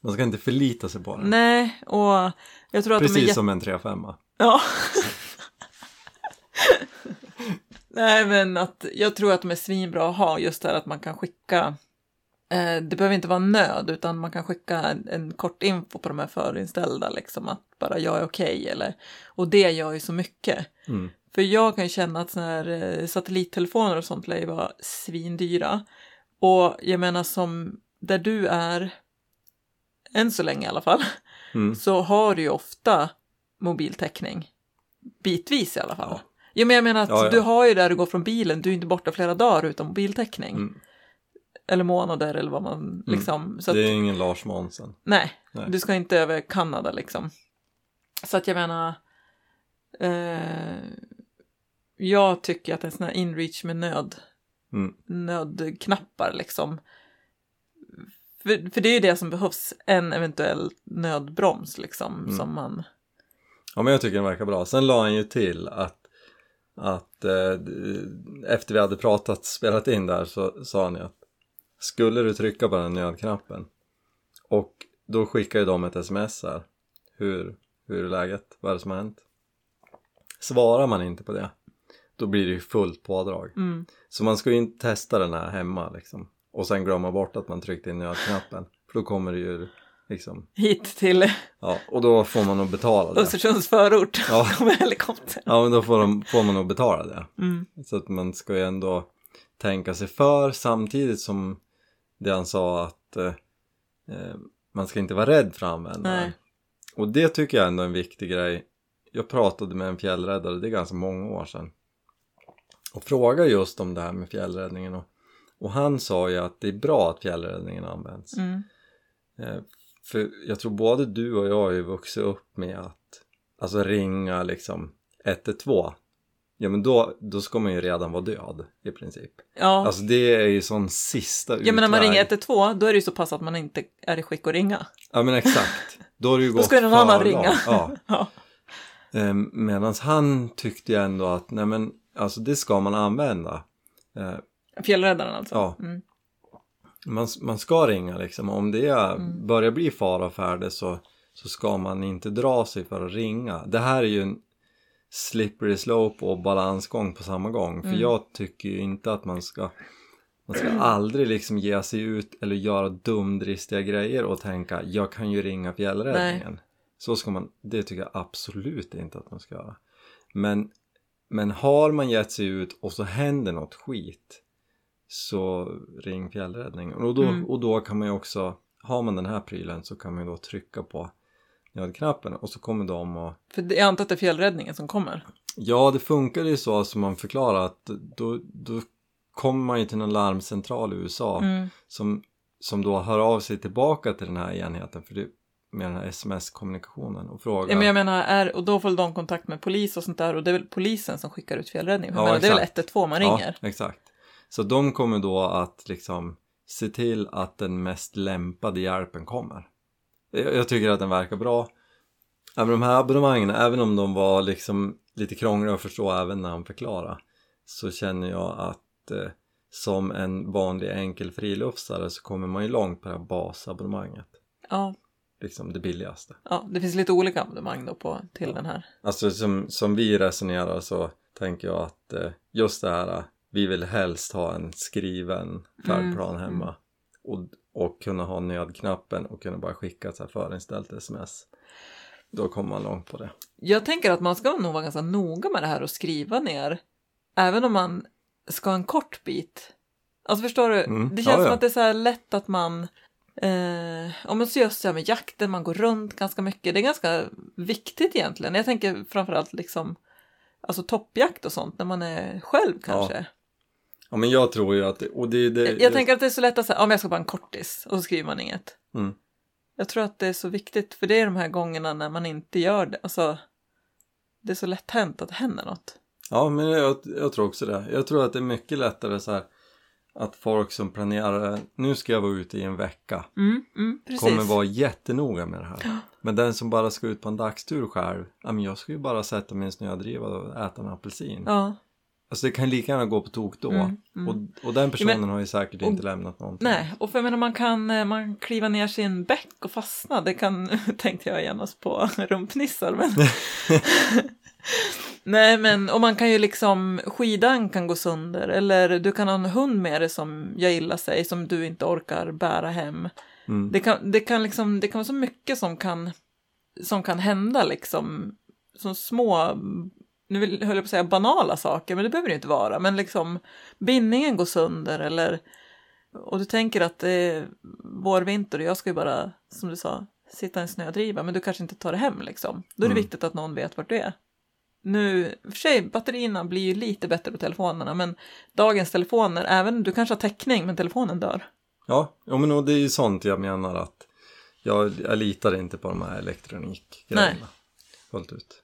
Man 0.00 0.12
ska 0.12 0.22
inte 0.22 0.38
förlita 0.38 0.88
sig 0.88 1.02
på 1.02 1.16
den. 1.16 1.30
Nej, 1.30 1.80
och 1.86 2.30
jag 2.70 2.84
tror 2.84 2.94
att 2.94 3.02
Precis 3.02 3.16
de 3.16 3.30
är 3.30 3.34
som 3.34 3.48
en 3.48 3.60
3-5. 3.60 4.14
Ja. 4.40 4.60
Nej, 7.88 8.26
men 8.26 8.56
att 8.56 8.86
jag 8.94 9.16
tror 9.16 9.32
att 9.32 9.42
de 9.42 9.50
är 9.50 9.54
svinbra 9.54 10.08
att 10.08 10.16
ha 10.16 10.38
just 10.38 10.62
det 10.62 10.68
här 10.68 10.74
att 10.74 10.86
man 10.86 11.00
kan 11.00 11.16
skicka 11.16 11.74
eh, 12.50 12.76
det 12.76 12.96
behöver 12.96 13.14
inte 13.14 13.28
vara 13.28 13.38
nöd, 13.38 13.90
utan 13.90 14.18
man 14.18 14.30
kan 14.30 14.44
skicka 14.44 14.78
en, 14.82 15.08
en, 15.08 15.32
kort 15.32 15.62
info 15.62 15.98
på 15.98 16.08
de 16.08 16.18
här 16.18 16.26
förinställda, 16.26 17.10
liksom 17.10 17.48
att 17.48 17.62
bara 17.78 17.98
jag 17.98 18.18
är 18.18 18.24
okej, 18.24 18.58
okay, 18.58 18.66
eller 18.66 18.94
och 19.26 19.48
det 19.48 19.70
gör 19.70 19.92
ju 19.92 20.00
så 20.00 20.12
mycket. 20.12 20.66
Mm. 20.88 21.10
För 21.34 21.42
jag 21.42 21.76
kan 21.76 21.88
känna 21.88 22.20
att 22.20 22.30
såna 22.30 22.46
här 22.46 22.68
eh, 22.68 23.06
satellittelefoner 23.06 23.96
och 23.96 24.04
sånt 24.04 24.28
lär 24.28 24.38
ju 24.38 24.46
vara 24.46 24.72
svindyra. 24.78 25.84
Och 26.38 26.76
jag 26.82 27.00
menar 27.00 27.22
som 27.22 27.80
där 28.00 28.18
du 28.18 28.46
är, 28.46 28.94
än 30.14 30.30
så 30.30 30.42
länge 30.42 30.66
i 30.66 30.68
alla 30.68 30.80
fall, 30.80 31.04
mm. 31.54 31.74
så 31.74 32.00
har 32.00 32.34
du 32.34 32.42
ju 32.42 32.48
ofta 32.48 33.10
mobiltäckning. 33.60 34.48
Bitvis 35.24 35.76
i 35.76 35.80
alla 35.80 35.96
fall. 35.96 36.08
Ja. 36.10 36.20
Jo, 36.54 36.66
men 36.66 36.74
jag 36.74 36.84
menar 36.84 37.02
att 37.02 37.08
ja, 37.08 37.24
ja. 37.24 37.30
du 37.30 37.40
har 37.40 37.66
ju 37.66 37.74
där 37.74 37.88
du 37.88 37.96
går 37.96 38.06
från 38.06 38.24
bilen, 38.24 38.62
du 38.62 38.70
är 38.70 38.74
inte 38.74 38.86
borta 38.86 39.12
flera 39.12 39.34
dagar 39.34 39.64
utan 39.64 39.86
mobiltäckning. 39.86 40.56
Mm. 40.56 40.80
Eller 41.66 41.84
månader 41.84 42.34
eller 42.34 42.50
vad 42.50 42.62
man 42.62 42.80
mm. 42.80 43.02
liksom. 43.06 43.60
Så 43.60 43.72
det 43.72 43.80
är 43.80 43.84
att, 43.84 43.90
ingen 43.90 44.18
Lars 44.18 44.44
Månsson. 44.44 44.94
Nej, 45.02 45.32
nej, 45.52 45.66
du 45.68 45.80
ska 45.80 45.94
inte 45.94 46.18
över 46.18 46.40
Kanada 46.40 46.92
liksom. 46.92 47.30
Så 48.24 48.36
att 48.36 48.46
jag 48.46 48.54
menar. 48.54 48.94
Eh, 50.00 50.76
jag 51.96 52.42
tycker 52.42 52.74
att 52.74 52.84
en 52.84 52.90
sån 52.90 53.06
här 53.06 53.12
inreach 53.12 53.64
med 53.64 53.76
nöd. 53.76 54.14
Mm. 54.72 54.94
Nödknappar 55.06 56.32
liksom. 56.32 56.80
För, 58.42 58.70
för 58.70 58.80
det 58.80 58.88
är 58.88 58.94
ju 58.94 59.00
det 59.00 59.16
som 59.16 59.30
behövs, 59.30 59.74
en 59.86 60.12
eventuell 60.12 60.70
nödbroms 60.84 61.78
liksom 61.78 62.18
Mm. 62.24 62.36
som 62.36 62.54
man... 62.54 62.82
Ja 63.74 63.82
men 63.82 63.92
jag 63.92 64.00
tycker 64.00 64.14
den 64.14 64.24
verkar 64.24 64.44
bra. 64.44 64.64
Sen 64.64 64.86
la 64.86 65.00
han 65.00 65.14
ju 65.14 65.24
till 65.24 65.68
att, 65.68 65.98
att 66.76 67.24
eh, 67.24 67.58
efter 68.46 68.74
vi 68.74 68.80
hade 68.80 68.96
pratat, 68.96 69.44
spelat 69.44 69.88
in 69.88 70.06
där 70.06 70.24
så 70.24 70.64
sa 70.64 70.84
han 70.84 70.94
ju 70.94 71.00
att 71.00 71.16
skulle 71.78 72.22
du 72.22 72.34
trycka 72.34 72.68
på 72.68 72.76
den 72.76 72.94
nödknappen 72.94 73.66
och 74.48 74.72
då 75.06 75.26
skickar 75.26 75.58
ju 75.58 75.64
de 75.64 75.84
ett 75.84 75.96
sms 75.96 76.42
här. 76.42 76.62
Hur, 77.16 77.56
hur 77.86 78.04
är 78.04 78.08
läget? 78.08 78.58
Vad 78.60 78.70
är 78.70 78.74
det 78.74 78.80
som 78.80 78.90
har 78.90 78.98
hänt? 78.98 79.18
Svarar 80.40 80.86
man 80.86 81.02
inte 81.02 81.24
på 81.24 81.32
det 81.32 81.50
då 82.20 82.26
blir 82.26 82.46
det 82.46 82.52
ju 82.52 82.60
fullt 82.60 83.02
pådrag. 83.02 83.52
Mm. 83.56 83.86
Så 84.08 84.24
man 84.24 84.36
ska 84.36 84.50
ju 84.50 84.56
inte 84.56 84.88
testa 84.88 85.18
den 85.18 85.32
här 85.32 85.50
hemma 85.50 85.90
liksom. 85.90 86.28
Och 86.52 86.66
sen 86.66 86.84
glömma 86.84 87.12
bort 87.12 87.36
att 87.36 87.48
man 87.48 87.60
tryckte 87.60 87.90
in 87.90 87.98
nödknappen. 87.98 88.64
För 88.92 88.98
då 88.98 89.02
kommer 89.02 89.32
det 89.32 89.38
ju 89.38 89.68
liksom, 90.10 90.46
Hit 90.54 90.96
till 90.96 91.30
ja, 91.60 91.78
och 91.88 92.00
då 92.00 92.24
får 92.24 92.44
man 92.44 92.56
nog 92.56 92.70
betala 92.70 93.12
det. 93.12 93.20
Östersunds 93.20 93.68
förort 93.68 94.24
Ja. 94.28 94.48
med 94.60 94.76
helikopter. 94.76 95.42
Ja 95.46 95.62
men 95.62 95.72
då 95.72 95.82
får, 95.82 95.98
de, 95.98 96.22
får 96.22 96.42
man 96.42 96.54
nog 96.54 96.66
betala 96.66 97.06
det. 97.06 97.26
Mm. 97.38 97.66
Så 97.84 97.96
att 97.96 98.08
man 98.08 98.34
ska 98.34 98.56
ju 98.56 98.64
ändå 98.64 99.06
tänka 99.58 99.94
sig 99.94 100.08
för 100.08 100.52
samtidigt 100.52 101.20
som 101.20 101.60
det 102.18 102.30
han 102.30 102.46
sa 102.46 102.84
att 102.84 103.16
eh, 103.16 103.26
eh, 104.10 104.36
man 104.74 104.86
ska 104.86 104.98
inte 104.98 105.14
vara 105.14 105.26
rädd 105.26 105.54
för 105.54 105.66
att 105.66 105.72
använda 105.72 106.10
Nej. 106.10 106.20
den. 106.20 106.32
Och 106.96 107.08
det 107.08 107.28
tycker 107.28 107.58
jag 107.58 107.66
ändå 107.66 107.82
är 107.82 107.86
en 107.86 107.92
viktig 107.92 108.30
grej. 108.30 108.64
Jag 109.12 109.28
pratade 109.28 109.74
med 109.74 109.88
en 109.88 109.98
fjällräddare, 109.98 110.58
det 110.58 110.68
är 110.68 110.70
ganska 110.70 110.94
många 110.94 111.30
år 111.30 111.44
sedan. 111.44 111.70
Och 112.94 113.04
frågade 113.04 113.48
just 113.48 113.80
om 113.80 113.94
det 113.94 114.00
här 114.00 114.12
med 114.12 114.30
fjällräddningen 114.30 114.94
och, 114.94 115.04
och 115.58 115.70
han 115.70 116.00
sa 116.00 116.30
ju 116.30 116.38
att 116.38 116.60
det 116.60 116.68
är 116.68 116.72
bra 116.72 117.10
att 117.10 117.22
fjällräddningen 117.22 117.84
används. 117.84 118.36
Mm. 118.36 118.62
För 120.04 120.30
jag 120.46 120.60
tror 120.60 120.72
både 120.72 121.06
du 121.06 121.34
och 121.36 121.48
jag 121.48 121.54
har 121.54 121.70
ju 121.70 121.82
vuxit 121.82 122.22
upp 122.22 122.56
med 122.56 122.78
att 122.78 122.96
alltså 123.60 123.82
ringa 123.82 124.42
liksom 124.42 124.92
112 125.24 125.92
Ja 126.62 126.68
men 126.68 126.82
då, 126.82 127.14
då 127.20 127.40
ska 127.40 127.58
man 127.58 127.72
ju 127.72 127.80
redan 127.80 128.12
vara 128.12 128.22
död 128.22 128.66
i 128.84 128.90
princip. 128.90 129.30
Ja. 129.58 129.86
Alltså 129.86 130.02
det 130.02 130.34
är 130.34 130.46
ju 130.46 130.62
sån 130.62 130.88
sista 130.88 131.52
ja, 131.62 131.72
men 131.72 131.74
när 131.74 131.88
man 131.88 132.00
utväg. 132.00 132.10
ringer 132.10 132.20
112 132.20 132.78
då 132.78 132.86
är 132.86 132.92
det 132.92 132.96
ju 132.96 133.02
så 133.02 133.12
pass 133.12 133.32
att 133.32 133.40
man 133.40 133.56
inte 133.56 133.84
är 134.02 134.18
i 134.18 134.22
skick 134.22 134.46
att 134.46 134.52
ringa. 134.52 134.86
Ja 135.12 135.22
men 135.22 135.34
exakt. 135.34 135.98
Då 136.16 136.30
har 136.30 136.38
det 136.38 136.44
ju 136.44 136.52
gått 136.52 136.64
ska 136.64 136.76
ju 136.76 136.82
någon 136.82 136.94
annan 136.94 137.20
ringa. 137.20 137.54
Ja. 137.66 137.90
Ja. 138.06 139.32
Medan 139.52 139.94
han 140.00 140.48
tyckte 140.56 140.92
ju 140.92 140.98
ändå 140.98 141.26
att 141.26 141.50
nej 141.50 141.66
men 141.66 141.92
alltså 142.16 142.40
det 142.40 142.56
ska 142.56 142.80
man 142.80 142.94
använda. 142.94 143.64
Eh, 144.16 144.34
Fjällräddaren 144.84 145.34
alltså. 145.34 145.54
Ja. 145.54 145.76
Mm. 145.78 146.02
Man, 147.06 147.26
man 147.40 147.58
ska 147.58 147.86
ringa 147.86 148.18
liksom. 148.18 148.48
Om 148.50 148.72
det 148.72 148.86
är, 148.86 149.14
Mm. 149.14 149.46
börjar 149.46 149.70
bli 149.70 149.90
fara 149.90 150.26
och 150.26 150.32
färde 150.32 150.70
så, 150.70 150.98
så 151.32 151.48
ska 151.48 151.78
man 151.78 152.04
inte 152.04 152.30
dra 152.30 152.64
sig 152.64 152.84
för 152.84 153.06
att 153.06 153.12
ringa. 153.12 153.66
Det 153.66 153.78
här 153.78 154.02
är 154.02 154.08
ju 154.08 154.22
en 154.22 154.38
slippery 155.10 155.76
slope 155.76 156.24
och 156.24 156.42
balansgång 156.42 157.14
på 157.14 157.22
samma 157.22 157.50
gång. 157.50 157.82
För 157.82 157.88
Mm. 157.88 158.00
jag 158.00 158.32
tycker 158.32 158.68
ju 158.68 158.78
inte 158.78 159.12
att 159.12 159.24
man 159.24 159.42
ska 159.42 159.70
man 160.46 160.58
ska 160.58 160.70
aldrig 160.70 161.26
liksom 161.26 161.58
ge 161.58 161.82
sig 161.82 162.00
ut 162.00 162.38
eller 162.42 162.56
göra 162.56 162.88
dumdristiga 162.88 163.80
grejer 163.80 164.24
och 164.24 164.40
tänka 164.40 164.82
jag 164.84 165.12
kan 165.12 165.30
ju 165.30 165.42
ringa 165.42 165.72
fjällräddningen. 165.72 166.60
Så 166.98 167.16
ska 167.16 167.30
man, 167.30 167.48
det 167.62 167.82
tycker 167.82 168.02
jag 168.02 168.10
absolut 168.14 168.94
inte 168.94 169.18
att 169.18 169.30
man 169.30 169.40
ska 169.40 169.54
göra. 169.54 169.76
Men, 170.34 170.70
men 171.28 171.50
har 171.50 171.92
man 171.92 172.10
gett 172.10 172.32
sig 172.32 172.46
ut 172.46 172.78
och 172.82 172.92
så 172.92 173.02
händer 173.02 173.52
något 173.52 173.74
skit 173.74 174.42
så 175.12 175.72
ring 176.04 176.30
fjällräddningen. 176.30 176.94
Och 177.02 177.14
då, 177.14 177.22
Mm. 177.22 177.46
och 177.46 177.60
då 177.60 177.80
kan 177.80 177.98
man 177.98 178.08
ju 178.08 178.14
också, 178.14 178.54
har 178.82 179.02
man 179.02 179.16
den 179.16 179.26
här 179.26 179.40
prylen 179.40 179.84
så 179.84 179.96
kan 179.96 180.14
man 180.14 180.24
ju 180.24 180.30
då 180.30 180.36
trycka 180.36 180.82
på 180.82 181.10
nödknappen 181.72 182.32
och 182.34 182.50
så 182.50 182.58
kommer 182.60 182.84
de 182.84 183.16
och 183.16 183.32
För 183.54 183.62
jag 183.62 183.80
antar 183.80 184.02
att 184.04 184.08
det 184.08 184.14
är 184.14 184.16
fjällräddningen 184.16 184.74
som 184.74 184.88
kommer. 184.88 185.26
Ja, 185.56 185.90
det 185.90 185.98
funkar 185.98 186.44
ju 186.44 186.56
så 186.56 186.84
som 186.84 187.00
man 187.00 187.16
förklarar 187.16 187.64
att 187.66 187.84
då, 188.16 188.38
då 188.42 188.80
kommer 189.30 189.64
man 189.64 189.80
ju 189.80 189.86
till 189.86 189.98
någon 189.98 190.12
larmcentral 190.12 190.92
i 190.92 190.96
USA 190.96 191.38
Mm. 191.38 191.68
som, 191.88 192.22
som 192.60 192.82
då 192.82 192.98
hör 193.00 193.18
av 193.18 193.40
sig 193.40 193.58
tillbaka 193.58 194.12
till 194.12 194.26
den 194.26 194.36
här 194.36 194.52
enheten 194.52 195.02
för 195.02 195.14
det, 195.14 195.26
med 195.72 195.86
den 195.86 195.96
här 195.96 196.06
sms-kommunikationen 196.06 197.28
och 197.28 197.42
frågar 197.42 197.68
Ja, 197.70 197.76
men 197.78 197.86
jag 197.86 197.94
menar, 197.94 198.22
är, 198.22 198.56
och 198.56 198.64
då 198.64 198.80
får 198.80 198.90
de 198.90 199.14
kontakt 199.14 199.48
med 199.48 199.60
polis 199.60 199.96
och 199.96 200.04
sånt 200.04 200.18
där 200.18 200.34
och 200.36 200.44
det 200.44 200.50
är 200.50 200.52
väl 200.52 200.66
polisen 200.66 201.18
som 201.18 201.30
skickar 201.30 201.56
ut 201.56 201.68
fjällräddning. 201.70 202.10
Ja, 202.14 202.24
menar, 202.24 202.38
det 202.40 202.46
är 202.46 202.50
väl 202.50 202.58
exakt. 202.58 202.78
112 202.78 203.08
man 203.08 203.18
ringer. 203.18 203.56
Ja, 203.60 203.68
exakt. 203.68 203.98
Så 204.50 204.62
de 204.62 204.92
kommer 204.92 205.18
då 205.18 205.40
att 205.40 205.88
liksom 205.88 206.36
se 206.66 206.88
till 206.88 207.28
att 207.32 207.58
den 207.58 207.82
mest 207.82 208.16
lämpade 208.16 208.80
hjälpen 208.80 209.26
kommer. 209.26 209.68
Jag, 210.30 210.68
tycker 210.68 210.90
att 210.90 211.00
den 211.00 211.08
verkar 211.08 211.36
bra. 211.36 211.68
Även 212.56 212.70
de 212.70 212.82
här 212.82 213.00
abonnemangen, 213.00 213.50
även 213.50 213.80
om 213.80 213.96
de 213.96 214.14
var 214.14 214.42
liksom 214.42 214.98
lite 215.14 215.34
krångliga 215.34 215.74
att 215.74 215.80
förstå 215.80 216.12
även 216.12 216.42
när 216.42 216.50
han 216.50 216.64
förklarade 216.64 217.18
så 217.64 217.90
känner 217.90 218.30
jag 218.30 218.58
att 218.58 219.10
eh, 219.10 219.30
som 219.70 220.10
en 220.10 220.52
vanlig 220.52 220.90
enkel 220.90 221.30
friluftsare 221.30 222.10
så 222.10 222.22
kommer 222.22 222.46
man 222.46 222.62
ju 222.62 222.68
långt 222.68 223.02
på 223.02 223.08
det 223.08 223.14
här 223.14 223.24
basabonnemanget. 223.24 224.28
Ja, 224.70 224.94
Liksom 225.40 225.72
det 225.72 225.80
billigaste. 225.80 226.36
ja, 226.42 226.68
det 226.70 226.80
finns 226.80 226.94
lite 226.94 227.12
olika 227.12 227.42
abonnemang 227.42 227.84
då 227.84 227.94
på, 227.94 228.20
till 228.32 228.54
den 228.54 228.66
här. 228.66 228.84
Alltså 229.02 229.30
som, 229.30 229.66
som 229.68 229.96
vi 229.96 230.18
resonerar 230.18 230.80
så 230.80 231.10
tänker 231.38 231.68
jag 231.68 231.82
att 231.82 232.12
eh, 232.12 232.30
just 232.52 232.82
det 232.82 232.90
här, 232.90 233.24
vi 233.50 233.66
vill 233.66 233.84
helst 233.84 234.32
ha 234.32 234.54
en 234.54 234.72
skriven 234.74 235.66
färdplan 235.86 236.36
Mm, 236.36 236.42
hemma 236.42 236.74
och, 237.24 237.38
och 237.74 238.02
kunna 238.02 238.24
ha 238.24 238.40
nödknappen 238.40 239.26
och 239.26 239.42
kunna 239.42 239.58
bara 239.58 239.74
skicka 239.74 240.08
ett 240.08 240.16
så 240.16 240.22
här 240.22 240.30
förinställt 240.30 240.92
sms. 240.92 241.46
Då 242.30 242.48
kommer 242.48 242.68
man 242.68 242.82
långt 242.82 243.06
på 243.06 243.16
det. 243.16 243.30
Jag 243.56 243.84
tänker 243.84 244.10
att 244.10 244.20
man 244.20 244.36
ska 244.36 244.56
nog 244.56 244.72
vara 244.72 244.82
ganska 244.82 245.00
noga 245.00 245.50
med 245.50 245.62
det 245.62 245.66
här 245.66 245.82
och 245.82 245.90
skriva 245.90 246.40
ner, 246.40 246.78
även 247.36 247.64
om 247.64 247.72
man 247.72 248.06
ska 248.48 248.72
en 248.72 248.84
kort 248.84 249.24
bit. 249.24 249.72
Alltså 250.28 250.42
förstår 250.42 250.70
du, 250.70 250.82
Mm, 250.84 251.08
det 251.14 251.22
ja, 251.22 251.30
känns 251.30 251.36
som 251.36 251.46
ja. 251.46 251.52
att 251.52 251.60
det 251.60 251.66
är 251.66 251.70
så 251.70 251.80
här 251.80 251.94
lätt 251.94 252.34
att 252.34 252.48
man, 252.48 252.82
eh, 253.42 254.10
om 254.26 254.38
man 254.38 254.46
ser 254.46 254.60
just 254.60 254.82
det 254.82 254.88
här 254.88 254.94
med 254.94 255.08
jakten, 255.08 255.50
man 255.50 255.64
går 255.64 255.74
runt 255.74 256.16
ganska 256.16 256.42
mycket, 256.42 256.74
det 256.74 256.80
är 256.80 256.82
ganska 256.82 257.24
viktigt 257.56 258.16
egentligen. 258.16 258.54
Jag 258.54 258.64
tänker 258.64 259.04
framförallt 259.08 259.52
liksom, 259.52 259.96
alltså 260.60 260.82
toppjakt 260.82 261.44
och 261.44 261.52
sånt, 261.52 261.78
när 261.78 261.84
man 261.86 262.02
är 262.02 262.40
själv 262.40 262.78
kanske. 262.82 263.14
Ja 263.14 263.24
men 264.16 264.30
jag 264.30 264.52
tror 264.52 264.74
ju 264.74 264.84
att 264.84 264.98
det, 264.98 265.08
och 265.08 265.28
det, 265.28 265.50
det 265.50 265.64
Jag, 265.64 265.80
jag 265.80 265.92
tänker 265.92 266.12
att 266.12 266.20
det 266.20 266.26
är 266.26 266.30
så 266.30 266.40
lätt 266.40 266.58
att 266.58 266.66
säga, 266.66 266.78
ja 266.78 266.82
men 266.82 266.90
jag 266.90 267.00
ska 267.00 267.08
bara 267.08 267.20
en 267.20 267.24
kortis, 267.24 267.86
och 267.90 267.96
så 267.96 268.02
skriver 268.02 268.24
man 268.24 268.40
inget. 268.40 268.76
Mm. 268.94 269.14
Jag 269.76 269.88
tror 269.88 270.02
att 270.02 270.18
det 270.18 270.26
är 270.26 270.32
så 270.32 270.48
viktigt, 270.48 270.94
för 270.94 271.06
det 271.06 271.20
är 271.20 271.24
de 271.24 271.36
här 271.36 271.48
gångerna 271.48 271.94
när 271.94 272.10
man 272.10 272.26
inte 272.26 272.58
gör 272.58 272.86
det, 272.86 272.98
alltså, 273.02 273.38
det 274.42 274.52
är 274.52 274.56
så 274.56 274.66
lätt 274.66 274.90
hänt 274.90 275.22
att 275.22 275.28
det 275.28 275.34
händer 275.34 275.64
något. 275.64 275.96
Ja 276.30 276.48
men 276.48 276.66
jag, 276.66 276.96
jag 277.04 277.32
tror 277.32 277.46
också 277.46 277.66
det. 277.66 277.84
Jag 277.92 278.06
tror 278.06 278.24
att 278.24 278.32
det 278.32 278.38
är 278.38 278.42
mycket 278.42 278.78
lättare 278.78 279.20
så 279.20 279.32
här 279.32 279.44
att 280.14 280.36
folk 280.36 280.72
som 280.72 280.90
planerar, 280.90 281.58
nu 281.74 281.94
ska 281.94 282.12
jag 282.12 282.20
vara 282.20 282.32
ute 282.32 282.58
i 282.58 282.62
en 282.62 282.76
vecka 282.76 283.24
Mm, 283.36 283.64
mm, 283.76 284.00
kommer 284.20 284.42
vara 284.42 284.64
jättenoga 284.64 285.46
med 285.46 285.60
det 285.60 285.66
här. 285.66 285.98
Men 286.20 286.36
den 286.36 286.54
som 286.54 286.70
bara 286.70 286.90
ska 286.90 287.06
ut 287.06 287.20
på 287.20 287.28
en 287.28 287.36
dagstur 287.36 287.86
själv, 287.86 288.24
ja 288.42 288.52
men 288.52 288.64
jag 288.64 288.78
ska 288.78 288.92
ju 288.92 288.98
bara 288.98 289.22
sätta 289.22 289.54
mig 289.54 289.64
i 289.64 289.66
en 289.66 289.72
snödriva 289.72 290.26
och 290.26 290.64
äta 290.64 290.82
en 290.82 290.88
apelsin. 290.88 291.42
Ja, 291.46 291.76
Alltså 292.30 292.46
det 292.46 292.52
kan 292.52 292.70
lika 292.70 292.92
gärna 292.92 293.06
gå 293.06 293.20
på 293.20 293.28
tok 293.30 293.60
då. 293.60 293.70
Mm, 293.70 293.96
mm. 294.16 294.28
Och, 294.28 294.66
och 294.68 294.74
den 294.74 294.90
personen 294.90 295.20
men- 295.20 295.30
har 295.30 295.38
ju 295.38 295.46
säkert 295.46 295.82
och- 295.82 295.88
inte 295.88 296.02
lämnat 296.02 296.40
någonting. 296.40 296.68
nej, 296.68 296.94
och 296.98 297.10
för 297.10 297.18
jag 297.18 297.24
menar 297.24 297.36
man 297.38 297.52
kan 297.52 297.90
eh, 297.90 298.04
man 298.04 298.36
kliva 298.36 298.68
ner 298.68 298.86
sin 298.86 299.24
bäck 299.24 299.48
och 299.64 299.70
fastna, 299.70 300.20
det 300.20 300.34
kan, 300.34 300.70
tänkte 300.98 301.28
jag 301.28 301.42
genast 301.42 301.80
på 301.80 302.08
rumpnissar, 302.16 302.92
men 302.94 303.10
Nej, 305.24 305.58
men 305.58 305.88
och 305.90 306.00
man 306.00 306.16
kan 306.16 306.30
ju 306.30 306.38
liksom, 306.38 307.00
skidan 307.06 307.68
kan 307.68 307.86
gå 307.86 307.94
sönder 307.96 308.48
eller 308.48 308.98
du 308.98 309.12
kan 309.12 309.28
ha 309.28 309.34
en 309.34 309.44
hund 309.44 309.82
med 309.82 310.02
dig 310.02 310.08
som 310.08 310.54
jag 310.56 310.72
illa 310.74 310.96
sig, 310.96 311.24
som 311.24 311.48
du 311.48 311.66
inte 311.66 311.84
orkar 311.84 312.32
bära 312.32 312.70
hem. 312.70 313.08
Mm. 313.48 313.70
Det 313.72 313.80
kan, 313.80 314.10
det 314.10 314.20
kan 314.20 314.42
liksom, 314.42 314.80
det 314.80 314.88
kan 314.88 314.98
vara 314.98 315.04
så 315.04 315.12
mycket 315.12 315.58
som 315.58 315.76
kan, 315.76 316.10
som 316.84 317.02
kan 317.02 317.18
hända 317.18 317.64
liksom, 317.64 318.34
som 318.78 318.94
små, 318.94 319.58
nu 320.30 320.40
höll 320.64 320.76
jag 320.76 320.84
på 320.84 320.86
att 320.86 320.90
säga 320.90 321.04
banala 321.04 321.56
saker, 321.56 321.94
men 321.94 322.04
det 322.04 322.10
behöver 322.10 322.28
det 322.28 322.34
inte 322.34 322.48
vara, 322.48 322.78
men 322.78 322.96
liksom 322.96 323.38
bindningen 323.78 324.36
går 324.36 324.44
sönder 324.44 324.98
eller, 324.98 325.38
och 326.14 326.38
du 326.38 326.44
tänker 326.44 326.80
att 326.80 326.98
det 326.98 327.10
är 327.10 327.48
vår, 328.02 328.22
vinter 328.22 328.58
och 328.58 328.64
jag 328.64 328.76
ska 328.76 328.90
ju 328.90 328.94
bara, 328.94 329.32
som 329.48 329.68
du 329.68 329.76
sa, 329.76 330.06
sitta 330.32 330.60
i 330.60 330.62
en 330.62 330.68
snödriva, 330.68 331.22
men 331.22 331.34
du 331.34 331.40
kanske 331.40 331.62
inte 331.62 331.74
tar 331.74 331.92
det 331.92 331.98
hem 331.98 332.22
liksom. 332.22 332.62
Då 332.76 332.84
är 332.84 332.88
det 332.88 332.92
Mm. 332.92 333.02
viktigt 333.02 333.24
att 333.24 333.34
någon 333.34 333.54
vet 333.54 333.76
vart 333.76 333.88
du 333.88 333.96
är. 333.98 334.12
Nu, 334.82 335.34
för 335.44 335.50
sig, 335.52 335.82
batterierna 335.82 336.44
blir 336.44 336.60
ju 336.60 336.74
lite 336.74 337.08
bättre 337.08 337.32
på 337.32 337.38
telefonerna, 337.38 337.94
men 337.94 338.14
dagens 338.52 338.90
telefoner, 338.90 339.44
även 339.48 339.82
du 339.82 339.92
kanske 339.92 340.14
har 340.14 340.20
täckning, 340.20 340.66
men 340.66 340.76
telefonen 340.76 341.20
dör. 341.20 341.46
Ja, 341.86 342.14
ja 342.24 342.36
men 342.38 342.52
och 342.52 342.64
det 342.64 342.72
är 342.72 342.78
ju 342.78 342.88
sånt 342.88 343.24
jag 343.24 343.40
menar 343.40 343.74
att 343.74 344.06
jag, 344.62 344.92
jag 345.00 345.18
litar 345.18 345.54
inte 345.54 345.78
på 345.78 345.88
de 345.88 346.02
här 346.02 346.18
elektronikgrejerna. 346.18 347.48
Fullt 348.10 348.32
ut. 348.32 348.59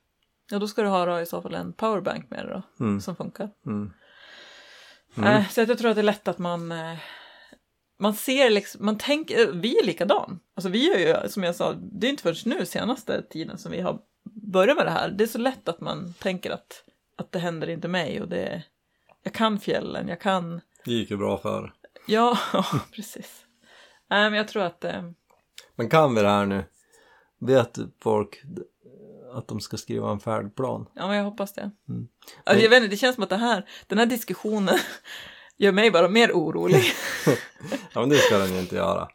Ja, 0.50 0.58
då 0.58 0.68
ska 0.68 0.82
du 0.82 0.88
ha 0.88 1.06
då, 1.06 1.20
i 1.20 1.26
så 1.26 1.42
fall 1.42 1.54
en 1.54 1.72
powerbank 1.72 2.30
med 2.30 2.46
dig 2.46 2.54
då, 2.78 2.84
Mm. 2.84 3.00
som 3.00 3.16
funkar. 3.16 3.50
Mm. 3.66 3.92
Mm. 5.16 5.32
Äh, 5.36 5.48
så 5.48 5.60
jag 5.60 5.78
tror 5.78 5.90
att 5.90 5.96
det 5.96 6.00
är 6.00 6.02
lätt 6.02 6.28
att 6.28 6.38
man, 6.38 6.72
eh, 6.72 6.96
man 7.98 8.14
ser 8.14 8.50
liksom, 8.50 8.84
man 8.84 8.98
tänker, 8.98 9.52
vi 9.52 9.78
är 9.78 9.86
likadan. 9.86 10.40
Alltså 10.54 10.68
vi 10.68 10.92
är 10.94 11.22
ju, 11.22 11.28
som 11.28 11.42
jag 11.42 11.54
sa, 11.54 11.72
det 11.72 12.06
är 12.06 12.10
inte 12.10 12.22
först 12.22 12.46
nu 12.46 12.66
senaste 12.66 13.22
tiden 13.22 13.58
som 13.58 13.72
vi 13.72 13.80
har 13.80 13.98
börjat 14.52 14.76
med 14.76 14.86
det 14.86 14.90
här. 14.90 15.10
Det 15.10 15.24
är 15.24 15.28
så 15.28 15.38
lätt 15.38 15.68
att 15.68 15.80
man 15.80 16.14
tänker 16.18 16.50
att, 16.50 16.84
att 17.16 17.32
det 17.32 17.38
händer 17.38 17.68
inte 17.70 17.88
mig 17.88 18.22
och 18.22 18.28
det, 18.28 18.62
jag 19.22 19.32
kan 19.32 19.60
fjällen, 19.60 20.08
jag 20.08 20.20
kan, 20.20 20.60
Det 20.84 20.90
gick 20.92 21.10
ju 21.10 21.16
bra 21.16 21.38
för. 21.38 21.72
ja, 22.06 22.38
precis. 22.92 23.44
Nej, 24.10 24.30
men 24.30 24.36
jag 24.38 24.48
tror 24.48 24.62
att, 24.62 24.84
eh, 24.84 25.02
Men 25.76 25.88
kan 25.88 26.14
vi 26.14 26.22
det 26.22 26.28
här 26.28 26.46
nu? 26.46 26.64
Vet 27.40 27.78
folk 28.02 28.42
att 29.36 29.48
de 29.48 29.60
ska 29.60 29.76
skriva 29.76 30.10
en 30.10 30.20
färdplan? 30.20 30.86
ja 30.94 31.06
men 31.08 31.16
jag 31.16 31.24
hoppas 31.24 31.52
det. 31.54 31.70
Mm. 31.88 32.08
Alltså, 32.44 32.62
jag 32.62 32.70
vet 32.70 32.76
inte, 32.82 32.88
det 32.88 32.96
känns 32.96 33.14
som 33.14 33.24
att 33.24 33.30
det 33.30 33.36
här, 33.36 33.68
den 33.86 33.98
här 33.98 34.06
diskussionen 34.06 34.74
gör 35.56 35.72
mig 35.72 35.90
bara 35.90 36.08
mer 36.08 36.32
orolig. 36.32 36.82
Ja 37.94 38.00
men 38.00 38.08
det 38.08 38.16
ska 38.16 38.38
den 38.38 38.52
ju 38.54 38.60
inte 38.60 38.76
göra. 38.76 39.08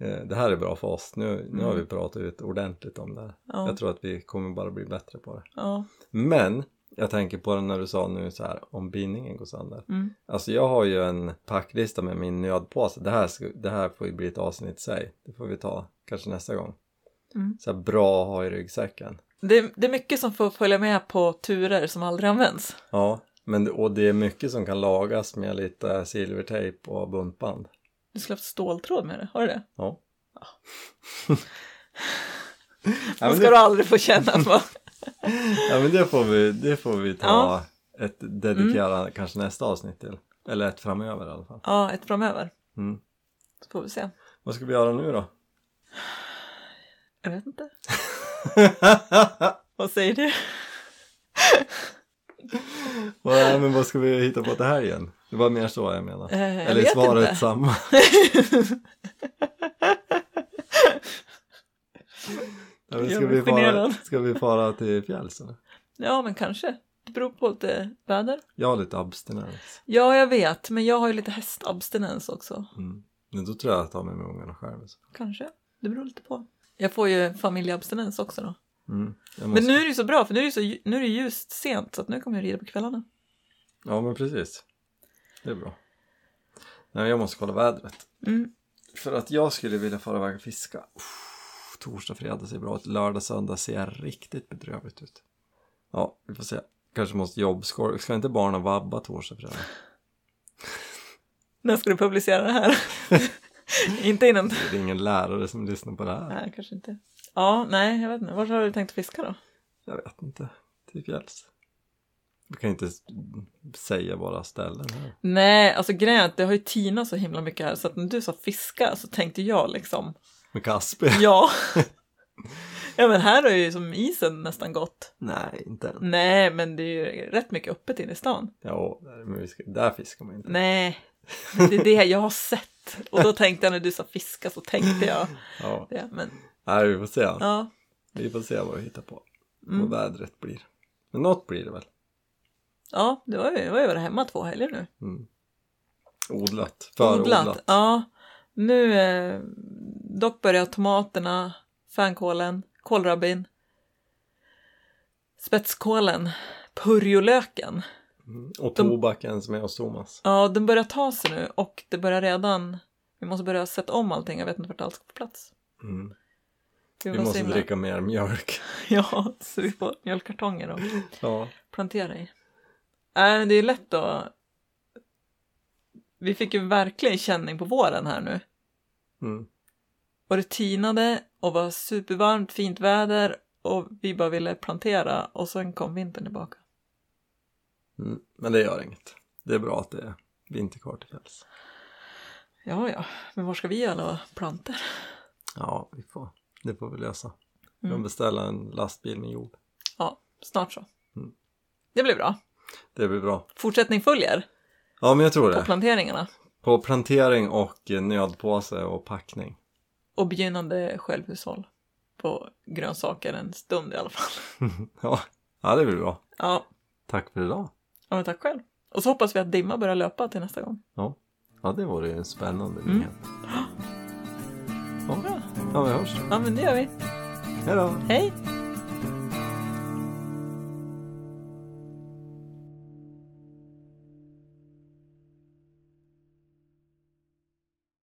Eh, 0.00 0.24
Det 0.26 0.34
här 0.34 0.50
är 0.50 0.56
bra 0.56 0.76
för 0.76 0.88
oss. 0.88 1.12
Nu, 1.16 1.48
nu 1.52 1.64
har 1.64 1.74
vi 1.74 1.84
pratat 1.86 2.22
ut 2.22 2.40
ordentligt 2.40 2.98
om 2.98 3.14
det. 3.14 3.34
Ja. 3.46 3.66
Jag 3.66 3.76
tror 3.76 3.90
att 3.90 3.98
vi 4.02 4.20
kommer 4.22 4.54
bara 4.54 4.70
bli 4.70 4.84
bättre 4.84 5.18
på 5.18 5.34
det. 5.36 5.42
Ja, 5.56 5.84
Men 6.10 6.64
jag 6.96 7.10
tänker 7.10 7.38
på 7.38 7.54
det 7.54 7.60
när 7.60 7.78
du 7.78 7.86
sa 7.86 8.08
nu 8.08 8.30
så 8.30 8.44
här 8.44 8.60
om 8.74 8.90
bindningen 8.90 9.36
går 9.36 9.44
sönder. 9.44 9.84
mm. 9.88 10.10
Alltså 10.26 10.52
jag 10.52 10.68
har 10.68 10.84
ju 10.84 11.02
en 11.04 11.32
packlista 11.46 12.02
med 12.02 12.16
min 12.16 12.40
nödpåse. 12.42 13.00
Det 13.00 13.10
här, 13.10 13.26
ska, 13.26 13.48
det 13.54 13.70
här 13.70 13.88
får 13.88 14.06
ju 14.06 14.12
bli 14.12 14.26
ett 14.26 14.38
avsnitt 14.38 14.76
i 14.78 14.80
sig. 14.80 15.14
Det 15.26 15.32
får 15.32 15.46
vi 15.46 15.56
ta 15.56 15.86
kanske 16.06 16.30
nästa 16.30 16.54
gång. 16.54 16.74
Mm. 17.34 17.56
Så 17.60 17.72
här 17.72 17.78
bra 17.80 18.22
att 18.22 18.28
ha 18.28 18.44
i 18.44 18.50
ryggsäcken. 18.50 19.20
Det, 19.42 19.72
det 19.76 19.86
är 19.86 19.90
mycket 19.90 20.20
som 20.20 20.32
får 20.32 20.50
följa 20.50 20.78
med 20.78 21.08
på 21.08 21.32
turer 21.32 21.86
som 21.86 22.02
aldrig 22.02 22.30
används. 22.30 22.76
Ja, 22.90 23.20
men 23.44 23.70
och 23.70 23.90
det 23.90 24.08
är 24.08 24.12
mycket 24.12 24.50
som 24.50 24.66
kan 24.66 24.80
lagas 24.80 25.36
med 25.36 25.56
lite 25.56 26.06
silvertejp 26.06 26.90
och 26.90 27.08
buntband. 27.10 27.68
Du 28.14 28.20
skulle 28.20 28.34
haft 28.34 28.44
ståltråd 28.44 29.06
med 29.06 29.18
det, 29.18 29.28
har 29.32 29.40
du 29.40 29.46
det? 29.46 29.62
Ja. 29.76 30.00
Ja, 30.34 30.46
men 33.20 33.36
ska 33.36 33.44
det, 33.44 33.50
du 33.50 33.56
aldrig 33.56 33.86
få 33.86 33.98
känna 33.98 34.32
på. 34.32 34.50
ja 35.70 35.80
men 35.80 35.90
det 35.90 36.06
får 36.06 36.24
vi, 36.24 36.52
det 36.52 36.76
får 36.76 36.96
vi 36.96 37.14
ta 37.14 37.26
Ja. 37.26 37.64
ett 38.04 38.16
dedikera 38.20 39.10
kanske 39.10 39.38
nästa 39.38 39.64
avsnitt 39.64 40.00
till. 40.00 40.18
Eller 40.48 40.68
ett 40.68 40.80
framöver 40.80 41.26
i 41.26 41.30
alla 41.30 41.44
fall. 41.44 41.60
Ja, 41.64 41.90
ett 41.90 42.04
framöver. 42.04 42.50
Mm. 42.76 43.00
Så 43.64 43.70
får 43.70 43.82
vi 43.82 43.88
se. 43.88 44.08
Vad 44.42 44.54
ska 44.54 44.64
vi 44.64 44.72
göra 44.72 44.92
nu 44.92 45.12
då? 45.12 45.24
Jag 47.22 47.30
vet 47.30 47.46
inte. 47.46 47.68
Vad 49.76 49.90
säger 49.90 50.14
du? 50.14 50.32
Vad- 53.22 53.60
men 53.60 53.72
vad 53.72 53.86
ska 53.86 53.98
vi 53.98 54.20
hitta 54.20 54.42
på 54.42 54.54
till 54.54 54.64
helgen? 54.64 55.10
Det 55.30 55.36
var 55.36 55.50
mer 55.50 55.68
så 55.68 55.92
jag 55.92 56.04
menar. 56.04 56.32
Eh, 56.32 56.40
jag 56.58 56.66
Eller 56.66 56.82
är 56.82 56.86
svaret 56.86 57.22
inte. 57.22 57.36
samma? 57.36 57.76
Ja, 62.88 62.98
men 62.98 63.10
ska, 63.10 63.26
vi 63.26 63.42
fara, 63.42 63.90
ska 63.92 64.18
vi 64.18 64.34
fara 64.34 64.72
till 64.72 65.02
fjälls 65.02 65.40
eller? 65.40 65.54
Ja, 65.96 66.22
men 66.22 66.34
kanske. 66.34 66.76
Det 67.06 67.12
beror 67.12 67.30
på 67.30 67.48
lite 67.48 67.90
väder. 68.06 68.40
Jag 68.54 68.68
har 68.68 68.76
lite 68.76 68.98
abstinens. 68.98 69.82
Ja, 69.84 70.16
jag 70.16 70.26
vet, 70.26 70.70
men 70.70 70.84
jag 70.84 70.98
har 70.98 71.06
ju 71.08 71.12
lite 71.12 71.30
hästabstinens 71.30 72.28
också. 72.28 72.64
Mm. 72.76 73.02
Men 73.32 73.44
då 73.44 73.54
tror 73.54 73.72
jag 73.72 73.80
att 73.80 73.84
jag 73.86 73.92
tar 73.92 74.02
med 74.02 74.16
mig 74.16 74.26
ungarna 74.26 74.54
själv. 74.54 74.86
Så. 74.86 74.98
Kanske. 75.14 75.48
Det 75.80 75.88
beror 75.88 76.04
lite 76.04 76.22
på. 76.22 76.46
Jag 76.82 76.92
får 76.92 77.08
ju 77.08 77.34
familjeabstinens 77.34 78.18
också 78.18 78.42
då. 78.42 78.54
Mm. 78.94 79.14
Jag 79.36 79.40
Men 79.40 79.50
måste... 79.50 79.66
nu 79.66 79.74
är 79.74 79.80
det 79.80 79.86
ju 79.86 79.94
så 79.94 80.04
bra, 80.04 80.24
för 80.24 80.34
nu 80.34 80.40
är 80.40 80.44
det, 80.44 80.52
så, 80.52 80.60
nu 80.60 80.96
är 80.96 81.00
det 81.00 81.06
ljust 81.06 81.50
sent, 81.50 81.94
så 81.94 82.02
att 82.02 82.08
nu 82.08 82.20
kommer 82.20 82.38
jag 82.38 82.44
rida 82.44 82.58
på 82.58 82.64
kvällarna. 82.64 83.04
Ja 83.84 84.00
men 84.00 84.14
precis. 84.14 84.64
Det 85.44 85.50
är 85.50 85.54
bra. 85.54 85.74
Nej, 86.92 87.08
jag 87.08 87.18
måste 87.18 87.36
kolla 87.36 87.52
vädret. 87.52 88.06
Mm. 88.26 88.52
För 88.96 89.12
att 89.12 89.30
jag 89.30 89.52
skulle 89.52 89.78
vilja 89.78 89.98
fara 89.98 90.16
iväg 90.16 90.36
och 90.36 90.42
fiska. 90.42 90.78
Uff, 90.78 91.76
torsdag, 91.80 92.14
fredag 92.14 92.46
ser 92.46 92.58
bra 92.58 92.76
ut. 92.76 92.86
Lördag, 92.86 93.22
söndag 93.22 93.56
ser 93.56 93.86
riktigt 93.86 94.48
bedrövligt 94.48 95.02
ut. 95.02 95.22
Ja, 95.92 96.18
vi 96.28 96.34
får 96.34 96.44
se. 96.44 96.60
Kanske 96.94 97.16
måste 97.16 97.40
jobbskolka. 97.40 97.98
Ska 97.98 98.14
inte 98.14 98.28
barnen 98.28 98.62
vabba 98.62 99.00
torsdag, 99.00 99.36
fredag? 99.36 99.56
När 101.62 101.76
ska 101.76 101.90
du 101.90 101.96
publicera 101.96 102.42
det 102.42 102.52
här? 102.52 102.78
inte 104.02 104.26
innan... 104.26 104.48
Det 104.48 104.76
är 104.76 104.80
ingen 104.80 105.04
lärare 105.04 105.48
som 105.48 105.66
lyssnar 105.66 105.92
på 105.92 106.04
det 106.04 106.10
här. 106.10 106.28
Nej, 106.28 106.52
kanske 106.54 106.74
inte. 106.74 106.98
Ja, 107.34 107.66
nej, 107.70 108.02
jag 108.02 108.08
vet 108.08 108.20
inte. 108.20 108.34
Var 108.34 108.46
har 108.46 108.60
du 108.60 108.72
tänkt 108.72 108.92
fiska 108.92 109.22
då? 109.22 109.34
Jag 109.84 109.96
vet 109.96 110.22
inte. 110.22 110.48
Till 110.92 111.04
fjälls. 111.04 111.46
Vi 112.48 112.56
kan 112.56 112.70
inte 112.70 112.88
säga 113.74 114.16
bara 114.16 114.44
ställen 114.44 114.86
här. 114.94 115.12
Nej, 115.20 115.74
alltså 115.74 115.92
grejen 115.92 116.20
är 116.20 116.24
att 116.24 116.36
det 116.36 116.44
har 116.44 116.52
ju 116.52 116.58
tinat 116.58 117.08
så 117.08 117.16
himla 117.16 117.40
mycket 117.40 117.66
här 117.66 117.74
så 117.74 117.88
att 117.88 117.96
när 117.96 118.04
du 118.04 118.20
sa 118.20 118.32
fiska 118.42 118.96
så 118.96 119.08
tänkte 119.08 119.42
jag 119.42 119.70
liksom 119.70 120.14
Med 120.52 120.64
Kasper? 120.64 121.16
ja. 121.20 121.50
ja 122.96 123.08
men 123.08 123.20
här 123.20 123.42
är 123.42 123.56
ju 123.56 123.72
som 123.72 123.94
isen 123.94 124.42
nästan 124.42 124.72
gått. 124.72 125.14
Nej, 125.18 125.62
inte 125.66 125.88
än. 125.88 125.96
Nej, 126.00 126.50
men 126.50 126.76
det 126.76 126.82
är 126.82 126.86
ju 126.86 127.30
rätt 127.30 127.50
mycket 127.50 127.72
öppet 127.72 128.00
inne 128.00 128.12
i 128.12 128.14
stan. 128.14 128.50
Ja, 128.62 128.98
men 129.02 129.40
vi 129.40 129.48
ska, 129.48 129.62
där 129.66 129.90
fiskar 129.90 130.24
man 130.24 130.34
inte. 130.34 130.48
Nej, 130.48 130.98
det 131.68 131.74
är 131.76 131.84
det 131.84 132.04
jag 132.04 132.18
har 132.18 132.30
sett. 132.30 132.96
Och 133.10 133.22
då 133.22 133.32
tänkte 133.32 133.66
jag 133.66 133.70
när 133.72 133.80
du 133.80 133.92
sa 133.92 134.04
fiska 134.04 134.50
så 134.50 134.60
tänkte 134.60 135.06
jag 135.06 135.26
Ja, 135.62 135.86
det. 135.90 136.08
Men 136.12 136.30
Nej, 136.64 136.88
vi 136.88 136.98
får 136.98 137.06
se. 137.06 137.20
ja, 137.20 137.70
Vi 138.12 138.30
får 138.30 138.40
se 138.40 138.60
vad 138.60 138.76
vi 138.76 138.82
hittar 138.82 139.02
på. 139.02 139.22
Mm. 139.66 139.80
Vad 139.80 139.90
vädret 139.90 140.40
blir. 140.40 140.66
Men 141.10 141.22
något 141.22 141.46
blir 141.46 141.64
det 141.64 141.70
väl. 141.70 141.84
ja 142.90 143.22
det 143.26 143.36
var 143.38 143.50
ju, 143.50 143.56
det 143.56 143.70
var 143.70 143.80
ju 143.80 143.86
varit 143.86 144.00
hemma 144.00 144.24
två 144.24 144.42
helger 144.42 144.68
nu. 144.70 144.86
Mm. 145.00 145.26
Odlat. 146.28 146.90
Förodlat. 146.96 147.62
Ja, 147.66 148.02
nu 148.52 148.94
eh, 149.00 149.40
dock 150.18 150.40
börjar 150.40 150.66
tomaterna, 150.66 151.54
fänkålen, 151.96 152.62
kålrabbin, 152.82 153.46
spetskålen, 155.38 156.28
purjolöken. 156.74 157.82
Mm. 158.34 158.52
Och 158.58 158.72
De- 158.76 158.88
tobaken 158.88 159.42
som 159.42 159.54
är 159.54 159.60
hos 159.60 159.76
Thomas. 159.76 160.20
Ja, 160.24 160.48
den 160.48 160.66
börjar 160.66 160.84
ta 160.84 161.12
sig 161.12 161.30
nu 161.30 161.48
och 161.54 161.84
det 161.88 161.98
börjar 161.98 162.22
redan, 162.22 162.76
vi 163.18 163.26
måste 163.26 163.44
börja 163.44 163.66
sätta 163.66 163.92
om 163.92 164.12
allting, 164.12 164.38
jag 164.38 164.46
vet 164.46 164.58
inte 164.58 164.68
vart 164.68 164.80
allt 164.80 164.94
ska 164.94 165.04
på 165.04 165.12
plats. 165.14 165.52
Mm. 165.82 166.14
Vi, 167.04 167.10
Vi 167.10 167.18
måste 167.18 167.38
himla- 167.38 167.54
dricka 167.54 167.76
mer 167.76 168.00
mjölk. 168.00 168.60
Ja, 168.88 169.34
så 169.40 169.60
vi 169.62 169.70
får 169.72 169.94
mjölkkartonger 170.02 170.70
och 170.70 170.80
Ja. 171.20 171.48
plantera 171.70 172.16
i. 172.16 172.22
Äh, 173.14 173.46
det 173.46 173.54
är 173.54 173.62
lätt 173.62 173.94
att... 173.94 174.24
Vi 176.18 176.34
fick 176.34 176.54
ju 176.54 176.66
verkligen 176.68 177.18
känning 177.18 177.58
på 177.58 177.64
våren 177.64 178.06
här 178.06 178.20
nu. 178.20 178.40
Mm. 179.22 179.46
Och 180.28 180.36
det 180.36 180.48
tinade 180.48 181.22
och 181.40 181.52
var 181.52 181.70
supervarmt, 181.70 182.52
fint 182.52 182.80
väder 182.80 183.36
och 183.62 183.88
vi 184.02 184.14
bara 184.14 184.28
ville 184.28 184.54
plantera 184.54 185.24
och 185.24 185.48
sen 185.48 185.72
kom 185.72 185.94
vintern 185.94 186.24
tillbaka. 186.24 186.58
Mm. 188.04 188.20
Men 188.38 188.52
det 188.52 188.60
gör 188.60 188.82
inget. 188.82 189.14
Det 189.42 189.54
är 189.54 189.58
bra 189.58 189.80
att 189.80 189.90
det 189.90 190.02
är 190.02 190.14
vinter 190.48 190.78
kvar 190.78 190.96
till 190.96 191.08
fjälls. 191.08 191.46
Ja, 192.64 192.88
ja, 192.90 193.04
men 193.34 193.46
var 193.46 193.54
ska 193.54 193.68
vi 193.68 193.86
alla 193.86 194.20
planter? 194.34 194.76
Ja, 195.56 195.88
vi 195.92 196.02
får. 196.02 196.28
Det 196.62 196.74
får 196.74 196.90
vi 196.90 196.98
lösa. 196.98 197.32
Vi 197.80 197.88
Mm. 197.88 198.02
beställa 198.02 198.46
en 198.48 198.70
lastbil 198.70 199.18
med 199.20 199.30
jord. 199.30 199.56
Ja, 199.98 200.20
snart 200.42 200.72
så. 200.72 200.84
Mm. 201.16 201.32
Det 201.92 202.02
blir 202.02 202.14
bra. 202.16 202.34
Det 202.94 203.08
blir 203.08 203.20
bra. 203.20 203.46
Fortsättning 203.56 204.00
följer 204.00 204.46
Ja, 205.00 205.14
men 205.14 205.24
jag 205.24 205.32
tror 205.32 205.52
på 205.52 205.58
det. 205.58 205.64
planteringarna 205.64 206.26
På 206.60 206.78
plantering 206.78 207.48
och 207.48 207.90
nödpåse 207.90 208.82
och 208.84 209.04
packning. 209.04 209.58
och 210.14 210.26
begynnande 210.26 210.98
självhushåll 210.98 211.66
på 212.16 212.48
grönsaker 212.66 213.32
en 213.32 213.52
stund 213.52 213.92
i 213.92 213.96
alla 213.96 214.10
fall. 214.10 214.30
ja. 215.00 215.20
ja, 215.60 215.76
det 215.76 215.86
blir 215.86 215.96
bra. 215.96 216.20
Ja, 216.38 216.66
Tack 217.06 217.30
för 217.32 217.44
idag. 217.44 217.68
Ja 218.12 218.16
men 218.16 218.24
tack 218.24 218.42
själv. 218.42 218.60
Och 218.94 219.02
så 219.02 219.08
hoppas 219.08 219.36
vi 219.36 219.40
att 219.40 219.52
dimma 219.52 219.76
börjar 219.78 219.94
löpa 219.94 220.28
till 220.28 220.40
nästa 220.40 220.62
gång. 220.62 220.82
Ja, 220.94 221.14
ja 221.62 221.72
det 221.72 221.84
vore 221.84 222.12
en 222.12 222.24
spännande 222.24 222.80
Mm. 222.80 222.96
nyhet. 222.98 223.12
Ja. 225.08 225.16
ja, 225.74 225.82
vi 225.82 225.90
hörs. 225.90 226.16
Ja, 226.30 226.38
men 226.38 226.54
det 226.54 226.62
gör 226.62 226.74
vi. 226.74 226.88
Hej 227.66 227.76
då! 227.76 227.90
Hej! 228.08 228.32